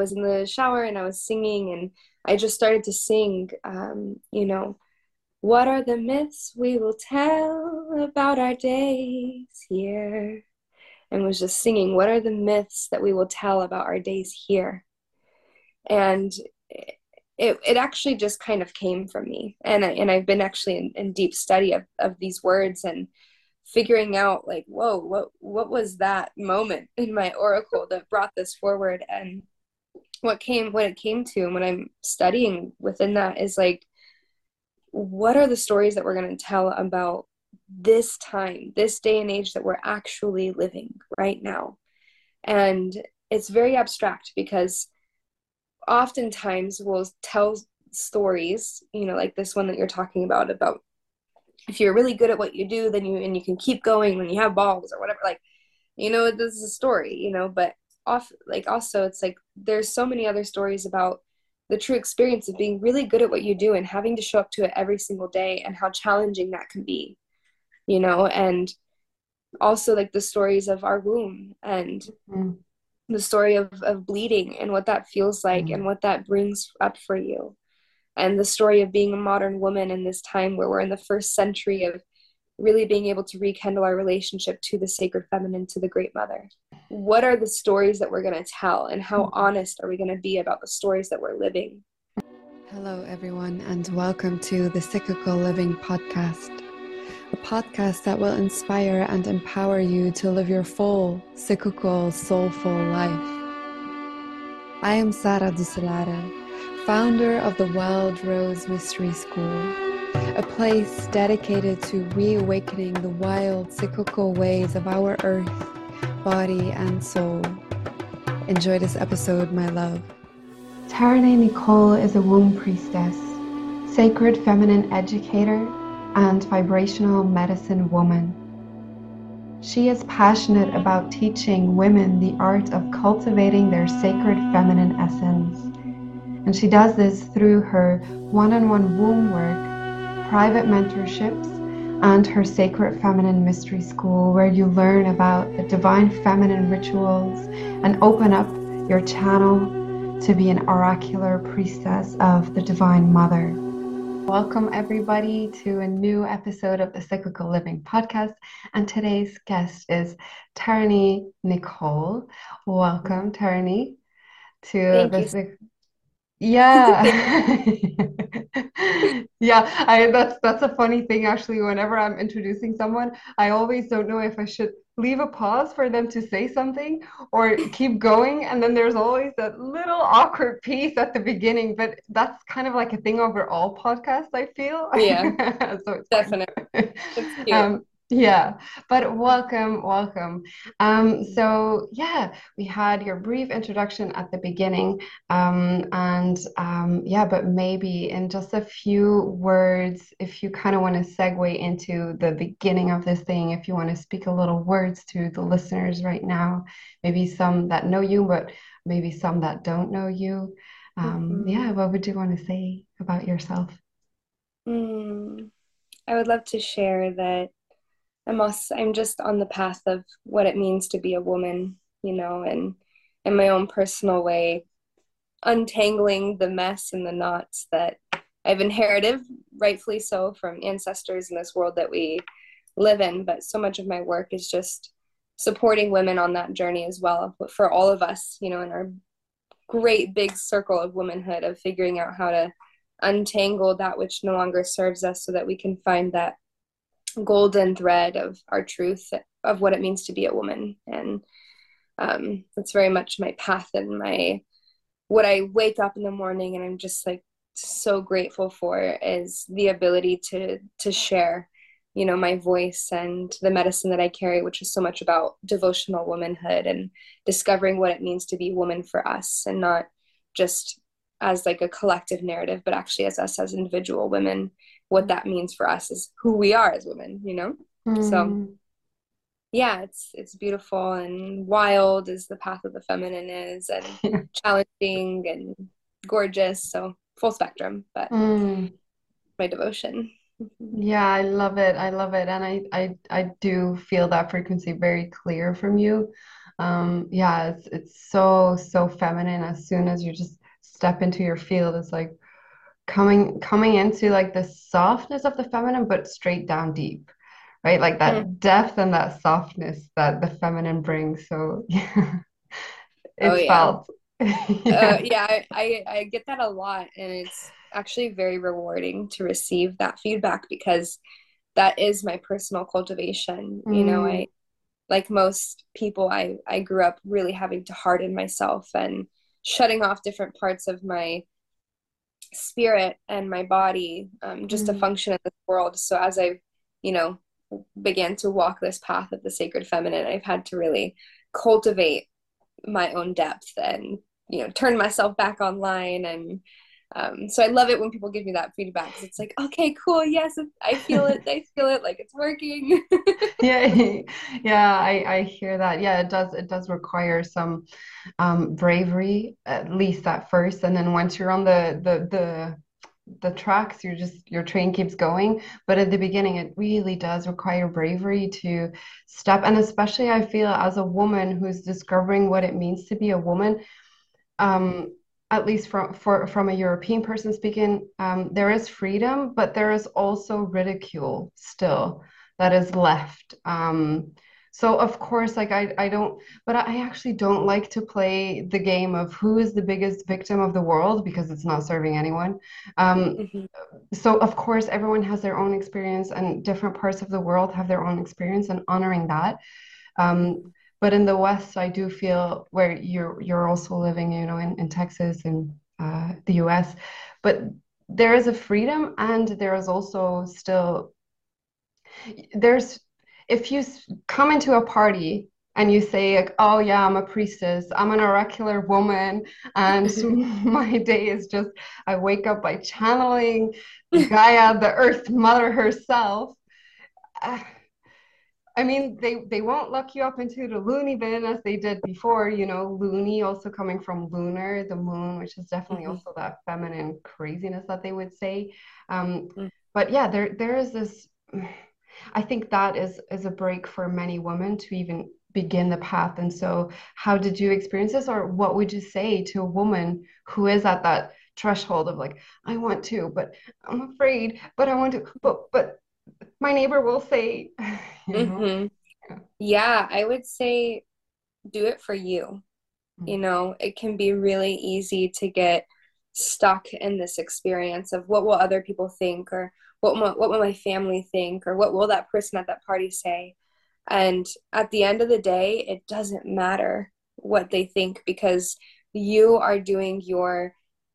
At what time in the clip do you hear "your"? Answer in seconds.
100.48-100.64, 148.88-149.02, 193.04-193.16, 301.22-301.36, 364.30-364.42, 480.00-480.54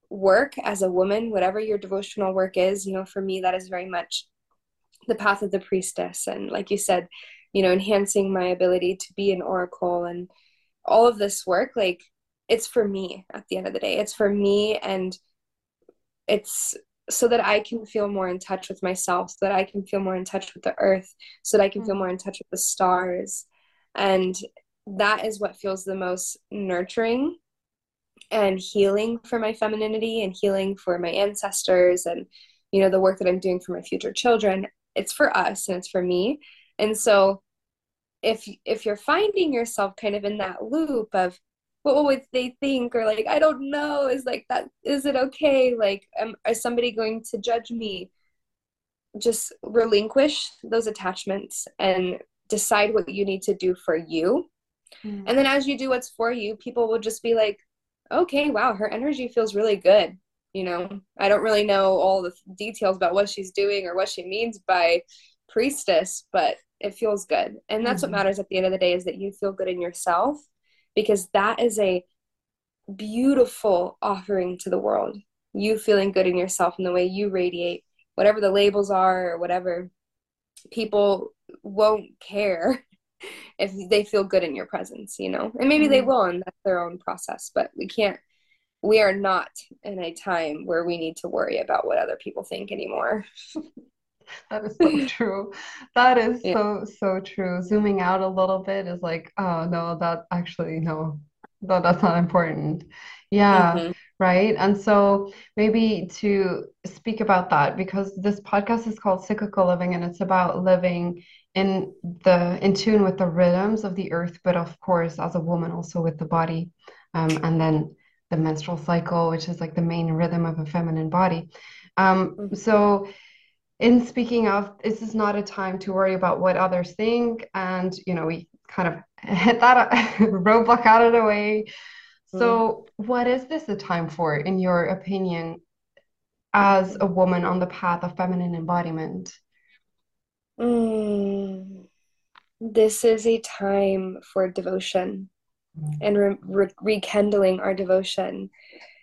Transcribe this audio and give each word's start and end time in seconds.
work 0.10 0.54
as 0.64 0.82
a 0.82 0.92
woman 0.92 1.32
whatever 1.32 1.60
your 1.60 1.78
devotional 1.78 2.34
work 2.34 2.58
is 2.58 2.86
you 2.86 2.94
know 2.94 3.06
for 3.06 3.22
me 3.22 3.42
that 3.42 3.56
is 3.56 3.68
very 3.68 3.90
much 3.90 4.28
the 5.08 5.16
path 5.16 5.42
of 5.42 5.52
the 5.52 5.60
priestess 5.60 6.28
and 6.28 6.50
like 6.52 6.72
you 6.72 6.78
said 6.78 7.08
you 7.54 7.62
know 7.62 7.72
enhancing 7.72 8.32
my 8.32 8.46
ability 8.48 8.96
to 8.96 9.14
be 9.16 9.32
an 9.32 9.42
oracle 9.42 10.06
and 10.06 10.30
all 10.86 11.08
of 11.08 11.18
this 11.18 11.46
work 11.46 11.72
like 11.76 12.02
it's 12.48 12.68
for 12.68 12.88
me 12.88 13.26
at 13.34 13.44
the 13.50 13.58
end 13.58 13.68
of 13.68 13.74
the 13.74 13.80
day 13.80 13.98
it's 13.98 14.14
for 14.14 14.30
me 14.30 14.78
and 14.78 15.18
it's 16.28 16.76
so 17.10 17.28
that 17.28 17.46
I 17.46 17.60
can 17.60 17.86
feel 17.86 18.08
more 18.08 18.30
in 18.30 18.40
touch 18.40 18.68
with 18.68 18.82
myself, 18.82 19.30
so 19.30 19.38
that 19.42 19.52
I 19.52 19.64
can 19.64 19.86
feel 19.86 20.00
more 20.00 20.16
in 20.16 20.26
touch 20.26 20.54
with 20.54 20.64
the 20.64 20.74
earth, 20.80 21.14
so 21.44 21.58
that 21.58 21.64
I 21.64 21.70
can 21.70 21.82
mm-hmm. 21.82 21.90
feel 21.90 21.98
more 21.98 22.10
in 22.10 22.18
touch 22.18 22.40
with 22.40 22.50
the 22.52 22.58
stars. 22.58 23.46
And 23.94 24.36
that 24.88 25.26
is 25.26 25.40
what 25.40 25.56
feels 25.56 25.84
the 25.84 25.96
most 25.96 26.38
nurturing 26.52 27.38
and 28.32 28.60
healing 28.60 29.20
for 29.24 29.40
my 29.40 29.54
femininity 29.54 30.24
and 30.24 30.36
healing 30.40 30.76
for 30.78 30.98
my 30.98 31.10
ancestors 31.10 32.06
and 32.06 32.26
you 32.72 32.82
know 32.82 32.90
the 32.90 33.00
work 33.00 33.20
that 33.20 33.28
I'm 33.28 33.40
doing 33.40 33.60
for 33.60 33.74
my 33.74 33.82
future 33.82 34.12
children 34.12 34.66
it's 34.96 35.14
for 35.14 35.36
us 35.36 35.68
and 35.68 35.78
it's 35.78 35.88
for 35.88 36.02
me. 36.02 36.40
And 36.80 36.98
so 36.98 37.42
if 38.22 38.48
if 38.66 38.86
you're 38.86 38.96
finding 38.96 39.54
yourself 39.54 39.96
kind 39.96 40.16
of 40.16 40.26
in 40.26 40.38
that 40.40 40.64
loop 40.64 41.10
of 41.14 41.40
what 41.84 42.06
would 42.06 42.24
they 42.34 42.56
think? 42.60 42.96
Or 42.96 43.06
like 43.06 43.26
i 43.28 43.40
don't 43.40 43.70
know. 43.70 44.08
Is 44.08 44.26
like 44.26 44.46
that 44.50 44.70
is 44.84 45.06
it 45.06 45.16
okay? 45.16 45.76
Like 45.76 46.08
am, 46.18 46.36
is 46.48 46.62
somebody 46.62 46.92
going 46.92 47.24
to 47.32 47.38
judge 47.38 47.72
me? 47.72 48.10
Just 49.18 49.54
relinquish 49.64 50.50
those 50.64 50.88
attachments 50.88 51.68
and 51.80 52.20
decide 52.50 52.94
what 52.94 53.10
you 53.10 53.26
need 53.26 53.42
to 53.44 53.56
do 53.56 53.76
for 53.76 53.96
you. 53.96 54.50
Mm. 55.04 55.24
and 55.28 55.38
then 55.38 55.48
as 55.48 55.68
you 55.68 55.78
do 55.78 55.90
what's 55.90 56.10
for 56.10 56.32
you 56.32 56.56
people 56.56 56.88
will 56.88 57.00
just 57.00 57.24
be 57.24 57.34
like 57.34 57.60
okay 58.12 58.52
wow 58.52 58.76
her 58.76 58.88
energy 58.88 59.28
feels 59.28 59.56
really 59.56 59.76
good 59.76 60.16
you 60.56 60.64
know 60.64 60.90
i 61.20 61.28
don't 61.28 61.44
really 61.44 61.66
know 61.66 61.98
all 61.98 62.22
the 62.22 62.32
details 62.58 62.96
about 62.96 63.14
what 63.14 63.28
she's 63.30 63.52
doing 63.52 63.86
or 63.86 63.96
what 63.96 64.08
she 64.08 64.24
means 64.24 64.58
by 64.60 65.02
priestess 65.50 66.26
but 66.32 66.56
it 66.80 66.96
feels 66.96 67.26
good 67.26 67.58
and 67.68 67.86
that's 67.86 68.02
mm-hmm. 68.02 68.12
what 68.12 68.18
matters 68.18 68.40
at 68.40 68.48
the 68.48 68.56
end 68.56 68.66
of 68.66 68.72
the 68.72 68.78
day 68.78 68.94
is 68.94 69.04
that 69.04 69.18
you 69.18 69.32
feel 69.34 69.52
good 69.52 69.68
in 69.68 69.82
yourself 69.82 70.38
because 70.96 71.28
that 71.34 71.60
is 71.60 71.78
a 71.78 72.04
beautiful 72.96 73.98
offering 74.02 74.58
to 74.58 74.70
the 74.70 74.80
world 74.80 75.18
you 75.54 75.78
feeling 75.78 76.12
good 76.12 76.28
in 76.28 76.38
yourself 76.38 76.76
and 76.78 76.88
the 76.88 76.94
way 76.94 77.06
you 77.06 77.30
radiate 77.30 77.84
whatever 78.16 78.40
the 78.40 78.52
labels 78.52 78.90
are 78.90 79.32
or 79.32 79.38
whatever 79.38 79.90
people 80.72 81.34
won't 81.64 82.12
care 82.22 82.86
if 83.60 83.74
they 83.90 84.06
feel 84.06 84.24
good 84.24 84.44
in 84.44 84.56
your 84.56 84.68
presence 84.68 85.18
you 85.20 85.30
know 85.30 85.52
and 85.60 85.68
maybe 85.68 85.86
mm-hmm. 85.86 85.92
they 85.92 86.02
will 86.02 86.24
and 86.24 86.44
that's 86.46 86.58
their 86.64 86.82
own 86.82 86.98
process 86.98 87.52
but 87.54 87.72
we 87.76 87.88
can't 87.88 88.20
we 88.86 89.02
are 89.02 89.14
not 89.14 89.50
in 89.84 90.00
a 90.00 90.14
time 90.14 90.66
where 90.66 90.86
we 90.86 90.98
need 90.98 91.18
to 91.18 91.28
worry 91.28 91.60
about 91.60 91.86
what 91.86 91.98
other 91.98 92.18
people 92.18 92.44
think 92.44 92.72
anymore. 92.72 93.26
that 94.50 94.64
is 94.66 94.78
so 94.82 95.06
true. 95.08 95.54
That 95.96 96.18
is 96.18 96.42
yeah. 96.44 96.54
so 96.54 96.86
so 97.00 97.20
true. 97.20 97.62
Zooming 97.62 98.02
out 98.02 98.22
a 98.22 98.28
little 98.28 98.60
bit 98.60 98.88
is 98.88 99.02
like, 99.02 99.32
oh 99.38 99.66
no, 99.66 99.98
that 100.00 100.26
actually 100.32 100.80
no, 100.80 101.20
no, 101.62 101.82
that's 101.82 102.04
not 102.04 102.18
important. 102.18 102.86
Yeah. 103.32 103.74
Mm-hmm. 103.74 103.92
right? 104.20 104.56
And 104.58 104.78
so 104.78 105.34
maybe 105.58 106.08
to 106.14 106.66
speak 106.86 107.22
about 107.22 107.50
that 107.50 107.76
because 107.76 108.16
this 108.16 108.40
podcast 108.42 108.88
is 108.88 109.00
called 109.00 109.26
Cyclical 109.26 109.68
Living 109.68 109.96
and 109.96 110.04
it's 110.04 110.22
about 110.22 110.64
living 110.64 111.24
in 111.56 111.94
the 112.24 112.60
in 112.62 112.74
tune 112.74 113.04
with 113.04 113.18
the 113.18 113.28
rhythms 113.28 113.84
of 113.84 113.96
the 113.96 114.12
earth, 114.12 114.40
but 114.44 114.56
of 114.56 114.80
course 114.80 115.20
as 115.20 115.36
a 115.36 115.40
woman 115.40 115.72
also 115.72 116.02
with 116.02 116.18
the 116.18 116.26
body. 116.26 116.70
Um, 117.14 117.40
and 117.44 117.60
then 117.60 117.96
the 118.32 118.38
menstrual 118.38 118.78
cycle, 118.78 119.30
which 119.30 119.48
is 119.48 119.62
like 119.62 119.76
the 119.76 119.82
main 119.82 120.12
rhythm 120.12 120.46
of 120.46 120.60
a 120.60 120.66
feminine 120.66 121.10
body. 121.10 121.50
Um, 121.98 122.36
mm-hmm. 122.36 122.56
so 122.56 123.08
in 123.80 124.06
speaking 124.06 124.48
of 124.48 124.74
this 124.84 125.02
is 125.02 125.16
not 125.16 125.36
a 125.36 125.44
time 125.44 125.80
to 125.80 125.94
worry 125.94 126.14
about 126.14 126.40
what 126.40 126.58
others 126.58 126.94
think 126.94 127.50
and 127.54 127.94
you 128.06 128.14
know 128.14 128.26
we 128.26 128.48
kind 128.70 128.88
of 128.88 128.96
hit 129.30 129.60
that 129.60 129.90
roadblock 130.18 130.86
out 130.86 131.02
of 131.02 131.14
the 131.14 131.24
way 131.24 131.66
so, 132.38 132.86
mm. 133.00 133.06
what 133.08 133.28
is 133.28 133.46
this 133.46 133.68
a 133.70 133.76
time 133.76 134.10
for, 134.10 134.36
in 134.36 134.60
your 134.60 134.86
opinion, 134.86 135.62
as 136.54 136.98
a 137.00 137.06
woman 137.06 137.46
on 137.46 137.60
the 137.60 137.68
path 137.68 138.04
of 138.04 138.18
feminine 138.18 138.56
embodiment? 138.56 139.34
Mm. 140.60 141.86
This 142.60 143.04
is 143.04 143.28
a 143.28 143.40
time 143.40 144.20
for 144.22 144.50
devotion. 144.50 145.30
And 146.02 146.18
re- 146.18 146.38
re- 146.42 146.74
rekindling 146.82 147.60
our 147.60 147.74
devotion. 147.74 148.50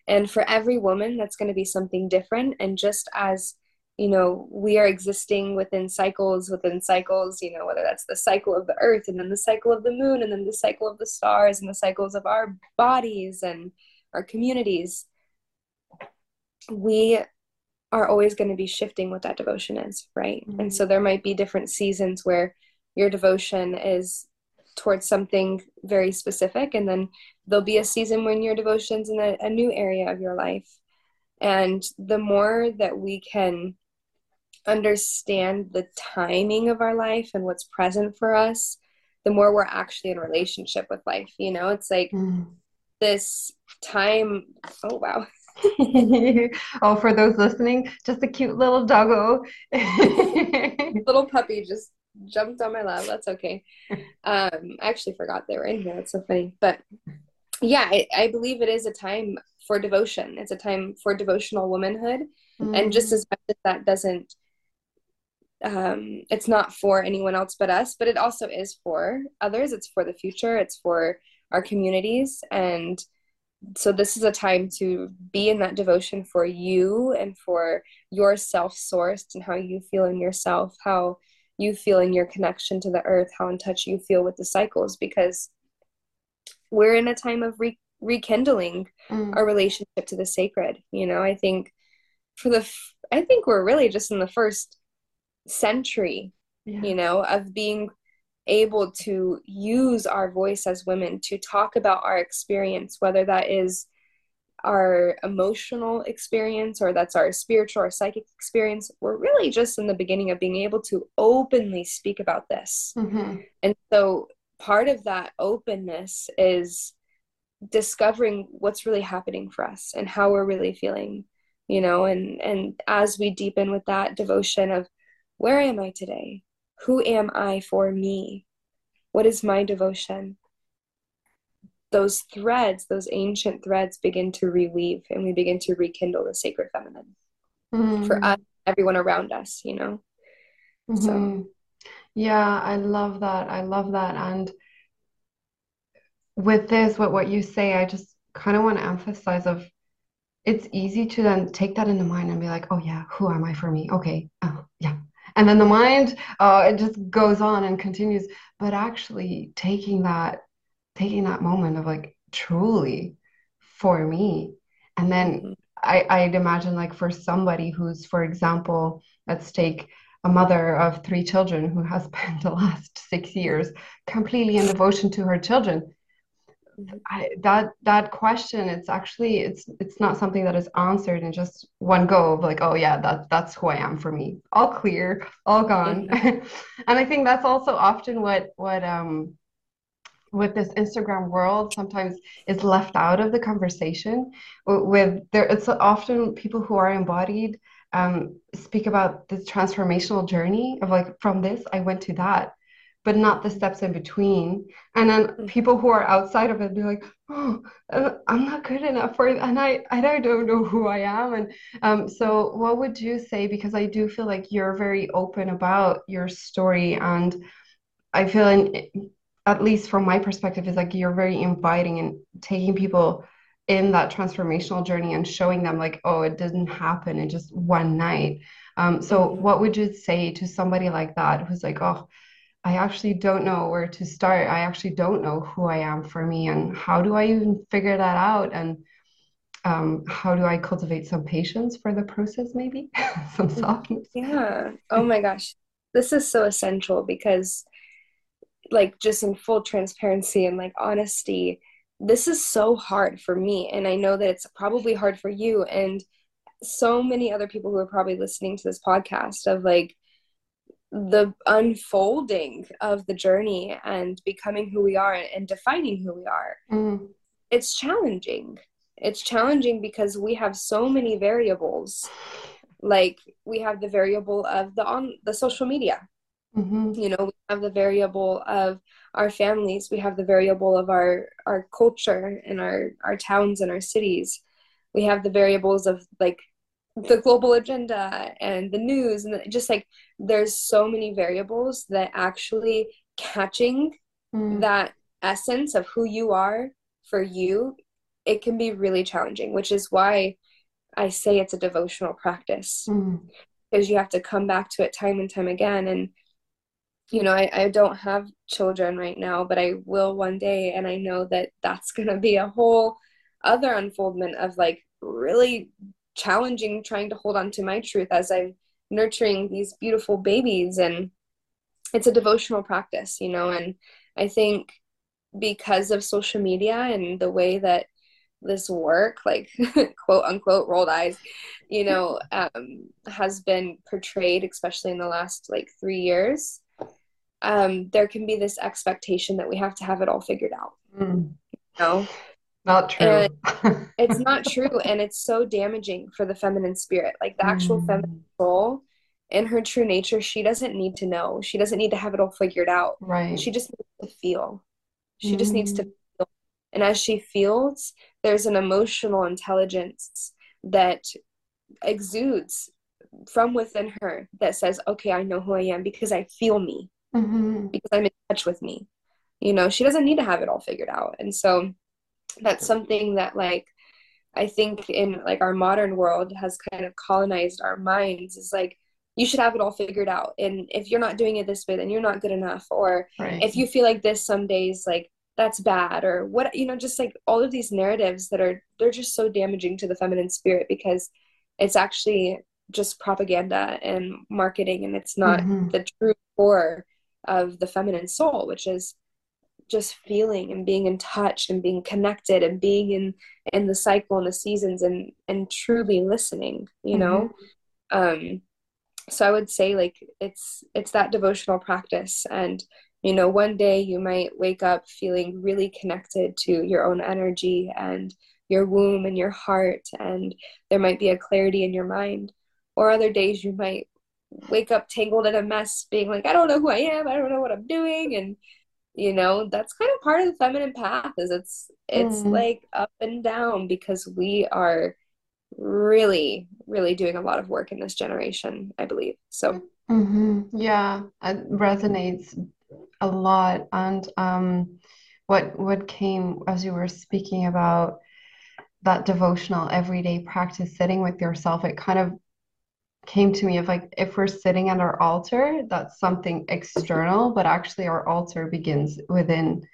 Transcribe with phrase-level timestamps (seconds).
[0.09, 2.57] And for every woman, that's going to be something different.
[2.61, 3.55] And just as
[3.99, 8.55] you know we are existing within cycles within cycles you know whether that's the cycle
[8.57, 10.99] of the earth and then the cycle of the moon and then the cycle of
[10.99, 13.71] the stars and the cycles of our bodies and
[14.15, 15.07] our communities
[16.71, 17.19] we
[17.93, 20.61] are always going to be shifting what that devotion is right mm-hmm.
[20.61, 22.55] and so there might be different seasons where
[22.95, 24.27] your devotion is
[24.77, 27.09] towards something very specific and then
[27.47, 30.79] there'll be a season when your devotion's in a, a new area of your life
[31.43, 33.75] and the more that we can
[34.67, 38.79] understand the timing of our life and what's present for us,
[39.25, 41.33] the more we're actually in relationship with life.
[41.39, 42.47] You know, it's like mm.
[43.01, 43.51] this
[43.83, 44.47] time.
[44.85, 45.27] Oh, wow.
[46.83, 49.43] oh, for those listening, just a cute little doggo.
[49.73, 51.91] little puppy just
[52.27, 53.05] jumped on my lap.
[53.07, 53.65] That's okay.
[54.25, 55.95] Um, I actually forgot they were in here.
[55.95, 56.55] It's so funny.
[56.61, 56.79] But
[57.61, 60.37] yeah, I, I believe it is a time for devotion.
[60.39, 62.21] It's a time for devotional womanhood.
[62.61, 62.79] Mm.
[62.79, 63.15] And just mm.
[63.15, 64.35] as much as that doesn't
[65.65, 69.73] um, it's not for anyone else but us, but it also is for others.
[69.73, 71.19] It's for the future, it's for
[71.51, 72.43] our communities.
[72.51, 73.03] And
[73.77, 78.37] so, this is a time to be in that devotion for you and for your
[78.37, 81.19] self sourced and how you feel in yourself, how
[81.59, 84.45] you feel in your connection to the earth, how in touch you feel with the
[84.45, 85.51] cycles, because
[86.71, 89.37] we're in a time of re- rekindling mm.
[89.37, 90.79] our relationship to the sacred.
[90.91, 91.73] You know, I think
[92.37, 94.79] for the, f- I think we're really just in the first
[95.47, 96.33] century
[96.65, 96.81] yeah.
[96.83, 97.89] you know of being
[98.47, 103.87] able to use our voice as women to talk about our experience whether that is
[104.65, 109.95] our emotional experience or that's our spiritual or psychic experience we're really just in the
[109.95, 113.37] beginning of being able to openly speak about this mm-hmm.
[113.63, 114.29] and so
[114.59, 116.93] part of that openness is
[117.69, 121.25] discovering what's really happening for us and how we're really feeling
[121.69, 124.89] you know and and as we deepen with that devotion of
[125.43, 126.45] where am I today?
[126.87, 128.47] Who am I for me?
[129.11, 130.37] What is my devotion?
[131.93, 136.69] Those threads, those ancient threads begin to reweave and we begin to rekindle the sacred
[136.73, 137.15] feminine
[137.75, 138.05] mm-hmm.
[138.05, 140.03] for us, everyone around us, you know?
[140.91, 141.05] Mm-hmm.
[141.05, 141.47] So,
[142.15, 143.49] yeah, I love that.
[143.49, 144.17] I love that.
[144.17, 144.51] And
[146.37, 149.67] with this, what, what you say, I just kind of want to emphasize of
[150.45, 153.31] it's easy to then take that in the mind and be like, oh yeah, who
[153.31, 153.89] am I for me?
[153.93, 154.97] Okay, oh yeah,
[155.37, 158.27] and then the mind uh, it just goes on and continues
[158.59, 160.41] but actually taking that
[160.95, 163.17] taking that moment of like truly
[163.59, 164.55] for me
[164.97, 165.53] and then mm-hmm.
[165.83, 169.89] I, I'd imagine like for somebody who's for example let's take
[170.25, 173.69] a mother of three children who has spent the last six years
[174.07, 175.95] completely in devotion to her children
[177.07, 181.67] I, that that question it's actually it's it's not something that is answered in just
[181.79, 185.27] one go of like oh yeah that that's who I am for me all clear
[185.45, 186.47] all gone mm-hmm.
[186.87, 189.35] and I think that's also often what what um
[190.33, 194.33] with this Instagram world sometimes is left out of the conversation
[194.67, 197.61] with there it's often people who are embodied
[197.93, 202.55] um, speak about this transformational journey of like from this I went to that
[203.05, 204.67] but not the steps in between.
[204.95, 205.47] And then mm-hmm.
[205.47, 207.63] people who are outside of it be like, oh,
[207.93, 209.39] uh, I'm not good enough for it.
[209.39, 211.35] And I, I don't know who I am.
[211.35, 213.47] And um, so, what would you say?
[213.47, 216.95] Because I do feel like you're very open about your story.
[216.95, 217.45] And
[218.13, 219.11] I feel, in,
[219.47, 223.25] at least from my perspective, is like you're very inviting and taking people
[223.69, 227.97] in that transformational journey and showing them like oh it didn't happen in just one
[227.97, 228.41] night
[228.77, 229.41] um, so mm-hmm.
[229.41, 232.09] what would you say to somebody like that who's like oh
[232.65, 234.49] I actually don't know where to start.
[234.49, 237.97] I actually don't know who I am for me and how do I even figure
[237.97, 238.85] that out and
[239.65, 242.89] um, how do I cultivate some patience for the process maybe
[243.35, 243.61] some mm-hmm.
[243.61, 245.55] softness yeah oh my gosh
[245.95, 247.65] this is so essential because
[248.73, 251.61] like just in full transparency and like honesty
[252.01, 255.63] this is so hard for me and i know that it's probably hard for you
[255.65, 256.03] and
[256.63, 259.97] so many other people who are probably listening to this podcast of like
[260.93, 266.57] the unfolding of the journey and becoming who we are and defining who we are.
[266.71, 267.09] Mm.
[267.51, 268.59] it's challenging.
[268.99, 272.09] It's challenging because we have so many variables.
[272.83, 276.09] Like we have the variable of the on the social media
[276.57, 276.93] mm-hmm.
[276.95, 278.81] you know we have the variable of
[279.15, 283.71] our families we have the variable of our our culture and our our towns and
[283.71, 284.43] our cities
[284.95, 286.39] we have the variables of like
[286.97, 289.87] the global agenda and the news and just like
[290.19, 293.97] there's so many variables that actually catching
[294.35, 294.61] mm.
[294.61, 294.93] that
[295.23, 296.71] essence of who you are
[297.05, 297.77] for you
[298.27, 300.37] it can be really challenging which is why
[300.97, 303.19] i say it's a devotional practice mm.
[303.71, 306.11] because you have to come back to it time and time again and
[307.13, 310.87] you know I, I don't have children right now but i will one day and
[310.87, 312.97] i know that that's going to be a whole
[313.45, 315.71] other unfoldment of like really
[316.15, 318.55] challenging trying to hold on to my truth as I'm
[318.91, 321.11] nurturing these beautiful babies and
[321.95, 323.75] it's a devotional practice, you know, and
[324.17, 324.73] I think
[325.39, 327.87] because of social media and the way that
[328.41, 329.51] this work, like
[330.05, 331.19] quote unquote rolled eyes,
[331.71, 336.61] you know, um, has been portrayed, especially in the last like three years,
[337.43, 340.73] um, there can be this expectation that we have to have it all figured out.
[340.99, 341.33] Mm.
[341.53, 342.09] You know,
[342.65, 343.27] not true.
[343.99, 344.79] it's not true.
[344.81, 347.15] And it's so damaging for the feminine spirit.
[347.21, 347.87] Like the actual mm.
[347.87, 348.83] feminine soul
[349.31, 351.41] in her true nature, she doesn't need to know.
[351.43, 352.97] She doesn't need to have it all figured out.
[353.01, 353.39] Right.
[353.39, 354.65] She just needs to feel.
[355.19, 355.39] She mm.
[355.39, 355.93] just needs to mm.
[356.19, 356.29] feel.
[356.73, 360.33] And as she feels, there's an emotional intelligence
[360.65, 361.05] that
[361.83, 362.71] exudes
[363.31, 366.91] from within her that says, okay, I know who I am because I feel me,
[367.15, 367.67] mm-hmm.
[367.69, 368.87] because I'm in touch with me.
[369.41, 371.17] You know, she doesn't need to have it all figured out.
[371.19, 371.75] And so,
[372.41, 373.67] that's something that like
[374.35, 378.79] I think in like our modern world has kind of colonized our minds is like
[379.17, 381.77] you should have it all figured out and if you're not doing it this way
[381.77, 383.43] then you're not good enough or right.
[383.43, 386.99] if you feel like this some days like that's bad or what you know just
[386.99, 390.67] like all of these narratives that are they're just so damaging to the feminine spirit
[390.69, 391.11] because
[391.59, 392.39] it's actually
[392.71, 395.69] just propaganda and marketing and it's not mm-hmm.
[395.69, 396.85] the true core
[397.27, 398.95] of the feminine soul which is
[399.71, 403.15] just feeling and being in touch and being connected and being in
[403.53, 407.31] in the cycle and the seasons and and truly listening you know?
[407.93, 407.99] Mm-hmm.
[407.99, 408.43] um
[409.11, 412.27] so i would say like it's it's that devotional practice.
[412.31, 412.63] And
[413.03, 417.73] you know one day you might wake up feeling really connected to your own energy
[417.77, 418.15] and
[418.49, 420.35] your womb and your heart and
[420.69, 422.33] there might be a clarity in your mind.
[422.77, 423.89] Or other days you might
[424.49, 427.17] wake up tangled in a mess being like i don't know who i am i
[427.17, 428.37] don't know what i'm doing and
[428.95, 432.31] you know that's kind of part of the feminine path is it's it's mm.
[432.31, 434.97] like up and down because we are
[435.57, 440.43] really really doing a lot of work in this generation i believe so mm-hmm.
[440.53, 442.39] yeah it resonates
[443.01, 444.79] a lot and um
[445.27, 447.99] what what came as you were speaking about
[448.83, 452.13] that devotional everyday practice sitting with yourself it kind of
[453.07, 457.47] came to me of like if we're sitting at our altar that's something external but
[457.47, 459.67] actually our altar begins within.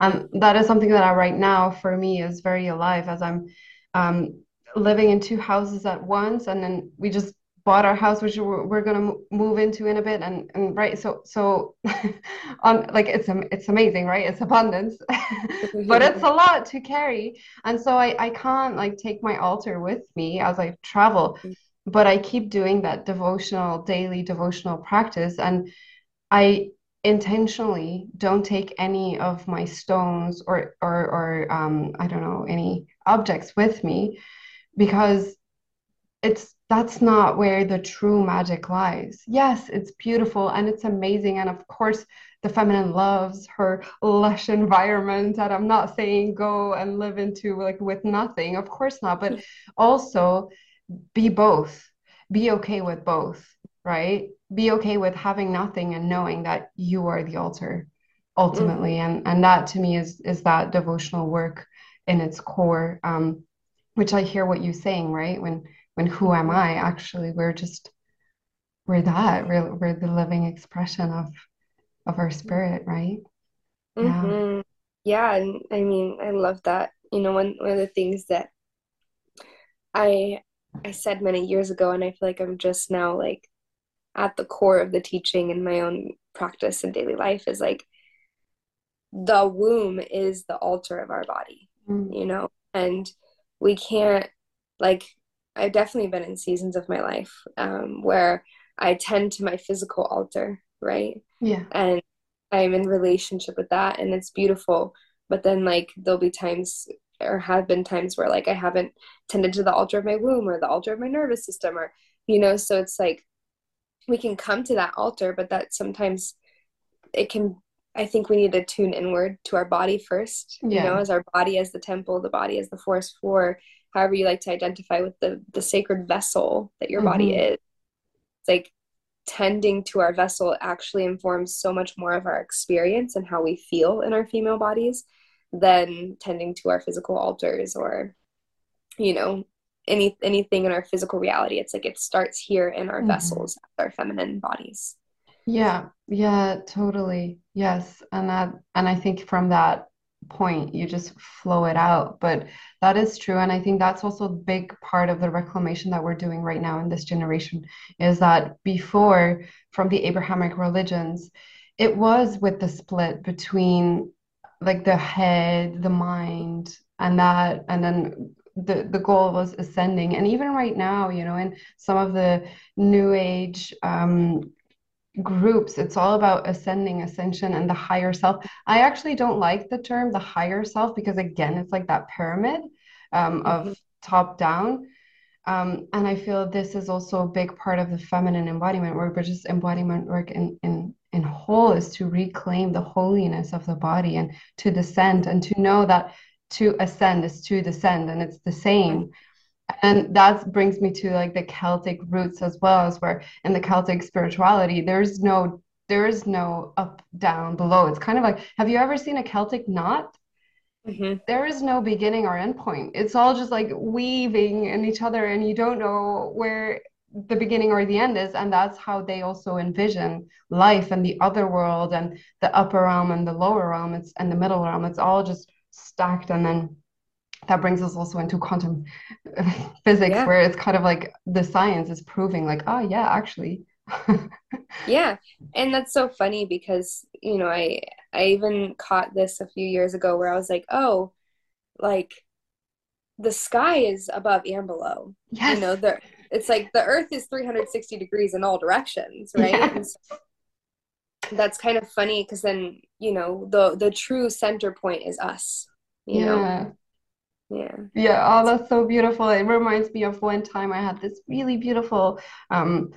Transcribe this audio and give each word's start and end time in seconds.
And 0.00 0.28
that 0.34 0.56
is 0.56 0.66
something 0.66 0.90
that 0.90 1.04
i 1.04 1.14
right 1.14 1.36
now 1.36 1.70
for 1.70 1.96
me 1.96 2.22
is 2.22 2.40
very 2.40 2.66
alive 2.68 3.08
as 3.08 3.22
i'm 3.22 3.46
um, 3.94 4.42
living 4.76 5.10
in 5.10 5.20
two 5.20 5.38
houses 5.38 5.86
at 5.86 6.02
once 6.02 6.46
and 6.46 6.62
then 6.62 6.90
we 6.98 7.10
just 7.10 7.32
bought 7.64 7.86
our 7.86 7.94
house 7.94 8.20
which 8.20 8.36
we're, 8.36 8.66
we're 8.66 8.82
going 8.82 8.96
to 8.96 9.16
move 9.34 9.58
into 9.58 9.86
in 9.86 9.96
a 9.96 10.02
bit 10.02 10.20
and, 10.20 10.50
and 10.54 10.76
right 10.76 10.98
so 10.98 11.22
so 11.24 11.74
on 12.60 12.86
like 12.92 13.06
it's 13.06 13.28
it's 13.50 13.68
amazing 13.68 14.04
right? 14.04 14.26
It's 14.26 14.42
abundance 14.42 14.98
but 15.86 16.02
it's 16.02 16.22
a 16.22 16.28
lot 16.28 16.66
to 16.66 16.80
carry. 16.80 17.40
And 17.64 17.80
so 17.80 17.96
I, 17.96 18.14
I 18.18 18.30
can't 18.30 18.76
like 18.76 18.98
take 18.98 19.22
my 19.22 19.38
altar 19.38 19.80
with 19.80 20.02
me 20.14 20.40
as 20.40 20.58
i 20.58 20.76
travel. 20.82 21.38
Mm 21.42 21.54
but 21.86 22.06
I 22.06 22.18
keep 22.18 22.50
doing 22.50 22.82
that 22.82 23.06
devotional, 23.06 23.82
daily 23.82 24.22
devotional 24.22 24.78
practice. 24.78 25.38
And 25.38 25.70
I 26.30 26.68
intentionally 27.02 28.06
don't 28.16 28.44
take 28.44 28.74
any 28.78 29.18
of 29.18 29.46
my 29.46 29.66
stones 29.66 30.42
or, 30.46 30.74
or, 30.80 30.92
or 30.92 31.52
um, 31.52 31.94
I 31.98 32.06
don't 32.06 32.22
know, 32.22 32.46
any 32.48 32.86
objects 33.06 33.54
with 33.56 33.84
me 33.84 34.18
because 34.76 35.36
it's 36.22 36.54
that's 36.70 37.02
not 37.02 37.36
where 37.36 37.64
the 37.64 37.78
true 37.78 38.24
magic 38.24 38.70
lies. 38.70 39.22
Yes, 39.26 39.68
it's 39.68 39.92
beautiful 39.92 40.48
and 40.48 40.66
it's 40.66 40.84
amazing. 40.84 41.38
And 41.38 41.50
of 41.50 41.66
course, 41.68 42.06
the 42.42 42.48
feminine 42.48 42.92
loves 42.92 43.46
her 43.56 43.84
lush 44.00 44.48
environment. 44.48 45.38
And 45.38 45.52
I'm 45.52 45.68
not 45.68 45.94
saying 45.94 46.34
go 46.34 46.72
and 46.72 46.98
live 46.98 47.18
into 47.18 47.60
like 47.60 47.80
with 47.80 48.04
nothing, 48.04 48.56
of 48.56 48.68
course 48.68 49.02
not. 49.02 49.20
But 49.20 49.44
also, 49.76 50.48
be 51.14 51.28
both. 51.28 51.88
Be 52.30 52.52
okay 52.52 52.80
with 52.80 53.04
both 53.04 53.44
right? 53.84 54.30
Be 54.52 54.72
okay 54.72 54.96
with 54.96 55.14
having 55.14 55.52
nothing 55.52 55.94
and 55.94 56.08
knowing 56.08 56.44
that 56.44 56.70
you 56.74 57.06
are 57.06 57.22
the 57.22 57.36
altar 57.36 57.86
ultimately. 58.36 58.92
Mm-hmm. 58.94 59.16
and 59.16 59.28
and 59.28 59.44
that 59.44 59.68
to 59.68 59.78
me 59.78 59.96
is 59.96 60.20
is 60.24 60.42
that 60.42 60.72
devotional 60.72 61.28
work 61.28 61.66
in 62.06 62.20
its 62.20 62.40
core 62.40 63.00
um 63.04 63.44
which 63.94 64.12
i 64.12 64.22
hear 64.22 64.44
what 64.44 64.62
you're 64.62 64.72
saying 64.72 65.12
right? 65.12 65.40
When 65.40 65.64
when 65.94 66.06
who 66.06 66.32
am 66.32 66.50
i? 66.50 66.74
Actually 66.74 67.32
we're 67.32 67.52
just 67.52 67.90
we're 68.86 69.02
that 69.02 69.46
we're, 69.46 69.74
we're 69.74 69.98
the 69.98 70.08
living 70.12 70.44
expression 70.46 71.10
of 71.10 71.26
of 72.06 72.18
our 72.18 72.30
spirit 72.30 72.84
right? 72.86 73.18
Mm-hmm. 73.96 74.56
yeah 74.56 74.62
yeah 75.04 75.34
and 75.36 75.62
i 75.70 75.82
mean 75.82 76.18
i 76.22 76.30
love 76.30 76.62
that. 76.64 76.90
You 77.12 77.20
know 77.20 77.32
one, 77.32 77.54
one 77.60 77.70
of 77.70 77.78
the 77.78 77.86
things 77.86 78.24
that 78.26 78.48
i 79.92 80.40
I 80.84 80.90
said 80.92 81.22
many 81.22 81.44
years 81.46 81.70
ago, 81.70 81.90
and 81.90 82.02
I 82.02 82.10
feel 82.10 82.28
like 82.28 82.40
I'm 82.40 82.58
just 82.58 82.90
now 82.90 83.16
like 83.16 83.48
at 84.14 84.36
the 84.36 84.44
core 84.44 84.78
of 84.78 84.92
the 84.92 85.00
teaching 85.00 85.50
in 85.50 85.64
my 85.64 85.80
own 85.80 86.12
practice 86.34 86.84
and 86.84 86.94
daily 86.94 87.16
life 87.16 87.48
is 87.48 87.60
like 87.60 87.84
the 89.12 89.46
womb 89.46 90.00
is 90.00 90.44
the 90.44 90.56
altar 90.56 90.98
of 90.98 91.10
our 91.10 91.24
body, 91.24 91.68
mm. 91.88 92.16
you 92.16 92.26
know, 92.26 92.48
and 92.72 93.08
we 93.60 93.76
can't, 93.76 94.28
like, 94.80 95.04
I've 95.54 95.72
definitely 95.72 96.10
been 96.10 96.24
in 96.24 96.36
seasons 96.36 96.74
of 96.74 96.88
my 96.88 97.00
life 97.00 97.32
um, 97.56 98.02
where 98.02 98.44
I 98.76 98.94
tend 98.94 99.32
to 99.32 99.44
my 99.44 99.56
physical 99.56 100.04
altar, 100.04 100.60
right? 100.82 101.20
Yeah. 101.40 101.62
And 101.70 102.02
I'm 102.50 102.74
in 102.74 102.88
relationship 102.88 103.56
with 103.56 103.68
that 103.68 104.00
and 104.00 104.12
it's 104.12 104.30
beautiful. 104.30 104.94
But 105.28 105.44
then, 105.44 105.64
like, 105.64 105.92
there'll 105.96 106.18
be 106.18 106.30
times 106.30 106.86
or 107.20 107.38
have 107.38 107.68
been 107.68 107.84
times 107.84 108.16
where, 108.16 108.28
like, 108.28 108.48
I 108.48 108.54
haven't 108.54 108.92
tended 109.28 109.52
to 109.54 109.62
the 109.62 109.72
altar 109.72 109.98
of 109.98 110.04
my 110.04 110.16
womb 110.16 110.48
or 110.48 110.58
the 110.58 110.68
altar 110.68 110.92
of 110.92 111.00
my 111.00 111.08
nervous 111.08 111.44
system 111.44 111.78
or, 111.78 111.92
you 112.26 112.38
know, 112.38 112.56
so 112.56 112.80
it's 112.80 112.98
like 112.98 113.24
we 114.08 114.18
can 114.18 114.36
come 114.36 114.64
to 114.64 114.74
that 114.74 114.94
altar, 114.96 115.32
but 115.32 115.50
that 115.50 115.74
sometimes 115.74 116.34
it 117.12 117.30
can 117.30 117.56
I 117.96 118.06
think 118.06 118.28
we 118.28 118.36
need 118.36 118.52
to 118.52 118.64
tune 118.64 118.92
inward 118.92 119.38
to 119.44 119.56
our 119.56 119.64
body 119.64 119.98
first, 119.98 120.58
yeah. 120.62 120.82
you 120.82 120.90
know, 120.90 120.96
as 120.96 121.10
our 121.10 121.24
body 121.32 121.58
as 121.58 121.70
the 121.70 121.78
temple, 121.78 122.20
the 122.20 122.28
body 122.28 122.58
as 122.58 122.68
the 122.68 122.76
force 122.76 123.16
for 123.20 123.58
however 123.94 124.14
you 124.14 124.24
like 124.24 124.40
to 124.40 124.52
identify 124.52 125.00
with 125.00 125.14
the 125.20 125.42
the 125.52 125.62
sacred 125.62 126.08
vessel 126.08 126.72
that 126.80 126.90
your 126.90 127.00
mm-hmm. 127.00 127.10
body 127.10 127.34
is. 127.34 127.54
It's 127.54 128.48
like 128.48 128.72
tending 129.26 129.84
to 129.84 130.00
our 130.00 130.12
vessel 130.12 130.56
actually 130.60 131.04
informs 131.04 131.56
so 131.56 131.72
much 131.72 131.94
more 131.96 132.12
of 132.12 132.26
our 132.26 132.40
experience 132.40 133.16
and 133.16 133.26
how 133.26 133.42
we 133.42 133.56
feel 133.56 134.00
in 134.02 134.12
our 134.12 134.26
female 134.26 134.58
bodies 134.58 135.04
than 135.60 136.16
tending 136.20 136.54
to 136.54 136.68
our 136.68 136.80
physical 136.80 137.16
altars 137.16 137.76
or 137.76 138.14
you 138.98 139.14
know 139.14 139.44
any 139.86 140.16
anything 140.22 140.64
in 140.64 140.72
our 140.72 140.84
physical 140.84 141.18
reality 141.18 141.58
it's 141.58 141.74
like 141.74 141.84
it 141.84 141.98
starts 141.98 142.38
here 142.38 142.68
in 142.68 142.88
our 142.88 142.98
mm-hmm. 142.98 143.08
vessels 143.08 143.58
our 143.78 143.90
feminine 143.90 144.40
bodies 144.40 144.96
yeah, 145.46 145.86
yeah, 146.08 146.60
totally. 146.66 147.38
Yes. 147.54 148.02
And 148.12 148.28
that 148.30 148.54
and 148.74 148.88
I 148.88 148.94
think 148.94 149.28
from 149.28 149.50
that 149.50 149.88
point 150.30 150.74
you 150.74 150.86
just 150.86 151.18
flow 151.20 151.66
it 151.66 151.76
out. 151.76 152.18
But 152.20 152.46
that 152.80 152.96
is 152.96 153.18
true. 153.18 153.38
And 153.38 153.52
I 153.52 153.60
think 153.60 153.78
that's 153.78 154.04
also 154.04 154.24
a 154.24 154.30
big 154.30 154.74
part 154.80 155.10
of 155.10 155.20
the 155.20 155.30
reclamation 155.30 155.90
that 155.90 156.02
we're 156.02 156.14
doing 156.14 156.40
right 156.40 156.62
now 156.62 156.80
in 156.80 156.88
this 156.88 157.04
generation 157.04 157.66
is 157.98 158.18
that 158.20 158.56
before 158.64 159.42
from 159.72 159.88
the 159.88 160.04
Abrahamic 160.04 160.56
religions, 160.56 161.30
it 161.76 161.94
was 161.94 162.38
with 162.38 162.58
the 162.60 162.68
split 162.68 163.22
between 163.22 164.12
like 164.60 164.84
the 164.84 164.96
head, 164.96 165.82
the 165.82 165.90
mind, 165.90 166.76
and 166.98 167.18
that, 167.18 167.64
and 167.68 167.82
then 167.82 168.34
the 168.56 168.88
the 168.90 168.98
goal 168.98 169.32
was 169.32 169.54
ascending. 169.54 170.16
And 170.16 170.26
even 170.26 170.54
right 170.54 170.76
now 170.76 171.08
you 171.10 171.24
know 171.24 171.36
in 171.36 171.56
some 171.76 171.96
of 171.96 172.12
the 172.12 172.46
new 172.76 173.12
age 173.12 173.74
um 173.82 174.52
groups 175.22 175.78
it's 175.78 175.96
all 175.96 176.14
about 176.14 176.48
ascending 176.48 177.02
ascension 177.02 177.54
and 177.54 177.68
the 177.68 177.74
higher 177.74 178.12
self. 178.12 178.44
I 178.66 178.80
actually 178.80 179.14
don't 179.14 179.38
like 179.38 179.68
the 179.68 179.78
term 179.78 180.12
the 180.12 180.18
higher 180.18 180.64
self 180.64 180.94
because 180.94 181.18
again 181.18 181.54
it's 181.54 181.72
like 181.72 181.86
that 181.88 182.08
pyramid 182.08 182.62
um, 183.12 183.42
mm-hmm. 183.42 183.46
of 183.46 183.76
top 184.02 184.38
down. 184.38 184.88
Um, 185.46 185.88
and 185.92 186.06
i 186.08 186.16
feel 186.16 186.48
this 186.48 186.74
is 186.74 186.88
also 186.88 187.24
a 187.24 187.28
big 187.28 187.54
part 187.58 187.78
of 187.78 187.90
the 187.90 187.98
feminine 187.98 188.48
embodiment 188.48 188.96
work 188.96 189.14
but 189.14 189.26
just 189.26 189.44
embodiment 189.44 190.06
work 190.06 190.30
in 190.30 190.58
in 190.62 190.94
in 191.14 191.22
whole 191.22 191.72
is 191.72 191.90
to 191.90 192.08
reclaim 192.08 192.72
the 192.72 192.80
holiness 192.80 193.52
of 193.52 193.64
the 193.66 193.74
body 193.74 194.16
and 194.16 194.32
to 194.58 194.70
descend 194.70 195.26
and 195.26 195.42
to 195.44 195.60
know 195.60 195.86
that 195.86 196.14
to 196.50 196.74
ascend 196.80 197.24
is 197.24 197.40
to 197.42 197.62
descend 197.62 198.10
and 198.10 198.20
it's 198.20 198.38
the 198.40 198.52
same. 198.52 199.10
And 199.82 200.14
that 200.14 200.52
brings 200.52 200.80
me 200.80 200.92
to 200.92 201.10
like 201.10 201.32
the 201.32 201.44
celtic 201.44 202.00
roots 202.08 202.42
as 202.42 202.58
well 202.60 202.80
as 202.86 203.00
where 203.00 203.22
in 203.44 203.52
the 203.52 203.60
celtic 203.60 204.02
spirituality 204.02 204.80
there's 204.80 205.20
no 205.20 205.62
there 205.88 206.06
is 206.06 206.26
no 206.26 206.72
up 206.76 207.02
down 207.18 207.56
below. 207.56 207.86
It's 207.86 207.98
kind 207.98 208.18
of 208.18 208.24
like 208.24 208.40
have 208.56 208.68
you 208.68 208.78
ever 208.78 208.96
seen 208.96 209.16
a 209.16 209.22
celtic 209.22 209.68
knot? 209.68 210.16
Mm-hmm. 210.86 211.14
there 211.26 211.46
is 211.46 211.62
no 211.62 211.80
beginning 211.80 212.26
or 212.26 212.36
end 212.36 212.58
point. 212.58 212.92
It's 212.94 213.14
all 213.14 213.34
just 213.34 213.50
like 213.50 213.70
weaving 213.74 214.66
in 214.66 214.84
each 214.84 215.00
other 215.00 215.24
and 215.24 215.48
you 215.48 215.54
don't 215.54 215.78
know 215.78 216.30
where 216.34 216.82
the 217.28 217.36
beginning 217.36 217.70
or 217.70 217.86
the 217.86 217.98
end 217.98 218.18
is 218.18 218.34
and 218.34 218.52
that's 218.52 218.76
how 218.76 219.00
they 219.00 219.22
also 219.22 219.56
envision 219.56 220.28
life 220.50 220.90
and 220.90 221.04
the 221.04 221.16
other 221.20 221.46
world 221.46 221.92
and 221.94 222.18
the 222.40 222.54
upper 222.56 222.82
realm 222.82 223.12
and 223.12 223.26
the 223.26 223.32
lower 223.32 223.68
realm. 223.70 223.94
It's 223.94 224.12
and 224.18 224.30
the 224.30 224.36
middle 224.36 224.62
realm. 224.62 224.84
It's 224.84 224.98
all 224.98 225.22
just 225.22 225.50
stacked 225.70 226.30
and 226.30 226.44
then 226.44 226.76
that 227.46 227.60
brings 227.60 227.82
us 227.82 227.94
also 227.94 228.18
into 228.18 228.38
quantum 228.38 228.84
physics 229.84 230.14
yeah. 230.14 230.26
where 230.26 230.40
it's 230.40 230.56
kind 230.56 230.76
of 230.76 230.82
like 230.82 231.12
the 231.26 231.44
science 231.44 231.90
is 231.90 232.02
proving 232.02 232.46
like 232.46 232.62
oh 232.66 232.80
yeah 232.80 233.08
actually. 233.10 233.64
Yeah. 234.86 235.16
And 235.54 235.72
that's 235.72 235.92
so 235.92 236.08
funny 236.08 236.46
because 236.46 237.06
you 237.22 237.38
know 237.38 237.46
i 237.48 237.80
i 238.12 238.26
even 238.26 238.74
caught 238.76 239.14
this 239.14 239.40
a 239.40 239.46
few 239.46 239.66
years 239.66 239.94
ago 239.94 240.16
where 240.16 240.32
i 240.32 240.36
was 240.36 240.50
like 240.50 240.64
oh 240.70 241.12
like 241.78 242.12
the 243.18 243.32
sky 243.32 243.76
is 243.76 244.10
above 244.12 244.42
and 244.46 244.66
below. 244.66 245.14
Yes. 245.30 245.54
you 245.54 245.60
know 245.60 245.76
the 245.76 245.98
it's 246.30 246.48
like 246.48 246.70
the 246.72 246.84
earth 246.84 247.08
is 247.12 247.26
360 247.26 247.96
degrees 247.98 248.34
in 248.34 248.44
all 248.44 248.58
directions 248.58 249.32
right? 249.36 249.52
Yeah. 249.52 249.82
so 251.28 251.36
that's 251.36 251.58
kind 251.58 251.78
of 251.78 251.88
funny 251.90 252.22
because 252.22 252.42
then 252.42 252.80
you 252.98 253.12
know 253.12 253.46
the 253.50 253.76
the 253.76 253.90
true 253.90 254.28
center 254.30 254.72
point 254.72 255.02
is 255.04 255.18
us 255.18 255.66
you 256.06 256.20
yeah. 256.20 256.26
know? 256.26 256.76
Yeah. 257.50 257.76
Yeah. 257.94 258.26
Oh 258.26 258.46
that's 258.46 258.68
so 258.68 258.86
beautiful. 258.86 259.28
It 259.28 259.42
reminds 259.42 259.92
me 259.92 260.04
of 260.04 260.20
one 260.20 260.42
time 260.42 260.72
i 260.72 260.80
had 260.80 261.00
this 261.00 261.20
really 261.28 261.56
beautiful 261.56 262.20
um 262.50 262.90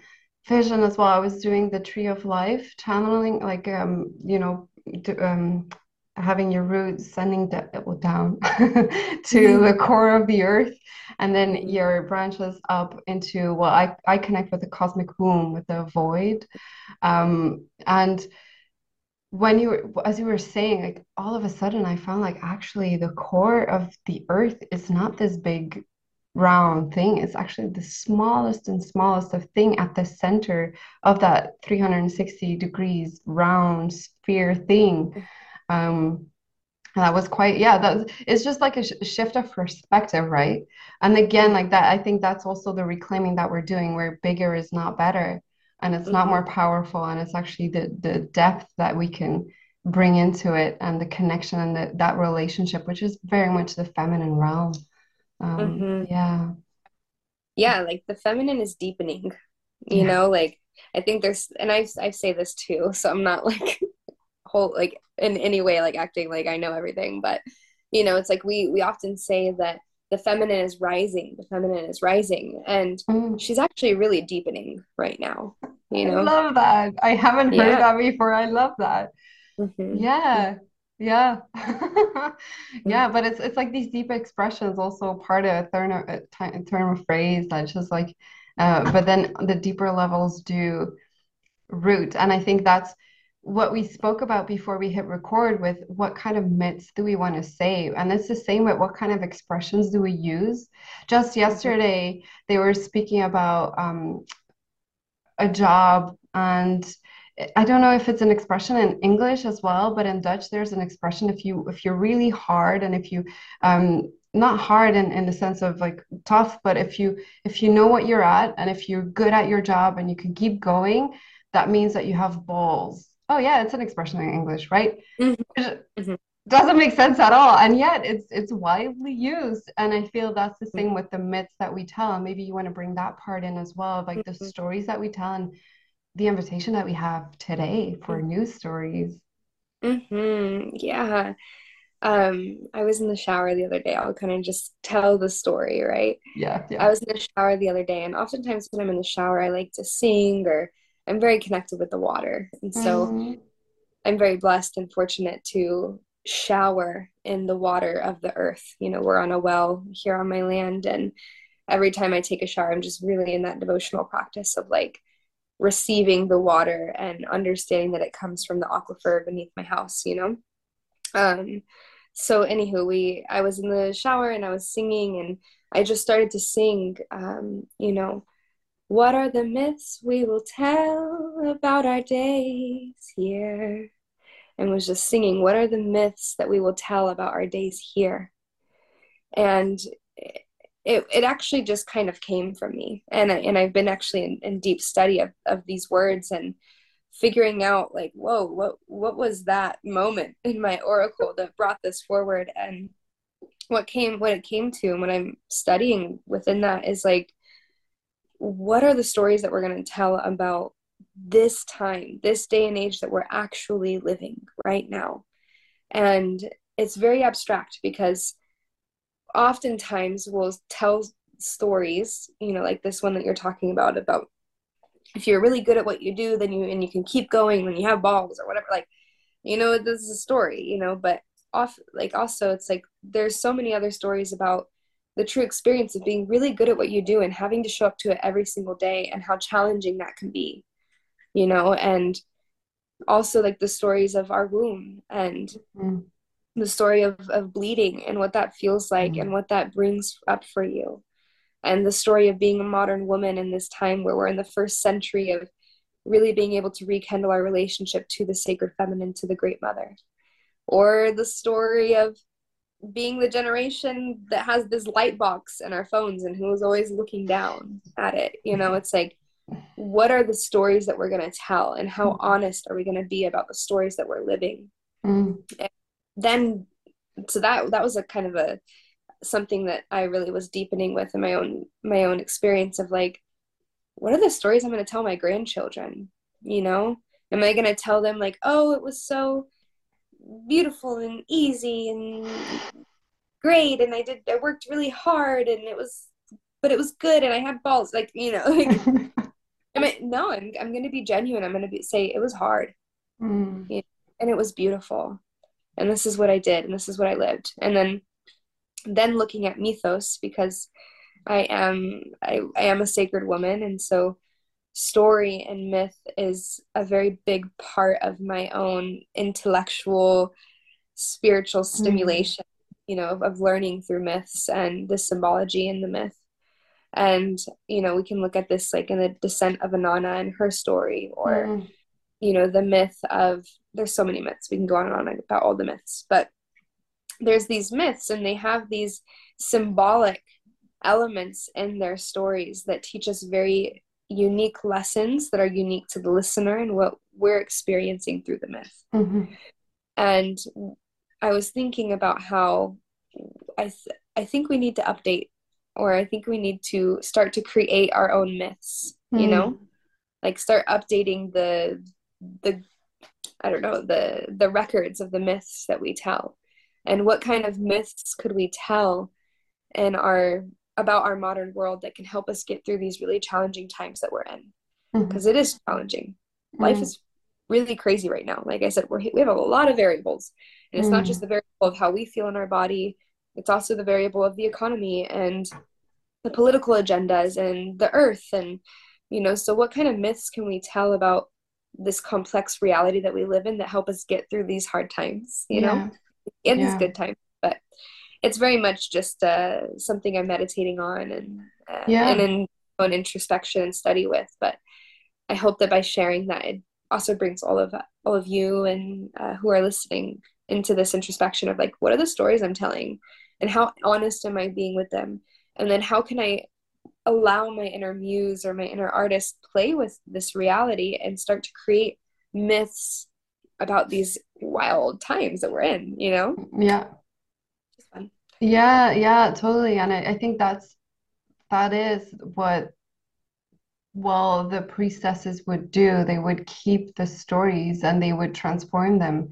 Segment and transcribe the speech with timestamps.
[0.47, 1.07] vision as well.
[1.07, 4.69] I was doing the tree of life channeling like um you know
[5.19, 5.69] um
[6.17, 9.65] having your roots sending down to mm-hmm.
[9.65, 10.73] the core of the earth
[11.19, 11.69] and then mm-hmm.
[11.69, 16.45] your branches up into well i, I connect with the cosmic womb with the void
[17.01, 18.25] um, and
[19.29, 22.39] when you were as you were saying like all of a sudden i found like
[22.41, 25.83] actually the core of the earth is not this big
[26.33, 31.53] round thing it's actually the smallest and smallest of thing at the center of that
[31.63, 35.25] 360 degrees round sphere thing
[35.69, 36.27] um
[36.95, 40.63] that was quite yeah that it's just like a sh- shift of perspective right
[41.01, 44.55] and again like that i think that's also the reclaiming that we're doing where bigger
[44.55, 45.41] is not better
[45.81, 46.13] and it's mm-hmm.
[46.13, 49.45] not more powerful and it's actually the the depth that we can
[49.85, 53.85] bring into it and the connection and the, that relationship which is very much the
[53.85, 54.73] feminine realm
[55.39, 56.11] um, mm-hmm.
[56.11, 56.51] yeah
[57.55, 59.31] yeah like the feminine is deepening
[59.85, 60.07] you yeah.
[60.07, 60.59] know like
[60.95, 63.79] i think there's and i i say this too so i'm not like
[64.65, 67.41] like in any way like acting like i know everything but
[67.91, 69.79] you know it's like we we often say that
[70.11, 73.39] the feminine is rising the feminine is rising and mm.
[73.39, 75.55] she's actually really deepening right now
[75.91, 76.17] you know?
[76.17, 76.93] i love that.
[77.01, 77.79] I haven't heard yeah.
[77.79, 78.33] that before.
[78.33, 79.11] I love that.
[79.59, 79.95] Mm-hmm.
[79.95, 80.55] yeah.
[80.99, 81.37] Yeah.
[82.85, 86.97] Yeah but it's it's like these deep expressions also part of a term, a term
[86.97, 88.15] of phrase that's just like
[88.57, 90.97] uh, but then the deeper levels do
[91.69, 92.15] root.
[92.15, 92.93] And i think that's
[93.47, 97.15] what we spoke about before we hit record with what kind of myths do we
[97.15, 97.89] want to say?
[97.95, 100.67] And it's the same with what kind of expressions do we use?
[101.07, 101.39] Just mm-hmm.
[101.39, 104.25] yesterday they were speaking about um,
[105.37, 106.95] a job and
[107.55, 110.71] i don't know if it's an expression in english as well but in dutch there's
[110.71, 113.23] an expression if you if you're really hard and if you
[113.61, 117.71] um, not hard in, in the sense of like tough but if you if you
[117.71, 120.59] know what you're at and if you're good at your job and you can keep
[120.59, 121.13] going
[121.53, 124.97] that means that you have balls oh yeah, it's an expression in English, right?
[125.19, 125.61] Mm-hmm.
[125.99, 126.15] Mm-hmm.
[126.47, 129.71] Doesn't make sense at all, and yet it's it's widely used.
[129.77, 130.77] And I feel that's the mm-hmm.
[130.77, 132.19] same with the myths that we tell.
[132.19, 134.45] Maybe you want to bring that part in as well, like the mm-hmm.
[134.45, 135.55] stories that we tell and
[136.15, 139.17] the invitation that we have today for news stories.
[139.83, 140.69] Mm-hmm.
[140.73, 141.33] Yeah.
[142.01, 143.95] Um, I was in the shower the other day.
[143.95, 146.17] I'll kind of just tell the story, right?
[146.35, 146.83] Yeah, yeah.
[146.83, 149.41] I was in the shower the other day, and oftentimes when I'm in the shower,
[149.41, 150.71] I like to sing or
[151.07, 152.49] I'm very connected with the water.
[152.61, 153.33] And so mm-hmm.
[154.05, 158.75] I'm very blessed and fortunate to shower in the water of the earth.
[158.79, 161.11] You know, we're on a well here on my land, and
[161.69, 164.99] every time I take a shower, I'm just really in that devotional practice of like
[165.59, 170.15] receiving the water and understanding that it comes from the aquifer beneath my house, you
[170.15, 170.37] know?
[171.15, 171.63] Um,
[172.13, 175.37] so anywho, we I was in the shower and I was singing and
[175.71, 178.25] I just started to sing, um, you know,
[178.87, 183.91] what are the myths we will tell about our days here?
[184.57, 187.79] And was just singing, what are the myths that we will tell about our days
[187.93, 188.31] here?
[189.33, 189.79] And
[190.87, 194.23] it, it actually just kind of came from me and, I, and i've been actually
[194.23, 196.55] in, in deep study of, of these words and
[197.13, 202.01] figuring out like whoa what what was that moment in my oracle that brought this
[202.01, 202.89] forward and
[203.67, 207.33] what came what it came to and when i'm studying within that is like
[208.39, 210.73] what are the stories that we're going to tell about
[211.15, 215.23] this time this day and age that we're actually living right now
[215.91, 216.47] and
[216.77, 218.35] it's very abstract because
[219.33, 221.03] oftentimes we'll tell
[221.39, 224.29] stories, you know, like this one that you're talking about about
[225.15, 227.65] if you're really good at what you do, then you and you can keep going
[227.65, 228.67] when you have balls or whatever.
[228.69, 228.87] Like,
[229.43, 231.21] you know, this is a story, you know, but
[231.53, 234.67] off like also it's like there's so many other stories about
[235.17, 237.87] the true experience of being really good at what you do and having to show
[237.87, 240.63] up to it every single day and how challenging that can be,
[241.33, 242.21] you know, and
[243.07, 246.03] also like the stories of our womb and mm
[246.59, 250.17] the story of, of bleeding and what that feels like mm and what that brings
[250.27, 251.03] up for you.
[251.63, 254.43] And the story of being a modern woman in this time where we're in the
[254.43, 255.47] first century of
[256.03, 259.95] really being able to rekindle our relationship to the sacred feminine to the great mother.
[260.65, 262.17] Or the story of
[262.93, 266.91] being the generation that has this light box in our phones and who is always
[266.91, 269.17] looking down at it you know it's like
[269.75, 272.17] what are the stories that we're going to tell and how mm.
[272.19, 274.69] honest are we going to be about the stories that we're living?
[275.05, 275.37] Mm.
[276.15, 276.67] Then
[277.29, 278.59] so that that was a kind of a
[279.23, 283.21] something that I really was deepening with in my own my own experience of like
[283.95, 286.09] what are the stories I'm going to tell my grandchildren
[286.43, 286.97] you know?
[287.31, 289.47] Am I going to tell them like oh it was so
[290.47, 292.27] beautiful and easy and
[293.41, 296.07] great and I did I worked really hard and it was
[296.61, 298.79] but it was good and I had balls like you know like
[299.75, 302.19] I mean no I'm I'm going to be genuine I'm going to be say it
[302.19, 302.73] was hard
[303.21, 303.65] mm.
[303.69, 303.83] you know,
[304.19, 305.19] and it was beautiful
[305.77, 307.53] and this is what I did and this is what I lived.
[307.61, 308.01] And then
[308.85, 310.69] then looking at mythos because
[311.25, 314.17] I am I, I am a sacred woman and so
[314.77, 320.33] story and myth is a very big part of my own intellectual
[320.93, 321.65] spiritual mm.
[321.65, 322.91] stimulation mm.
[322.91, 326.15] you know of, of, learning through myths and the symbology in the myth
[326.93, 330.35] and you know we can look at this like in the descent of Inanna and
[330.37, 331.67] her story or mm
[332.19, 335.19] you know the myth of there's so many myths we can go on and on
[335.19, 336.29] about all the myths but
[337.19, 339.01] there's these myths and they have these
[339.37, 340.23] symbolic
[340.83, 346.11] elements in their stories that teach us very unique lessons that are unique to the
[346.11, 349.23] listener and what we're experiencing through the myth mm-hmm.
[349.97, 350.37] and
[351.21, 352.77] i was thinking about how
[353.57, 355.29] i th- i think we need to update
[355.75, 359.23] or i think we need to start to create our own myths mm-hmm.
[359.23, 359.59] you know
[360.23, 361.83] like start updating the
[362.43, 362.63] the
[363.41, 366.37] I don't know the the records of the myths that we tell,
[366.85, 369.11] and what kind of myths could we tell
[369.75, 370.45] in our
[370.77, 374.11] about our modern world that can help us get through these really challenging times that
[374.11, 374.51] we're in
[374.93, 375.57] because mm-hmm.
[375.69, 376.15] challenging.
[376.55, 376.63] Mm-hmm.
[376.63, 376.99] Life is
[377.49, 378.43] really crazy right now.
[378.45, 380.31] Like I said, we're, we have a lot of variables,
[380.71, 380.97] and it's mm-hmm.
[380.97, 382.97] not just the variable of how we feel in our body.
[383.35, 385.47] It's also the variable of the economy and
[386.23, 388.59] the political agendas and the earth and
[389.09, 391.29] you know so what kind of myths can we tell about
[391.77, 395.45] this complex reality that we live in that help us get through these hard times
[395.49, 395.67] you yeah.
[395.67, 395.91] know
[396.45, 396.69] and yeah.
[396.69, 397.57] these good times but
[398.27, 402.09] it's very much just uh, something i'm meditating on and uh, yeah.
[402.09, 402.47] and in
[402.79, 404.55] own introspection and study with but
[405.29, 406.61] i hope that by sharing that it
[406.91, 407.73] also brings all of
[408.05, 411.97] all of you and uh, who are listening into this introspection of like what are
[411.97, 412.99] the stories i'm telling
[413.41, 415.21] and how honest am i being with them
[415.55, 416.41] and then how can i
[417.05, 421.51] allow my inner muse or my inner artist play with this reality and start to
[421.65, 421.97] create
[422.33, 423.07] myths
[423.59, 426.35] about these wild times that we're in, you know?
[426.57, 426.87] Yeah.
[428.39, 429.79] Yeah, yeah, totally.
[429.79, 430.75] And I, I think that's
[431.51, 432.73] that is what
[433.93, 436.03] well the priestesses would do.
[436.03, 439.29] They would keep the stories and they would transform them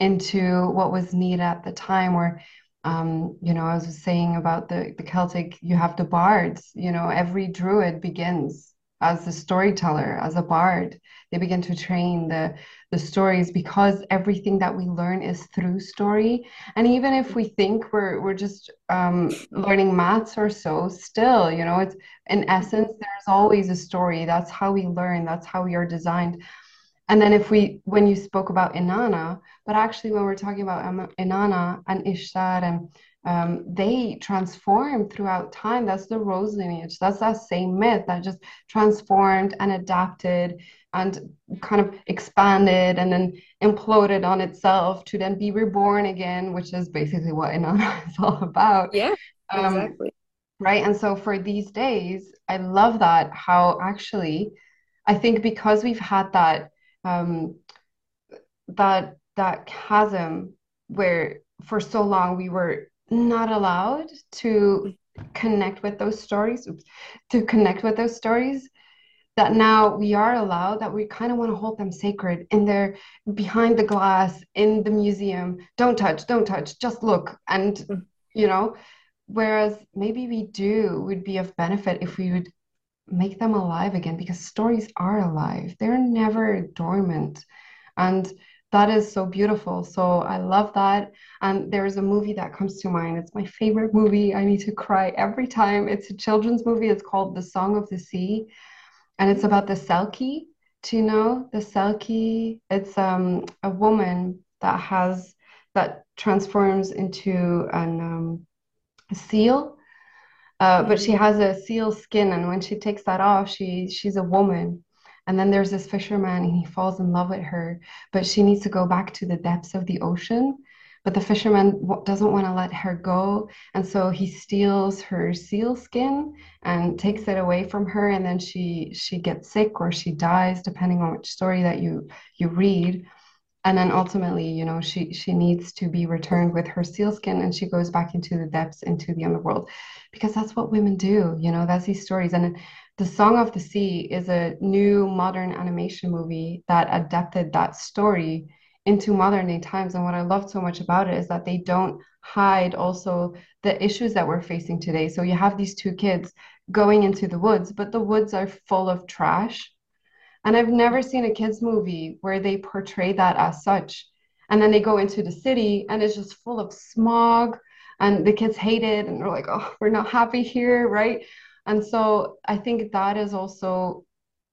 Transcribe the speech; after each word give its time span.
into 0.00 0.68
what 0.70 0.92
was 0.92 1.14
needed 1.14 1.42
at 1.42 1.64
the 1.64 1.72
time 1.72 2.14
where 2.14 2.42
um, 2.84 3.38
you 3.42 3.54
know, 3.54 3.66
I 3.66 3.76
was 3.76 4.02
saying 4.02 4.36
about 4.36 4.68
the, 4.68 4.94
the 4.98 5.04
Celtic, 5.04 5.58
you 5.62 5.76
have 5.76 5.96
the 5.96 6.04
bards, 6.04 6.72
you 6.74 6.92
know, 6.92 7.10
every 7.10 7.48
druid 7.48 8.02
begins 8.02 8.73
as 9.00 9.26
a 9.26 9.32
storyteller, 9.32 10.18
as 10.22 10.36
a 10.36 10.42
bard. 10.42 11.00
They 11.30 11.38
begin 11.38 11.62
to 11.62 11.74
train 11.74 12.28
the 12.28 12.54
the 12.92 12.98
stories 12.98 13.50
because 13.50 14.04
everything 14.10 14.58
that 14.60 14.76
we 14.76 14.84
learn 14.84 15.20
is 15.20 15.48
through 15.54 15.80
story. 15.80 16.46
And 16.76 16.86
even 16.86 17.12
if 17.12 17.34
we 17.34 17.44
think 17.44 17.92
we're 17.92 18.20
we're 18.20 18.34
just 18.34 18.70
um, 18.88 19.30
learning 19.50 19.96
maths 19.96 20.38
or 20.38 20.48
so, 20.48 20.88
still, 20.88 21.50
you 21.50 21.64
know, 21.64 21.80
it's 21.80 21.96
in 22.30 22.48
essence, 22.48 22.92
there's 23.00 23.26
always 23.26 23.68
a 23.68 23.76
story. 23.76 24.24
That's 24.24 24.50
how 24.50 24.72
we 24.72 24.86
learn. 24.86 25.24
That's 25.24 25.46
how 25.46 25.64
we 25.64 25.74
are 25.74 25.86
designed. 25.86 26.42
And 27.08 27.20
then 27.20 27.32
if 27.32 27.50
we, 27.50 27.80
when 27.84 28.06
you 28.06 28.16
spoke 28.16 28.48
about 28.48 28.74
Inanna, 28.74 29.40
but 29.66 29.76
actually 29.76 30.12
when 30.12 30.24
we're 30.24 30.34
talking 30.34 30.62
about 30.62 30.84
Inanna 31.18 31.82
and 31.86 32.06
Ishtar 32.06 32.64
and 32.64 32.88
um, 33.26 33.64
they 33.66 34.18
transform 34.20 35.08
throughout 35.08 35.52
time. 35.52 35.86
That's 35.86 36.06
the 36.06 36.18
rose 36.18 36.56
lineage. 36.56 36.98
That's 36.98 37.20
that 37.20 37.38
same 37.38 37.78
myth 37.78 38.04
that 38.06 38.22
just 38.22 38.38
transformed 38.68 39.54
and 39.60 39.72
adapted 39.72 40.60
and 40.92 41.30
kind 41.60 41.80
of 41.80 41.94
expanded 42.06 42.98
and 42.98 43.10
then 43.10 43.32
imploded 43.62 44.26
on 44.26 44.40
itself 44.40 45.04
to 45.06 45.18
then 45.18 45.38
be 45.38 45.50
reborn 45.50 46.06
again, 46.06 46.52
which 46.52 46.74
is 46.74 46.88
basically 46.88 47.32
what 47.32 47.52
Inanna 47.52 48.06
is 48.08 48.14
all 48.18 48.42
about. 48.42 48.94
Yeah, 48.94 49.14
um, 49.50 49.76
exactly. 49.76 50.14
Right. 50.60 50.84
And 50.84 50.96
so 50.96 51.16
for 51.16 51.38
these 51.38 51.70
days, 51.70 52.32
I 52.48 52.58
love 52.58 52.98
that 53.00 53.32
how 53.32 53.78
actually 53.82 54.52
I 55.06 55.14
think 55.14 55.42
because 55.42 55.82
we've 55.82 55.98
had 55.98 56.32
that 56.32 56.70
um 57.04 57.54
that 58.68 59.16
that 59.36 59.66
chasm 59.66 60.54
where 60.88 61.40
for 61.64 61.80
so 61.80 62.02
long 62.02 62.36
we 62.36 62.48
were 62.48 62.88
not 63.10 63.50
allowed 63.50 64.10
to 64.32 64.94
connect 65.34 65.82
with 65.82 65.98
those 65.98 66.20
stories 66.20 66.68
to 67.30 67.44
connect 67.44 67.82
with 67.82 67.96
those 67.96 68.16
stories 68.16 68.68
that 69.36 69.52
now 69.52 69.96
we 69.96 70.14
are 70.14 70.34
allowed 70.34 70.80
that 70.80 70.92
we 70.92 71.06
kind 71.06 71.32
of 71.32 71.38
want 71.38 71.50
to 71.50 71.56
hold 71.56 71.76
them 71.78 71.90
sacred 71.90 72.46
in 72.50 72.64
there 72.64 72.96
behind 73.34 73.78
the 73.78 73.84
glass 73.84 74.42
in 74.54 74.82
the 74.82 74.90
museum 74.90 75.56
don't 75.76 75.98
touch 75.98 76.26
don't 76.26 76.46
touch 76.46 76.78
just 76.78 77.02
look 77.02 77.38
and 77.48 77.76
mm. 77.76 78.02
you 78.34 78.46
know 78.46 78.74
whereas 79.26 79.76
maybe 79.94 80.26
we 80.26 80.46
do 80.46 81.02
would 81.06 81.24
be 81.24 81.38
of 81.38 81.54
benefit 81.56 82.02
if 82.02 82.18
we 82.18 82.32
would 82.32 82.48
make 83.08 83.38
them 83.38 83.54
alive 83.54 83.94
again 83.94 84.16
because 84.16 84.38
stories 84.38 84.88
are 84.96 85.20
alive 85.28 85.74
they're 85.78 85.98
never 85.98 86.62
dormant 86.74 87.44
and 87.96 88.32
that 88.74 88.90
is 88.90 89.10
so 89.10 89.24
beautiful. 89.24 89.84
So 89.84 90.22
I 90.22 90.38
love 90.38 90.72
that. 90.74 91.12
And 91.42 91.72
there's 91.72 91.96
a 91.96 92.02
movie 92.02 92.32
that 92.32 92.52
comes 92.52 92.80
to 92.80 92.88
mind. 92.88 93.16
It's 93.18 93.32
my 93.32 93.44
favorite 93.44 93.94
movie. 93.94 94.34
I 94.34 94.44
need 94.44 94.62
to 94.62 94.72
cry 94.72 95.10
every 95.10 95.46
time. 95.46 95.88
It's 95.88 96.10
a 96.10 96.16
children's 96.16 96.66
movie. 96.66 96.88
It's 96.88 97.00
called 97.00 97.36
The 97.36 97.42
Song 97.42 97.76
of 97.76 97.88
the 97.88 97.98
Sea. 98.00 98.46
And 99.20 99.30
it's 99.30 99.44
about 99.44 99.68
the 99.68 99.74
Selkie. 99.74 100.46
Do 100.82 100.96
you 100.96 101.02
know 101.04 101.48
the 101.52 101.58
Selkie? 101.58 102.58
It's 102.68 102.98
um, 102.98 103.44
a 103.62 103.70
woman 103.70 104.40
that 104.60 104.80
has 104.80 105.36
that 105.76 106.02
transforms 106.16 106.90
into 106.90 107.68
an 107.72 108.00
um, 108.00 108.46
seal. 109.12 109.76
Uh, 110.60 110.82
but 110.84 111.00
she 111.00 111.12
has 111.12 111.38
a 111.38 111.60
seal 111.62 111.92
skin, 111.92 112.32
and 112.32 112.48
when 112.48 112.60
she 112.60 112.78
takes 112.78 113.02
that 113.04 113.20
off, 113.20 113.48
she 113.50 113.88
she's 113.88 114.16
a 114.16 114.22
woman 114.22 114.84
and 115.26 115.38
then 115.38 115.50
there's 115.50 115.70
this 115.70 115.86
fisherman 115.86 116.44
and 116.44 116.54
he 116.56 116.64
falls 116.64 117.00
in 117.00 117.12
love 117.12 117.30
with 117.30 117.40
her, 117.40 117.80
but 118.12 118.26
she 118.26 118.42
needs 118.42 118.60
to 118.62 118.68
go 118.68 118.86
back 118.86 119.12
to 119.14 119.26
the 119.26 119.36
depths 119.36 119.74
of 119.74 119.86
the 119.86 120.00
ocean. 120.00 120.58
But 121.02 121.12
the 121.12 121.20
fisherman 121.20 121.86
doesn't 122.06 122.32
want 122.32 122.46
to 122.46 122.54
let 122.54 122.72
her 122.72 122.94
go. 122.94 123.50
And 123.74 123.86
so 123.86 124.08
he 124.08 124.26
steals 124.26 125.02
her 125.02 125.34
seal 125.34 125.76
skin 125.76 126.34
and 126.62 126.98
takes 126.98 127.28
it 127.28 127.36
away 127.36 127.64
from 127.64 127.86
her. 127.88 128.08
And 128.08 128.24
then 128.24 128.38
she 128.38 128.92
she 128.94 129.18
gets 129.18 129.50
sick 129.50 129.82
or 129.82 129.92
she 129.92 130.12
dies, 130.12 130.62
depending 130.62 131.02
on 131.02 131.12
which 131.12 131.30
story 131.30 131.62
that 131.62 131.80
you 131.80 132.08
you 132.36 132.48
read 132.48 133.04
and 133.64 133.76
then 133.78 133.90
ultimately 133.90 134.46
you 134.46 134.64
know 134.64 134.80
she 134.80 135.12
she 135.12 135.32
needs 135.32 135.72
to 135.72 135.88
be 135.88 136.06
returned 136.06 136.52
with 136.52 136.66
her 136.66 136.84
seal 136.84 137.12
skin 137.12 137.40
and 137.40 137.54
she 137.54 137.66
goes 137.68 137.90
back 137.90 138.14
into 138.14 138.36
the 138.38 138.46
depths 138.46 138.82
into 138.82 139.14
the 139.14 139.24
underworld 139.24 139.68
because 140.12 140.34
that's 140.34 140.54
what 140.54 140.70
women 140.70 140.96
do 140.96 141.36
you 141.40 141.50
know 141.50 141.66
that's 141.66 141.86
these 141.86 142.04
stories 142.04 142.32
and 142.32 142.56
the 142.96 143.04
Song 143.04 143.36
of 143.36 143.50
the 143.50 143.58
Sea 143.58 144.02
is 144.02 144.28
a 144.28 144.56
new 144.60 145.08
modern 145.08 145.50
animation 145.50 146.12
movie 146.12 146.62
that 146.68 146.86
adapted 146.92 147.52
that 147.52 147.74
story 147.74 148.46
into 148.86 149.12
modern 149.12 149.48
day 149.48 149.58
times. 149.58 149.96
And 149.96 150.04
what 150.04 150.14
I 150.14 150.22
loved 150.22 150.48
so 150.50 150.60
much 150.60 150.80
about 150.80 151.08
it 151.08 151.14
is 151.14 151.26
that 151.26 151.44
they 151.44 151.58
don't 151.58 152.00
hide 152.20 152.76
also 152.76 153.34
the 153.64 153.82
issues 153.82 154.14
that 154.14 154.28
we're 154.28 154.40
facing 154.40 154.80
today. 154.80 155.08
So 155.08 155.22
you 155.22 155.34
have 155.34 155.56
these 155.58 155.74
two 155.74 155.92
kids 155.94 156.32
going 156.70 157.02
into 157.02 157.26
the 157.26 157.38
woods, 157.38 157.72
but 157.72 157.90
the 157.90 158.00
woods 158.00 158.32
are 158.32 158.46
full 158.46 158.88
of 158.88 159.08
trash. 159.08 159.72
And 160.44 160.56
I've 160.56 160.68
never 160.68 161.02
seen 161.02 161.24
a 161.24 161.30
kids 161.30 161.62
movie 161.62 162.18
where 162.20 162.40
they 162.40 162.58
portray 162.58 163.12
that 163.14 163.36
as 163.36 163.62
such. 163.62 164.06
And 164.50 164.60
then 164.60 164.70
they 164.70 164.80
go 164.80 164.98
into 164.98 165.22
the 165.22 165.32
city 165.32 165.86
and 165.88 166.02
it's 166.02 166.14
just 166.14 166.36
full 166.44 166.60
of 166.60 166.72
smog 166.72 167.58
and 168.00 168.26
the 168.26 168.32
kids 168.32 168.56
hate 168.56 168.82
it 168.82 169.06
and 169.06 169.20
they're 169.20 169.28
like, 169.28 169.46
oh, 169.48 169.74
we're 169.80 169.88
not 169.88 170.08
happy 170.08 170.42
here, 170.42 170.88
right? 170.88 171.24
And 171.66 171.84
so 171.84 172.36
I 172.46 172.58
think 172.58 172.92
that 172.92 173.16
is 173.16 173.32
also 173.32 174.04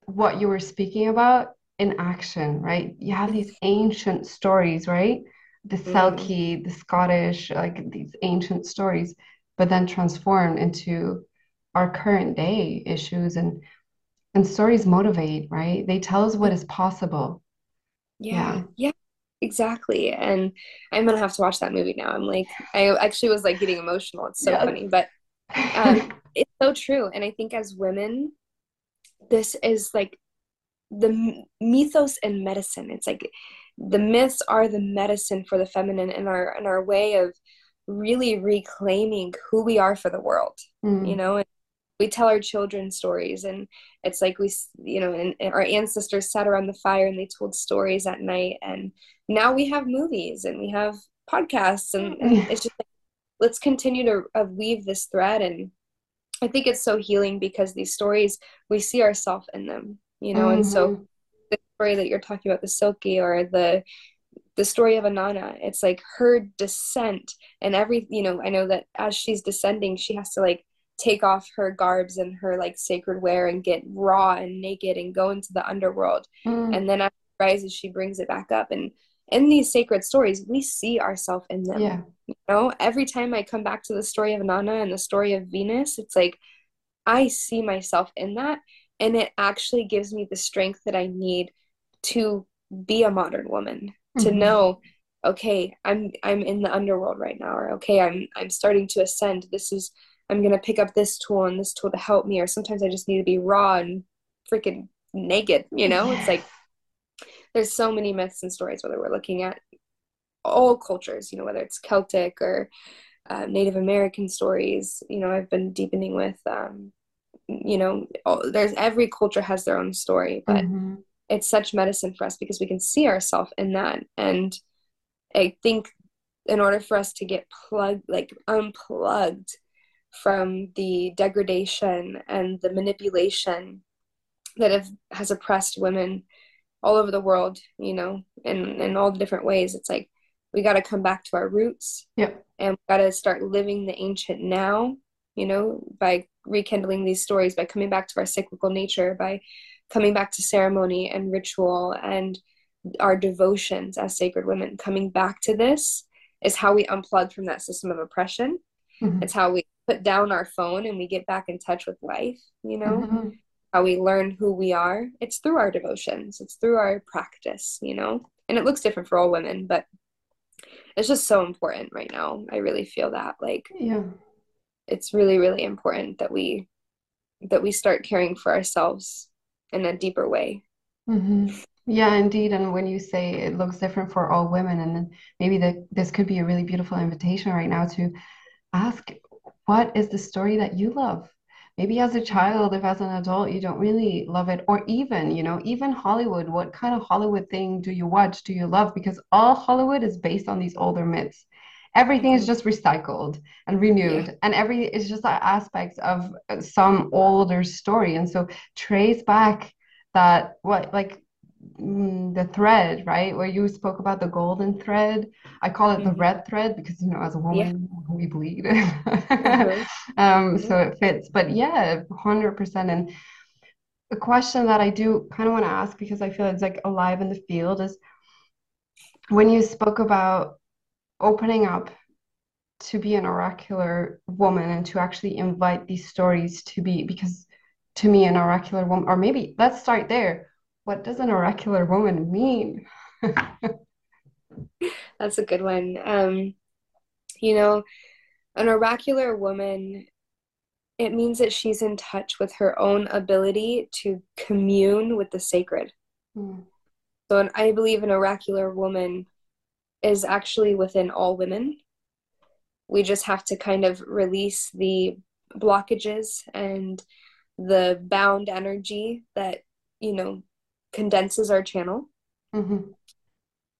what 0.05 0.39
you 0.39 0.47
were 0.47 0.59
speaking 0.59 1.09
about 1.09 1.49
in 1.77 1.99
action, 1.99 2.61
right? 2.61 2.95
You 2.99 3.13
have 3.15 3.33
these 3.33 3.53
ancient 3.61 4.27
stories, 4.27 4.87
right? 4.87 5.21
The 5.65 5.77
mm. 5.77 5.91
Selkie, 5.91 6.63
the 6.63 6.69
Scottish, 6.69 7.51
like 7.51 7.91
these 7.91 8.13
ancient 8.21 8.65
stories, 8.65 9.15
but 9.57 9.67
then 9.67 9.87
transformed 9.87 10.59
into 10.59 11.25
our 11.75 11.91
current 11.91 12.37
day 12.37 12.83
issues 12.85 13.35
and 13.35 13.61
and 14.33 14.45
stories 14.45 14.85
motivate, 14.85 15.47
right? 15.51 15.85
They 15.85 15.99
tell 15.99 16.25
us 16.25 16.35
what 16.35 16.53
is 16.53 16.63
possible. 16.65 17.41
Yeah. 18.19 18.55
Yeah. 18.55 18.63
yeah 18.77 18.91
exactly. 19.41 20.11
And 20.11 20.51
I'm 20.91 21.05
gonna 21.05 21.17
have 21.17 21.33
to 21.33 21.41
watch 21.41 21.59
that 21.59 21.73
movie 21.73 21.95
now. 21.97 22.11
I'm 22.11 22.23
like, 22.23 22.47
I 22.73 22.95
actually 22.95 23.29
was 23.29 23.43
like 23.43 23.59
getting 23.59 23.77
emotional. 23.77 24.27
It's 24.27 24.43
so 24.43 24.51
yes. 24.51 24.63
funny, 24.63 24.87
but 24.87 25.07
um, 25.75 26.11
it's 26.35 26.51
so 26.61 26.73
true 26.73 27.09
and 27.13 27.23
i 27.23 27.31
think 27.31 27.53
as 27.53 27.75
women 27.75 28.31
this 29.29 29.55
is 29.63 29.91
like 29.93 30.17
the 30.89 31.43
mythos 31.59 32.17
and 32.23 32.43
medicine 32.43 32.89
it's 32.91 33.07
like 33.07 33.29
the 33.77 33.99
myths 33.99 34.41
are 34.47 34.67
the 34.67 34.79
medicine 34.79 35.43
for 35.47 35.57
the 35.57 35.65
feminine 35.65 36.09
and 36.09 36.27
our 36.27 36.55
and 36.57 36.67
our 36.67 36.83
way 36.83 37.15
of 37.15 37.33
really 37.87 38.39
reclaiming 38.39 39.33
who 39.49 39.63
we 39.63 39.77
are 39.77 39.95
for 39.95 40.09
the 40.09 40.19
world 40.19 40.57
mm. 40.85 41.07
you 41.07 41.15
know 41.15 41.37
and 41.37 41.45
we 42.01 42.07
tell 42.07 42.27
our 42.27 42.39
children 42.39 42.89
stories 42.89 43.43
and 43.43 43.67
it's 44.03 44.23
like 44.23 44.39
we 44.39 44.51
you 44.83 44.99
know 44.99 45.13
and, 45.13 45.35
and, 45.39 45.53
our 45.53 45.61
ancestors 45.61 46.31
sat 46.31 46.47
around 46.47 46.65
the 46.65 46.81
fire 46.81 47.05
and 47.05 47.19
they 47.19 47.27
told 47.37 47.53
stories 47.53 48.07
at 48.07 48.21
night 48.21 48.57
and 48.63 48.91
now 49.29 49.53
we 49.53 49.69
have 49.69 49.85
movies 49.85 50.43
and 50.43 50.59
we 50.59 50.67
have 50.71 50.95
podcasts 51.31 51.93
and, 51.93 52.15
and 52.19 52.37
it's 52.49 52.63
just 52.63 52.73
like 52.79 52.87
let's 53.39 53.59
continue 53.59 54.03
to 54.03 54.23
uh, 54.33 54.45
weave 54.49 54.83
this 54.83 55.05
thread 55.05 55.43
and 55.43 55.69
i 56.41 56.47
think 56.47 56.65
it's 56.65 56.81
so 56.81 56.97
healing 56.97 57.37
because 57.37 57.75
these 57.75 57.93
stories 57.93 58.39
we 58.67 58.79
see 58.79 59.03
ourselves 59.03 59.45
in 59.53 59.67
them 59.67 59.99
you 60.21 60.33
know 60.33 60.45
mm-hmm. 60.45 60.55
and 60.55 60.65
so 60.65 60.87
mm-hmm. 60.87 61.03
the 61.51 61.59
story 61.75 61.93
that 61.93 62.07
you're 62.07 62.19
talking 62.19 62.51
about 62.51 62.61
the 62.61 62.67
Selkie 62.67 63.21
or 63.21 63.43
the 63.43 63.83
the 64.57 64.65
story 64.65 64.97
of 64.97 65.03
Inanna. 65.03 65.55
it's 65.61 65.83
like 65.83 66.01
her 66.17 66.47
descent 66.57 67.35
and 67.61 67.75
every 67.75 68.07
you 68.09 68.23
know 68.23 68.41
i 68.41 68.49
know 68.49 68.67
that 68.67 68.85
as 68.97 69.15
she's 69.15 69.43
descending 69.43 69.97
she 69.97 70.15
has 70.15 70.31
to 70.31 70.41
like 70.41 70.65
take 71.01 71.23
off 71.23 71.49
her 71.55 71.71
garbs 71.71 72.17
and 72.17 72.35
her 72.35 72.57
like 72.57 72.77
sacred 72.77 73.21
wear 73.21 73.47
and 73.47 73.63
get 73.63 73.81
raw 73.87 74.33
and 74.33 74.61
naked 74.61 74.97
and 74.97 75.15
go 75.15 75.29
into 75.31 75.51
the 75.53 75.67
underworld 75.67 76.27
mm. 76.45 76.75
and 76.75 76.87
then 76.87 77.01
as 77.01 77.09
she 77.09 77.43
rises 77.43 77.73
she 77.73 77.89
brings 77.89 78.19
it 78.19 78.27
back 78.27 78.51
up 78.51 78.71
and 78.71 78.91
in 79.31 79.47
these 79.47 79.71
sacred 79.71 80.03
stories, 80.03 80.45
we 80.47 80.61
see 80.61 80.99
ourselves 80.99 81.45
in 81.49 81.63
them. 81.63 81.81
Yeah. 81.81 82.01
You 82.27 82.35
know, 82.49 82.73
every 82.79 83.05
time 83.05 83.33
I 83.33 83.43
come 83.43 83.63
back 83.63 83.81
to 83.83 83.93
the 83.93 84.03
story 84.03 84.33
of 84.33 84.41
Inanna 84.41 84.83
and 84.83 84.91
the 84.91 84.97
story 84.97 85.33
of 85.33 85.47
Venus, 85.47 85.97
it's 85.97 86.15
like 86.15 86.37
I 87.05 87.29
see 87.29 87.61
myself 87.61 88.11
in 88.15 88.35
that. 88.35 88.59
And 88.99 89.15
it 89.15 89.31
actually 89.37 89.85
gives 89.85 90.13
me 90.13 90.27
the 90.29 90.35
strength 90.35 90.81
that 90.85 90.95
I 90.95 91.07
need 91.07 91.51
to 92.03 92.45
be 92.85 93.03
a 93.03 93.09
modern 93.09 93.49
woman, 93.49 93.93
mm-hmm. 94.17 94.27
to 94.27 94.35
know, 94.35 94.81
okay, 95.25 95.75
I'm 95.83 96.11
I'm 96.23 96.41
in 96.41 96.61
the 96.61 96.73
underworld 96.73 97.17
right 97.17 97.39
now, 97.39 97.55
or 97.55 97.71
okay, 97.73 98.01
I'm 98.01 98.27
I'm 98.35 98.49
starting 98.49 98.87
to 98.89 99.01
ascend. 99.01 99.47
This 99.51 99.71
is 99.71 99.91
I'm 100.31 100.41
gonna 100.41 100.57
pick 100.57 100.79
up 100.79 100.93
this 100.93 101.19
tool 101.19 101.45
and 101.45 101.59
this 101.59 101.73
tool 101.73 101.91
to 101.91 101.97
help 101.97 102.25
me, 102.25 102.39
or 102.39 102.47
sometimes 102.47 102.81
I 102.81 102.89
just 102.89 103.07
need 103.07 103.19
to 103.19 103.23
be 103.23 103.37
raw 103.37 103.75
and 103.75 104.03
freaking 104.51 104.87
naked, 105.13 105.65
you 105.71 105.89
know? 105.89 106.11
It's 106.11 106.27
like 106.27 106.43
there's 107.53 107.73
so 107.73 107.91
many 107.91 108.13
myths 108.13 108.43
and 108.43 108.51
stories 108.51 108.83
whether 108.83 108.99
we're 108.99 109.11
looking 109.11 109.43
at 109.43 109.59
all 110.43 110.77
cultures 110.77 111.31
you 111.31 111.37
know 111.37 111.45
whether 111.45 111.59
it's 111.59 111.79
celtic 111.79 112.41
or 112.41 112.69
uh, 113.29 113.45
native 113.45 113.75
american 113.75 114.27
stories 114.27 115.03
you 115.09 115.19
know 115.19 115.31
i've 115.31 115.49
been 115.49 115.71
deepening 115.71 116.15
with 116.15 116.39
um, 116.49 116.91
you 117.47 117.77
know 117.77 118.07
all, 118.25 118.41
there's 118.51 118.73
every 118.73 119.07
culture 119.07 119.41
has 119.41 119.65
their 119.65 119.77
own 119.77 119.93
story 119.93 120.43
but 120.47 120.65
mm-hmm. 120.65 120.95
it's 121.29 121.47
such 121.47 121.73
medicine 121.73 122.13
for 122.13 122.25
us 122.25 122.37
because 122.37 122.59
we 122.59 122.67
can 122.67 122.79
see 122.79 123.07
ourselves 123.07 123.51
in 123.57 123.73
that 123.73 124.03
and 124.17 124.59
i 125.35 125.55
think 125.61 125.89
in 126.47 126.59
order 126.59 126.79
for 126.79 126.97
us 126.97 127.13
to 127.13 127.25
get 127.25 127.45
plugged 127.69 128.03
like 128.07 128.35
unplugged 128.47 129.57
from 130.11 130.71
the 130.75 131.13
degradation 131.15 132.21
and 132.27 132.59
the 132.61 132.73
manipulation 132.73 133.81
that 134.57 134.71
have 134.71 134.89
has 135.11 135.31
oppressed 135.31 135.77
women 135.79 136.23
all 136.83 136.97
over 136.97 137.11
the 137.11 137.21
world 137.21 137.57
you 137.77 137.93
know 137.93 138.21
in 138.43 138.81
in 138.81 138.97
all 138.97 139.11
the 139.11 139.19
different 139.19 139.45
ways. 139.45 139.75
It's 139.75 139.89
like 139.89 140.09
we 140.53 140.61
got 140.61 140.73
to 140.73 140.81
come 140.81 141.01
back 141.01 141.23
to 141.25 141.37
our 141.37 141.47
roots. 141.47 142.07
Yep 142.17 142.43
and 142.61 142.71
we 142.73 142.93
got 142.93 142.97
to 142.97 143.11
start 143.11 143.41
living 143.41 143.85
the 143.85 143.99
ancient 143.99 144.39
now 144.41 144.95
you 145.35 145.45
know 145.45 145.83
by 145.99 146.25
rekindling 146.45 147.03
these 147.03 147.23
stories 147.23 147.55
by 147.55 147.65
coming 147.65 147.89
back 147.89 148.07
to 148.07 148.19
our 148.19 148.25
cyclical 148.25 148.69
nature 148.69 149.15
by 149.17 149.41
coming 149.89 150.13
back 150.13 150.31
to 150.31 150.41
ceremony 150.41 151.09
and 151.09 151.31
ritual 151.31 151.93
and 152.01 152.39
our 152.99 153.15
devotions 153.17 153.97
as 153.97 154.17
sacred 154.17 154.45
women. 154.45 154.77
Coming 154.77 155.09
back 155.09 155.41
to 155.41 155.55
this 155.55 156.05
is 156.43 156.55
how 156.55 156.73
we 156.73 156.85
unplug 156.85 157.33
from 157.33 157.45
that 157.45 157.61
system 157.61 157.91
of 157.91 157.99
oppression. 157.99 158.59
Mm-hmm. 159.01 159.23
it's 159.23 159.33
how 159.33 159.51
we 159.51 159.65
put 159.91 160.03
down 160.03 160.31
our 160.31 160.45
phone 160.45 160.85
and 160.85 160.97
we 160.97 161.07
get 161.07 161.25
back 161.25 161.45
in 161.47 161.59
touch 161.59 161.85
with 161.85 161.97
life 162.01 162.39
you 162.63 162.77
know? 162.77 162.85
Mm-hmm. 162.85 163.29
how 163.73 163.83
we 163.83 163.97
learn 163.97 164.31
who 164.31 164.53
we 164.53 164.73
are. 164.73 165.07
It's 165.19 165.39
through 165.39 165.57
our 165.57 165.71
devotions. 165.71 166.41
It's 166.41 166.55
through 166.55 166.75
our 166.75 167.03
practice 167.07 167.79
you 167.81 167.95
know? 167.95 168.25
And 168.47 168.57
it 168.57 168.65
looks 168.65 168.81
different 168.81 169.09
for 169.09 169.17
all 169.17 169.31
women 169.31 169.67
but 169.67 169.85
it's 170.95 171.07
just 171.07 171.27
so 171.27 171.45
important 171.45 171.89
right 171.93 172.11
now. 172.11 172.43
I 172.51 172.57
really 172.57 172.85
feel 172.85 173.11
that 173.11 173.35
like 173.41 173.69
yeah. 173.79 174.03
it's 174.87 175.13
really 175.13 175.37
really 175.37 175.63
important 175.63 176.19
that 176.19 176.31
we 176.31 176.67
that 177.49 177.63
we 177.63 177.71
start 177.71 178.03
caring 178.03 178.35
for 178.35 178.53
ourselves 178.53 179.27
in 179.71 179.85
a 179.85 179.97
deeper 179.97 180.27
way. 180.27 180.63
Mm-hmm. 181.09 181.47
yeah 181.87 182.13
indeed. 182.15 182.51
And 182.53 182.73
when 182.73 182.85
you 182.85 182.99
say 182.99 183.33
it 183.33 183.57
looks 183.57 183.77
different 183.77 184.11
for 184.11 184.31
all 184.31 184.51
women 184.51 184.79
and 184.79 185.13
maybe 185.39 185.57
that 185.59 185.75
this 185.91 186.11
could 186.11 186.27
be 186.27 186.39
a 186.39 186.45
really 186.45 186.63
beautiful 186.63 186.99
invitation 186.99 187.51
right 187.51 187.69
now 187.69 187.87
to 187.87 188.11
ask 188.73 189.11
what 189.65 189.95
is 189.95 190.09
the 190.09 190.17
story 190.17 190.57
that 190.57 190.77
you 190.77 190.91
love? 190.93 191.29
Maybe 191.77 191.99
as 191.99 192.15
a 192.15 192.21
child 192.21 192.73
if 192.73 192.83
as 192.83 193.01
an 193.01 193.09
adult 193.09 193.51
you 193.51 193.61
don't 193.61 193.79
really 193.79 194.25
love 194.27 194.49
it 194.49 194.63
or 194.67 194.83
even 194.87 195.31
you 195.31 195.41
know 195.41 195.59
even 195.63 195.91
hollywood 195.91 196.47
what 196.49 196.73
kind 196.73 196.93
of 196.93 197.01
hollywood 197.01 197.49
thing 197.49 197.81
do 197.81 197.91
you 197.91 198.05
watch 198.05 198.43
do 198.43 198.53
you 198.53 198.67
love? 198.67 198.93
Because 198.93 199.21
all 199.31 199.55
hollywood 199.55 200.03
is 200.03 200.17
based 200.17 200.47
on 200.47 200.59
these 200.59 200.75
older 200.77 201.05
myths. 201.05 201.45
Everything 201.95 202.33
is 202.33 202.45
just 202.45 202.65
recycled 202.65 203.41
and 203.67 203.81
renewed 203.81 204.27
yeah. 204.27 204.33
and 204.43 204.53
every 204.53 204.85
it's 204.85 205.09
just 205.09 205.25
aspects 205.25 205.97
of 205.99 206.31
uh, 206.49 206.61
some 206.61 207.09
older 207.13 207.63
story. 207.63 208.15
And 208.15 208.29
so 208.29 208.47
trace 208.75 209.23
back 209.23 209.73
that 210.13 210.53
what 210.61 210.93
like 210.93 211.21
the 211.77 212.49
thread 212.53 213.03
right? 213.05 213.35
Where 213.35 213.47
you 213.47 213.67
spoke 213.67 213.99
about 213.99 214.19
the 214.19 214.27
golden 214.27 214.79
thread. 214.79 215.29
I 215.61 215.69
call 215.69 215.91
it 215.91 215.99
mm-hmm. 215.99 216.09
the 216.09 216.15
red 216.15 216.45
thread 216.47 216.75
because 216.75 217.01
you 217.01 217.09
know 217.09 217.21
as 217.21 217.35
a 217.35 217.39
woman 217.39 217.89
yeah. 217.91 218.15
we 218.15 218.27
bleed. 218.27 218.65
Mm-hmm. 218.65 219.83
um 220.17 220.57
so 220.57 220.77
it 220.77 220.97
fits. 220.99 221.29
But 221.29 221.51
yeah 221.51 222.01
100% 222.09 222.75
and 222.89 223.11
a 224.11 224.15
question 224.15 224.65
that 224.65 224.81
i 224.81 224.89
do 224.89 225.27
kind 225.31 225.47
of 225.47 225.53
want 225.53 225.63
to 225.63 225.71
ask 225.71 225.97
because 225.97 226.21
i 226.21 226.29
feel 226.29 226.45
it's 226.45 226.61
like 226.61 226.81
alive 226.83 227.21
in 227.21 227.29
the 227.29 227.41
field 227.47 227.79
is 227.79 227.97
when 229.29 229.49
you 229.49 229.61
spoke 229.61 229.99
about 229.99 230.55
opening 231.19 231.65
up 231.65 231.89
to 232.79 232.99
be 232.99 233.15
an 233.15 233.25
oracular 233.25 234.19
woman 234.27 234.69
and 234.69 234.85
to 234.85 234.99
actually 234.99 235.37
invite 235.37 235.87
these 235.87 236.09
stories 236.09 236.63
to 236.63 236.81
be 236.81 237.03
because 237.03 237.45
to 237.95 238.09
me 238.09 238.25
an 238.25 238.35
oracular 238.35 238.85
woman 238.85 239.07
or 239.07 239.15
maybe 239.15 239.55
let's 239.57 239.79
start 239.79 240.09
there 240.09 240.50
what 240.83 241.03
does 241.03 241.19
an 241.19 241.29
oracular 241.29 241.85
woman 241.85 242.31
mean 242.31 242.85
that's 245.19 245.37
a 245.37 245.45
good 245.45 245.61
one 245.61 245.97
um 246.03 246.53
you 247.39 247.55
know 247.55 247.83
an 248.55 248.67
oracular 248.67 249.35
woman 249.35 250.05
it 250.97 251.13
means 251.13 251.39
that 251.39 251.53
she's 251.53 251.81
in 251.81 251.97
touch 251.97 252.39
with 252.39 252.53
her 252.53 252.77
own 252.79 253.07
ability 253.07 253.89
to 253.91 254.21
commune 254.37 255.17
with 255.17 255.31
the 255.31 255.39
sacred 255.39 255.91
mm. 256.37 256.63
so 257.29 257.49
i 257.55 257.71
believe 257.71 258.03
an 258.03 258.11
oracular 258.11 258.73
woman 258.73 259.25
is 260.01 260.23
actually 260.23 260.75
within 260.75 261.09
all 261.09 261.37
women. 261.37 261.77
We 262.87 263.03
just 263.03 263.25
have 263.25 263.43
to 263.45 263.55
kind 263.55 263.85
of 263.85 264.01
release 264.05 264.71
the 264.73 265.17
blockages 265.55 266.41
and 266.53 267.01
the 267.57 267.99
bound 268.01 268.49
energy 268.49 269.23
that, 269.35 269.59
you 269.99 270.13
know, 270.13 270.41
condenses 270.93 271.49
our 271.49 271.63
channel. 271.63 272.09
Mm-hmm. 272.55 272.91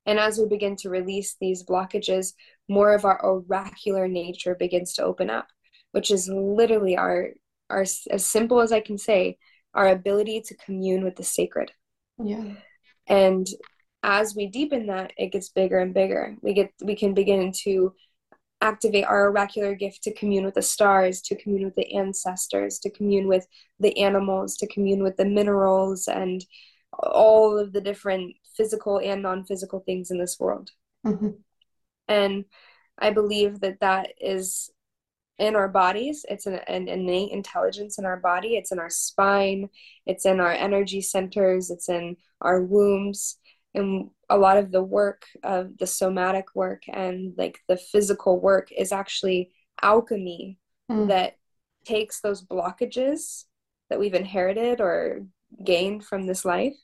And 0.06 0.20
as 0.20 0.40
we 0.40 0.48
begin 0.48 0.76
to 0.78 0.90
release 0.90 1.36
these 1.40 1.64
blockages, 1.64 2.34
more 2.68 2.94
of 2.94 3.06
our 3.06 3.24
oracular 3.24 4.08
nature 4.08 4.56
begins 4.56 4.94
to 4.94 5.04
open 5.04 5.30
up, 5.30 5.48
which 5.92 6.10
is 6.10 6.28
literally 6.28 6.98
our, 6.98 7.30
our 7.70 7.82
as 7.82 8.26
simple 8.26 8.62
as 8.62 8.72
I 8.72 8.80
can 8.80 8.98
say, 8.98 9.38
our 9.74 9.88
ability 9.88 10.42
to 10.42 10.58
commune 10.58 11.04
with 11.04 11.16
the 11.16 11.24
sacred. 11.24 11.72
Yeah. 12.18 12.56
And 13.08 13.48
as 14.04 14.36
we 14.36 14.48
deepen 14.48 14.88
that 14.88 15.14
it 15.18 15.32
gets 15.32 15.50
bigger 15.50 15.80
and 15.80 15.94
bigger 15.94 16.36
we 16.42 16.54
get 16.54 16.72
we 16.84 16.96
can 16.96 17.14
begin 17.14 17.52
to 17.52 17.94
activate 18.62 19.06
our 19.06 19.30
oracular 19.30 19.74
gift 19.74 20.04
to 20.04 20.14
commune 20.14 20.46
with 20.46 20.54
the 20.54 20.62
stars 20.62 21.22
to 21.22 21.36
commune 21.36 21.66
with 21.66 21.76
the 21.76 21.94
ancestors 21.96 22.80
to 22.80 22.90
commune 22.90 23.28
with 23.28 23.48
the 23.80 23.98
animals 23.98 24.56
to 24.58 24.68
commune 24.68 25.04
with 25.04 25.18
the 25.18 25.26
minerals 25.26 26.08
and 26.08 26.46
all 26.94 27.58
of 27.58 27.74
the 27.74 27.82
different 27.82 28.36
physical 28.56 29.00
and 29.00 29.22
non-physical 29.22 29.82
things 29.82 30.12
in 30.12 30.20
this 30.20 30.38
world. 30.40 30.72
Mm-hmm. 31.04 31.30
and 32.08 32.46
i 33.00 33.10
believe 33.10 33.62
that 33.62 33.80
that 33.80 34.10
is 34.22 34.70
in 35.42 35.56
our 35.56 35.68
bodies. 35.68 36.24
It's 36.30 36.46
an, 36.46 36.60
an, 36.68 36.88
innate 36.88 37.32
intelligence 37.32 37.98
in 37.98 38.06
our 38.06 38.18
body. 38.18 38.50
It's 38.50 38.72
in 38.72 38.78
our 38.78 38.92
spine. 38.92 39.70
It's 40.06 40.28
in 40.28 40.40
our 40.40 40.52
energy 40.52 41.02
centers. 41.02 41.72
It's 41.72 41.90
in 41.90 42.18
our 42.42 42.62
wombs. 42.62 43.38
And 43.74 44.12
a 44.30 44.38
lot 44.38 44.58
of 44.58 44.72
the 44.72 44.84
work 44.84 45.26
of 45.44 45.80
the 45.80 45.88
somatic 45.88 46.46
work 46.54 46.84
and 46.88 47.34
like 47.38 47.60
the 47.68 47.78
physical 47.78 48.40
work 48.40 48.72
is 48.72 48.92
actually 48.92 49.50
alchemy 49.82 50.60
mm. 50.92 51.08
that 51.08 51.38
takes 51.86 52.22
those 52.22 52.46
blockages 52.46 53.46
that 53.90 54.00
we've 54.00 54.14
inherited 54.14 54.80
or 54.80 55.26
gained 55.64 56.06
from 56.06 56.26
this 56.26 56.46
life 56.46 56.76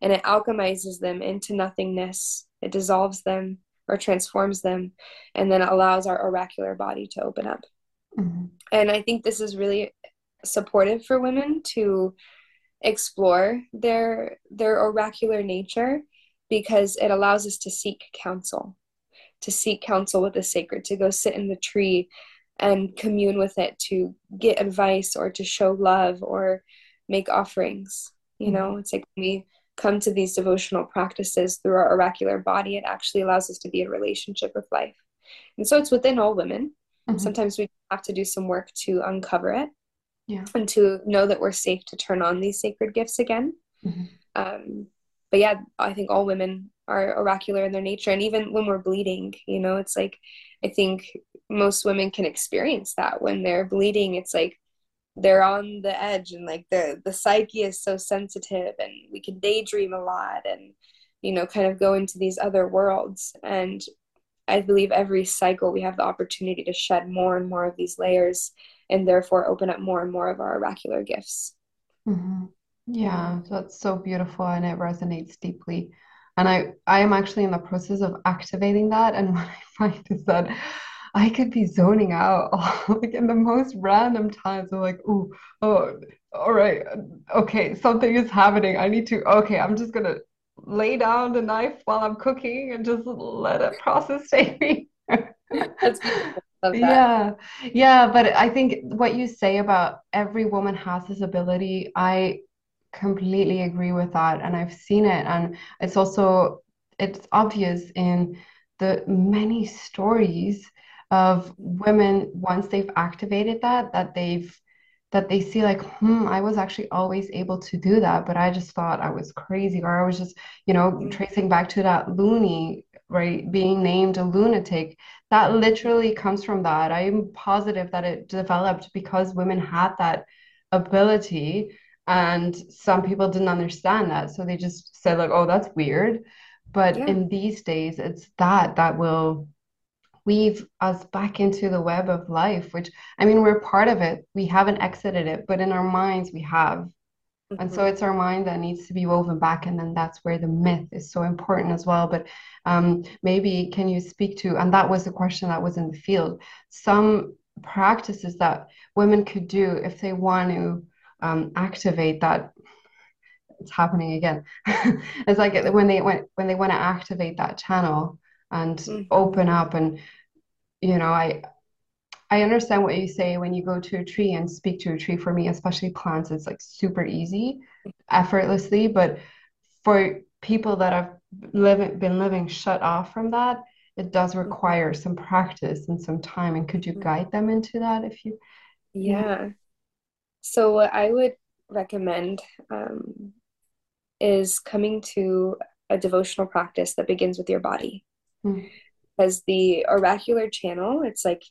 and 0.00 0.12
it 0.12 0.22
alchemizes 0.24 0.98
them 1.00 1.22
into 1.22 1.54
nothingness 1.54 2.46
it 2.60 2.72
dissolves 2.72 3.22
them 3.22 3.58
or 3.88 3.96
transforms 3.96 4.62
them 4.62 4.92
and 5.34 5.50
then 5.50 5.62
allows 5.62 6.06
our 6.06 6.22
oracular 6.24 6.74
body 6.74 7.06
to 7.06 7.22
open 7.22 7.46
up 7.46 7.60
mm-hmm. 8.18 8.46
and 8.70 8.90
i 8.90 9.02
think 9.02 9.22
this 9.22 9.40
is 9.40 9.56
really 9.56 9.92
supportive 10.44 11.04
for 11.04 11.20
women 11.20 11.62
to 11.64 12.14
explore 12.82 13.60
their 13.72 14.38
their 14.50 14.80
oracular 14.82 15.42
nature 15.42 16.02
because 16.52 16.96
it 16.96 17.10
allows 17.10 17.46
us 17.46 17.56
to 17.56 17.70
seek 17.70 18.04
counsel, 18.22 18.76
to 19.40 19.50
seek 19.50 19.80
counsel 19.80 20.20
with 20.20 20.34
the 20.34 20.42
sacred, 20.42 20.84
to 20.84 20.96
go 20.96 21.08
sit 21.08 21.34
in 21.34 21.48
the 21.48 21.56
tree 21.56 22.10
and 22.58 22.94
commune 22.94 23.38
with 23.38 23.56
it, 23.56 23.78
to 23.78 24.14
get 24.38 24.60
advice 24.60 25.16
or 25.16 25.30
to 25.30 25.44
show 25.44 25.72
love 25.72 26.22
or 26.22 26.62
make 27.12 27.28
offerings. 27.28 28.10
You 28.38 28.48
mm-hmm. 28.48 28.56
know, 28.56 28.76
it's 28.78 28.92
like 28.92 29.04
we 29.16 29.46
come 29.76 30.00
to 30.00 30.12
these 30.12 30.34
devotional 30.34 30.84
practices 30.84 31.58
through 31.58 31.74
our 31.74 31.92
oracular 31.92 32.38
body, 32.38 32.76
it 32.76 32.84
actually 32.86 33.22
allows 33.22 33.48
us 33.48 33.58
to 33.58 33.70
be 33.70 33.82
in 33.82 33.88
relationship 33.88 34.52
with 34.54 34.66
life. 34.72 34.96
And 35.56 35.66
so 35.66 35.78
it's 35.78 35.90
within 35.90 36.18
all 36.18 36.34
women. 36.34 36.72
Mm-hmm. 37.08 37.18
Sometimes 37.18 37.58
we 37.58 37.68
have 37.90 38.02
to 38.02 38.12
do 38.12 38.24
some 38.24 38.48
work 38.48 38.68
to 38.84 39.02
uncover 39.04 39.52
it 39.52 39.70
yeah. 40.26 40.44
and 40.54 40.68
to 40.70 41.00
know 41.06 41.26
that 41.26 41.40
we're 41.40 41.52
safe 41.52 41.84
to 41.86 41.96
turn 41.96 42.22
on 42.22 42.40
these 42.40 42.60
sacred 42.60 42.94
gifts 42.94 43.18
again. 43.18 43.54
Mm-hmm. 43.84 44.04
Um, 44.34 44.86
but 45.30 45.40
yeah, 45.40 45.54
I 45.78 45.94
think 45.94 46.10
all 46.10 46.26
women 46.26 46.70
are 46.86 47.16
oracular 47.18 47.64
in 47.64 47.72
their 47.72 47.80
nature. 47.82 48.10
And 48.10 48.22
even 48.22 48.52
when 48.52 48.66
we're 48.66 48.78
bleeding, 48.78 49.34
you 49.46 49.60
know, 49.60 49.76
it's 49.76 49.96
like, 49.96 50.18
I 50.62 50.68
think 50.68 51.06
most 51.48 51.84
women 51.84 52.10
can 52.10 52.26
experience 52.26 52.94
that 52.94 53.22
when 53.22 53.42
they're 53.42 53.64
bleeding. 53.64 54.14
It's 54.14 54.34
like 54.34 54.58
they're 55.16 55.42
on 55.42 55.82
the 55.82 56.02
edge 56.02 56.32
and 56.32 56.46
like 56.46 56.66
the, 56.70 57.00
the 57.04 57.12
psyche 57.12 57.62
is 57.62 57.82
so 57.82 57.96
sensitive 57.96 58.74
and 58.78 58.92
we 59.12 59.20
can 59.20 59.38
daydream 59.38 59.92
a 59.92 60.02
lot 60.02 60.42
and, 60.44 60.72
you 61.20 61.32
know, 61.32 61.46
kind 61.46 61.66
of 61.66 61.78
go 61.78 61.94
into 61.94 62.18
these 62.18 62.38
other 62.38 62.66
worlds. 62.66 63.34
And 63.42 63.82
I 64.48 64.60
believe 64.60 64.90
every 64.90 65.24
cycle 65.24 65.72
we 65.72 65.82
have 65.82 65.96
the 65.96 66.04
opportunity 66.04 66.64
to 66.64 66.72
shed 66.72 67.08
more 67.08 67.36
and 67.36 67.48
more 67.48 67.66
of 67.66 67.76
these 67.76 67.98
layers 67.98 68.52
and 68.90 69.06
therefore 69.06 69.48
open 69.48 69.70
up 69.70 69.80
more 69.80 70.02
and 70.02 70.10
more 70.10 70.30
of 70.30 70.40
our 70.40 70.56
oracular 70.58 71.02
gifts. 71.02 71.54
Mm-hmm. 72.08 72.46
Yeah, 72.86 73.40
that's 73.48 73.80
so 73.80 73.96
beautiful 73.96 74.46
and 74.46 74.64
it 74.64 74.78
resonates 74.78 75.38
deeply. 75.38 75.90
And 76.36 76.48
I, 76.48 76.72
I 76.86 77.00
am 77.00 77.12
actually 77.12 77.44
in 77.44 77.50
the 77.50 77.58
process 77.58 78.00
of 78.00 78.16
activating 78.24 78.88
that. 78.90 79.14
And 79.14 79.34
what 79.34 79.46
I 79.46 79.58
find 79.78 80.06
is 80.10 80.24
that 80.24 80.48
I 81.14 81.28
could 81.28 81.50
be 81.50 81.66
zoning 81.66 82.12
out 82.12 82.52
like 82.88 83.14
in 83.14 83.26
the 83.26 83.34
most 83.34 83.74
random 83.78 84.30
times. 84.30 84.72
I'm 84.72 84.80
like, 84.80 85.00
oh, 85.06 85.30
oh, 85.60 86.00
all 86.32 86.52
right, 86.52 86.82
okay, 87.34 87.74
something 87.74 88.14
is 88.14 88.30
happening. 88.30 88.78
I 88.78 88.88
need 88.88 89.06
to, 89.08 89.22
okay, 89.24 89.58
I'm 89.58 89.76
just 89.76 89.92
gonna 89.92 90.16
lay 90.56 90.96
down 90.96 91.32
the 91.32 91.42
knife 91.42 91.82
while 91.84 91.98
I'm 92.00 92.16
cooking 92.16 92.72
and 92.72 92.84
just 92.84 93.06
let 93.06 93.60
it 93.60 93.78
process 93.78 94.30
take 94.30 94.60
me. 94.60 94.88
That's 95.82 96.00
yeah, 96.74 97.32
yeah, 97.62 98.06
but 98.06 98.34
I 98.34 98.48
think 98.48 98.78
what 98.82 99.14
you 99.14 99.26
say 99.26 99.58
about 99.58 100.00
every 100.12 100.44
woman 100.44 100.74
has 100.76 101.06
this 101.06 101.20
ability, 101.20 101.92
I 101.96 102.40
completely 102.92 103.62
agree 103.62 103.92
with 103.92 104.12
that. 104.12 104.40
And 104.40 104.56
I've 104.56 104.72
seen 104.72 105.04
it. 105.04 105.26
And 105.26 105.56
it's 105.80 105.96
also, 105.96 106.60
it's 106.98 107.26
obvious 107.32 107.90
in 107.94 108.38
the 108.78 109.04
many 109.06 109.66
stories 109.66 110.70
of 111.12 111.54
women 111.58 112.32
once 112.34 112.66
they've 112.68 112.90
activated 112.96 113.60
that, 113.62 113.92
that 113.92 114.14
they've 114.14 114.58
that 115.12 115.28
they 115.28 115.42
see 115.42 115.62
like, 115.62 115.82
hmm, 115.82 116.26
I 116.26 116.40
was 116.40 116.56
actually 116.56 116.88
always 116.90 117.28
able 117.34 117.58
to 117.58 117.76
do 117.76 118.00
that, 118.00 118.24
but 118.24 118.38
I 118.38 118.50
just 118.50 118.70
thought 118.70 119.02
I 119.02 119.10
was 119.10 119.30
crazy, 119.30 119.82
or 119.82 120.02
I 120.02 120.06
was 120.06 120.18
just, 120.18 120.38
you 120.64 120.72
know, 120.72 120.90
mm-hmm. 120.90 121.10
tracing 121.10 121.50
back 121.50 121.68
to 121.70 121.82
that 121.82 122.16
loony, 122.16 122.86
right, 123.10 123.50
being 123.52 123.82
named 123.82 124.16
a 124.16 124.24
lunatic. 124.24 124.98
That 125.30 125.54
literally 125.54 126.14
comes 126.14 126.44
from 126.44 126.62
that. 126.62 126.92
I'm 126.92 127.30
positive 127.34 127.90
that 127.90 128.04
it 128.04 128.26
developed 128.28 128.88
because 128.94 129.34
women 129.34 129.58
had 129.58 129.92
that 129.98 130.24
ability 130.72 131.78
and 132.06 132.56
some 132.72 133.02
people 133.02 133.28
didn't 133.28 133.48
understand 133.48 134.10
that. 134.10 134.30
So 134.30 134.46
they 134.46 134.56
just 134.56 135.02
said, 135.02 135.18
like, 135.18 135.30
oh, 135.30 135.46
that's 135.46 135.68
weird. 135.76 136.20
But 136.72 136.96
yeah. 136.96 137.04
in 137.04 137.28
these 137.28 137.62
days, 137.62 137.98
it's 137.98 138.30
that 138.38 138.76
that 138.76 138.96
will 138.96 139.48
weave 140.24 140.66
us 140.80 141.04
back 141.06 141.40
into 141.40 141.68
the 141.68 141.80
web 141.80 142.08
of 142.08 142.28
life, 142.28 142.72
which 142.72 142.90
I 143.18 143.24
mean, 143.24 143.42
we're 143.42 143.60
part 143.60 143.88
of 143.88 144.00
it. 144.00 144.26
We 144.34 144.46
haven't 144.46 144.80
exited 144.80 145.26
it, 145.26 145.46
but 145.46 145.60
in 145.60 145.72
our 145.72 145.84
minds, 145.84 146.30
we 146.32 146.42
have. 146.42 146.78
Mm-hmm. 146.78 147.60
And 147.60 147.72
so 147.72 147.78
mm-hmm. 147.78 147.92
it's 147.92 148.02
our 148.02 148.14
mind 148.14 148.46
that 148.46 148.60
needs 148.60 148.86
to 148.86 148.94
be 148.94 149.06
woven 149.06 149.38
back. 149.38 149.66
And 149.66 149.78
then 149.78 149.94
that's 149.94 150.20
where 150.22 150.38
the 150.38 150.48
myth 150.48 150.88
is 150.92 151.10
so 151.10 151.22
important 151.22 151.72
as 151.72 151.86
well. 151.86 152.06
But 152.06 152.26
um, 152.66 153.04
maybe 153.22 153.70
can 153.72 153.88
you 153.88 154.00
speak 154.00 154.38
to, 154.38 154.56
and 154.56 154.72
that 154.72 154.88
was 154.88 155.04
the 155.04 155.12
question 155.12 155.48
that 155.48 155.62
was 155.62 155.76
in 155.76 155.90
the 155.90 155.98
field, 155.98 156.42
some 156.70 157.34
practices 157.62 158.36
that 158.38 158.68
women 158.96 159.24
could 159.24 159.48
do 159.48 159.72
if 159.84 160.00
they 160.00 160.12
want 160.12 160.50
to 160.50 160.84
um, 161.20 161.52
activate 161.56 162.20
that 162.20 162.52
it's 163.60 163.70
happening 163.70 164.14
again 164.14 164.44
it's 165.28 165.38
like 165.38 165.54
when 165.72 165.86
they 165.86 166.00
when, 166.00 166.26
when 166.34 166.48
they 166.48 166.54
want 166.56 166.72
to 166.72 166.76
activate 166.76 167.36
that 167.36 167.58
channel 167.58 168.18
and 168.52 168.78
mm-hmm. 168.78 169.02
open 169.10 169.48
up 169.48 169.74
and 169.74 169.98
you 170.80 170.98
know 170.98 171.06
i 171.06 171.42
i 172.30 172.42
understand 172.42 172.82
what 172.82 172.96
you 172.96 173.08
say 173.08 173.36
when 173.38 173.52
you 173.52 173.64
go 173.64 173.80
to 173.80 173.98
a 173.98 174.04
tree 174.04 174.34
and 174.34 174.50
speak 174.50 174.78
to 174.80 174.92
a 174.92 174.98
tree 174.98 175.16
for 175.16 175.32
me 175.32 175.48
especially 175.48 175.90
plants 175.90 176.30
it's 176.30 176.46
like 176.46 176.60
super 176.60 177.04
easy 177.04 177.60
effortlessly 178.10 178.86
but 178.86 179.18
for 179.82 180.20
people 180.40 180.76
that 180.76 180.92
have 180.92 181.16
living 181.52 181.98
been 181.98 182.18
living 182.18 182.46
shut 182.46 182.82
off 182.82 183.12
from 183.12 183.30
that 183.30 183.62
it 183.96 184.12
does 184.12 184.30
mm-hmm. 184.30 184.40
require 184.40 184.94
some 184.94 185.16
practice 185.16 185.88
and 185.88 186.00
some 186.00 186.20
time 186.20 186.54
and 186.54 186.68
could 186.68 186.84
you 186.84 186.92
mm-hmm. 186.92 187.02
guide 187.02 187.32
them 187.32 187.48
into 187.48 187.78
that 187.78 188.04
if 188.04 188.24
you 188.24 188.38
yeah 188.92 189.48
so 190.42 190.72
what 190.72 190.92
i 190.92 191.10
would 191.10 191.32
recommend 191.68 192.42
um, 192.70 193.32
is 194.20 194.58
coming 194.58 195.00
to 195.00 195.56
a 195.88 195.96
devotional 195.96 196.46
practice 196.46 196.94
that 196.94 197.06
begins 197.06 197.38
with 197.38 197.48
your 197.48 197.60
body 197.60 198.04
mm. 198.44 198.68
because 199.16 199.42
the 199.46 199.84
oracular 199.88 200.48
channel 200.48 201.02
it's 201.02 201.24
like 201.24 201.42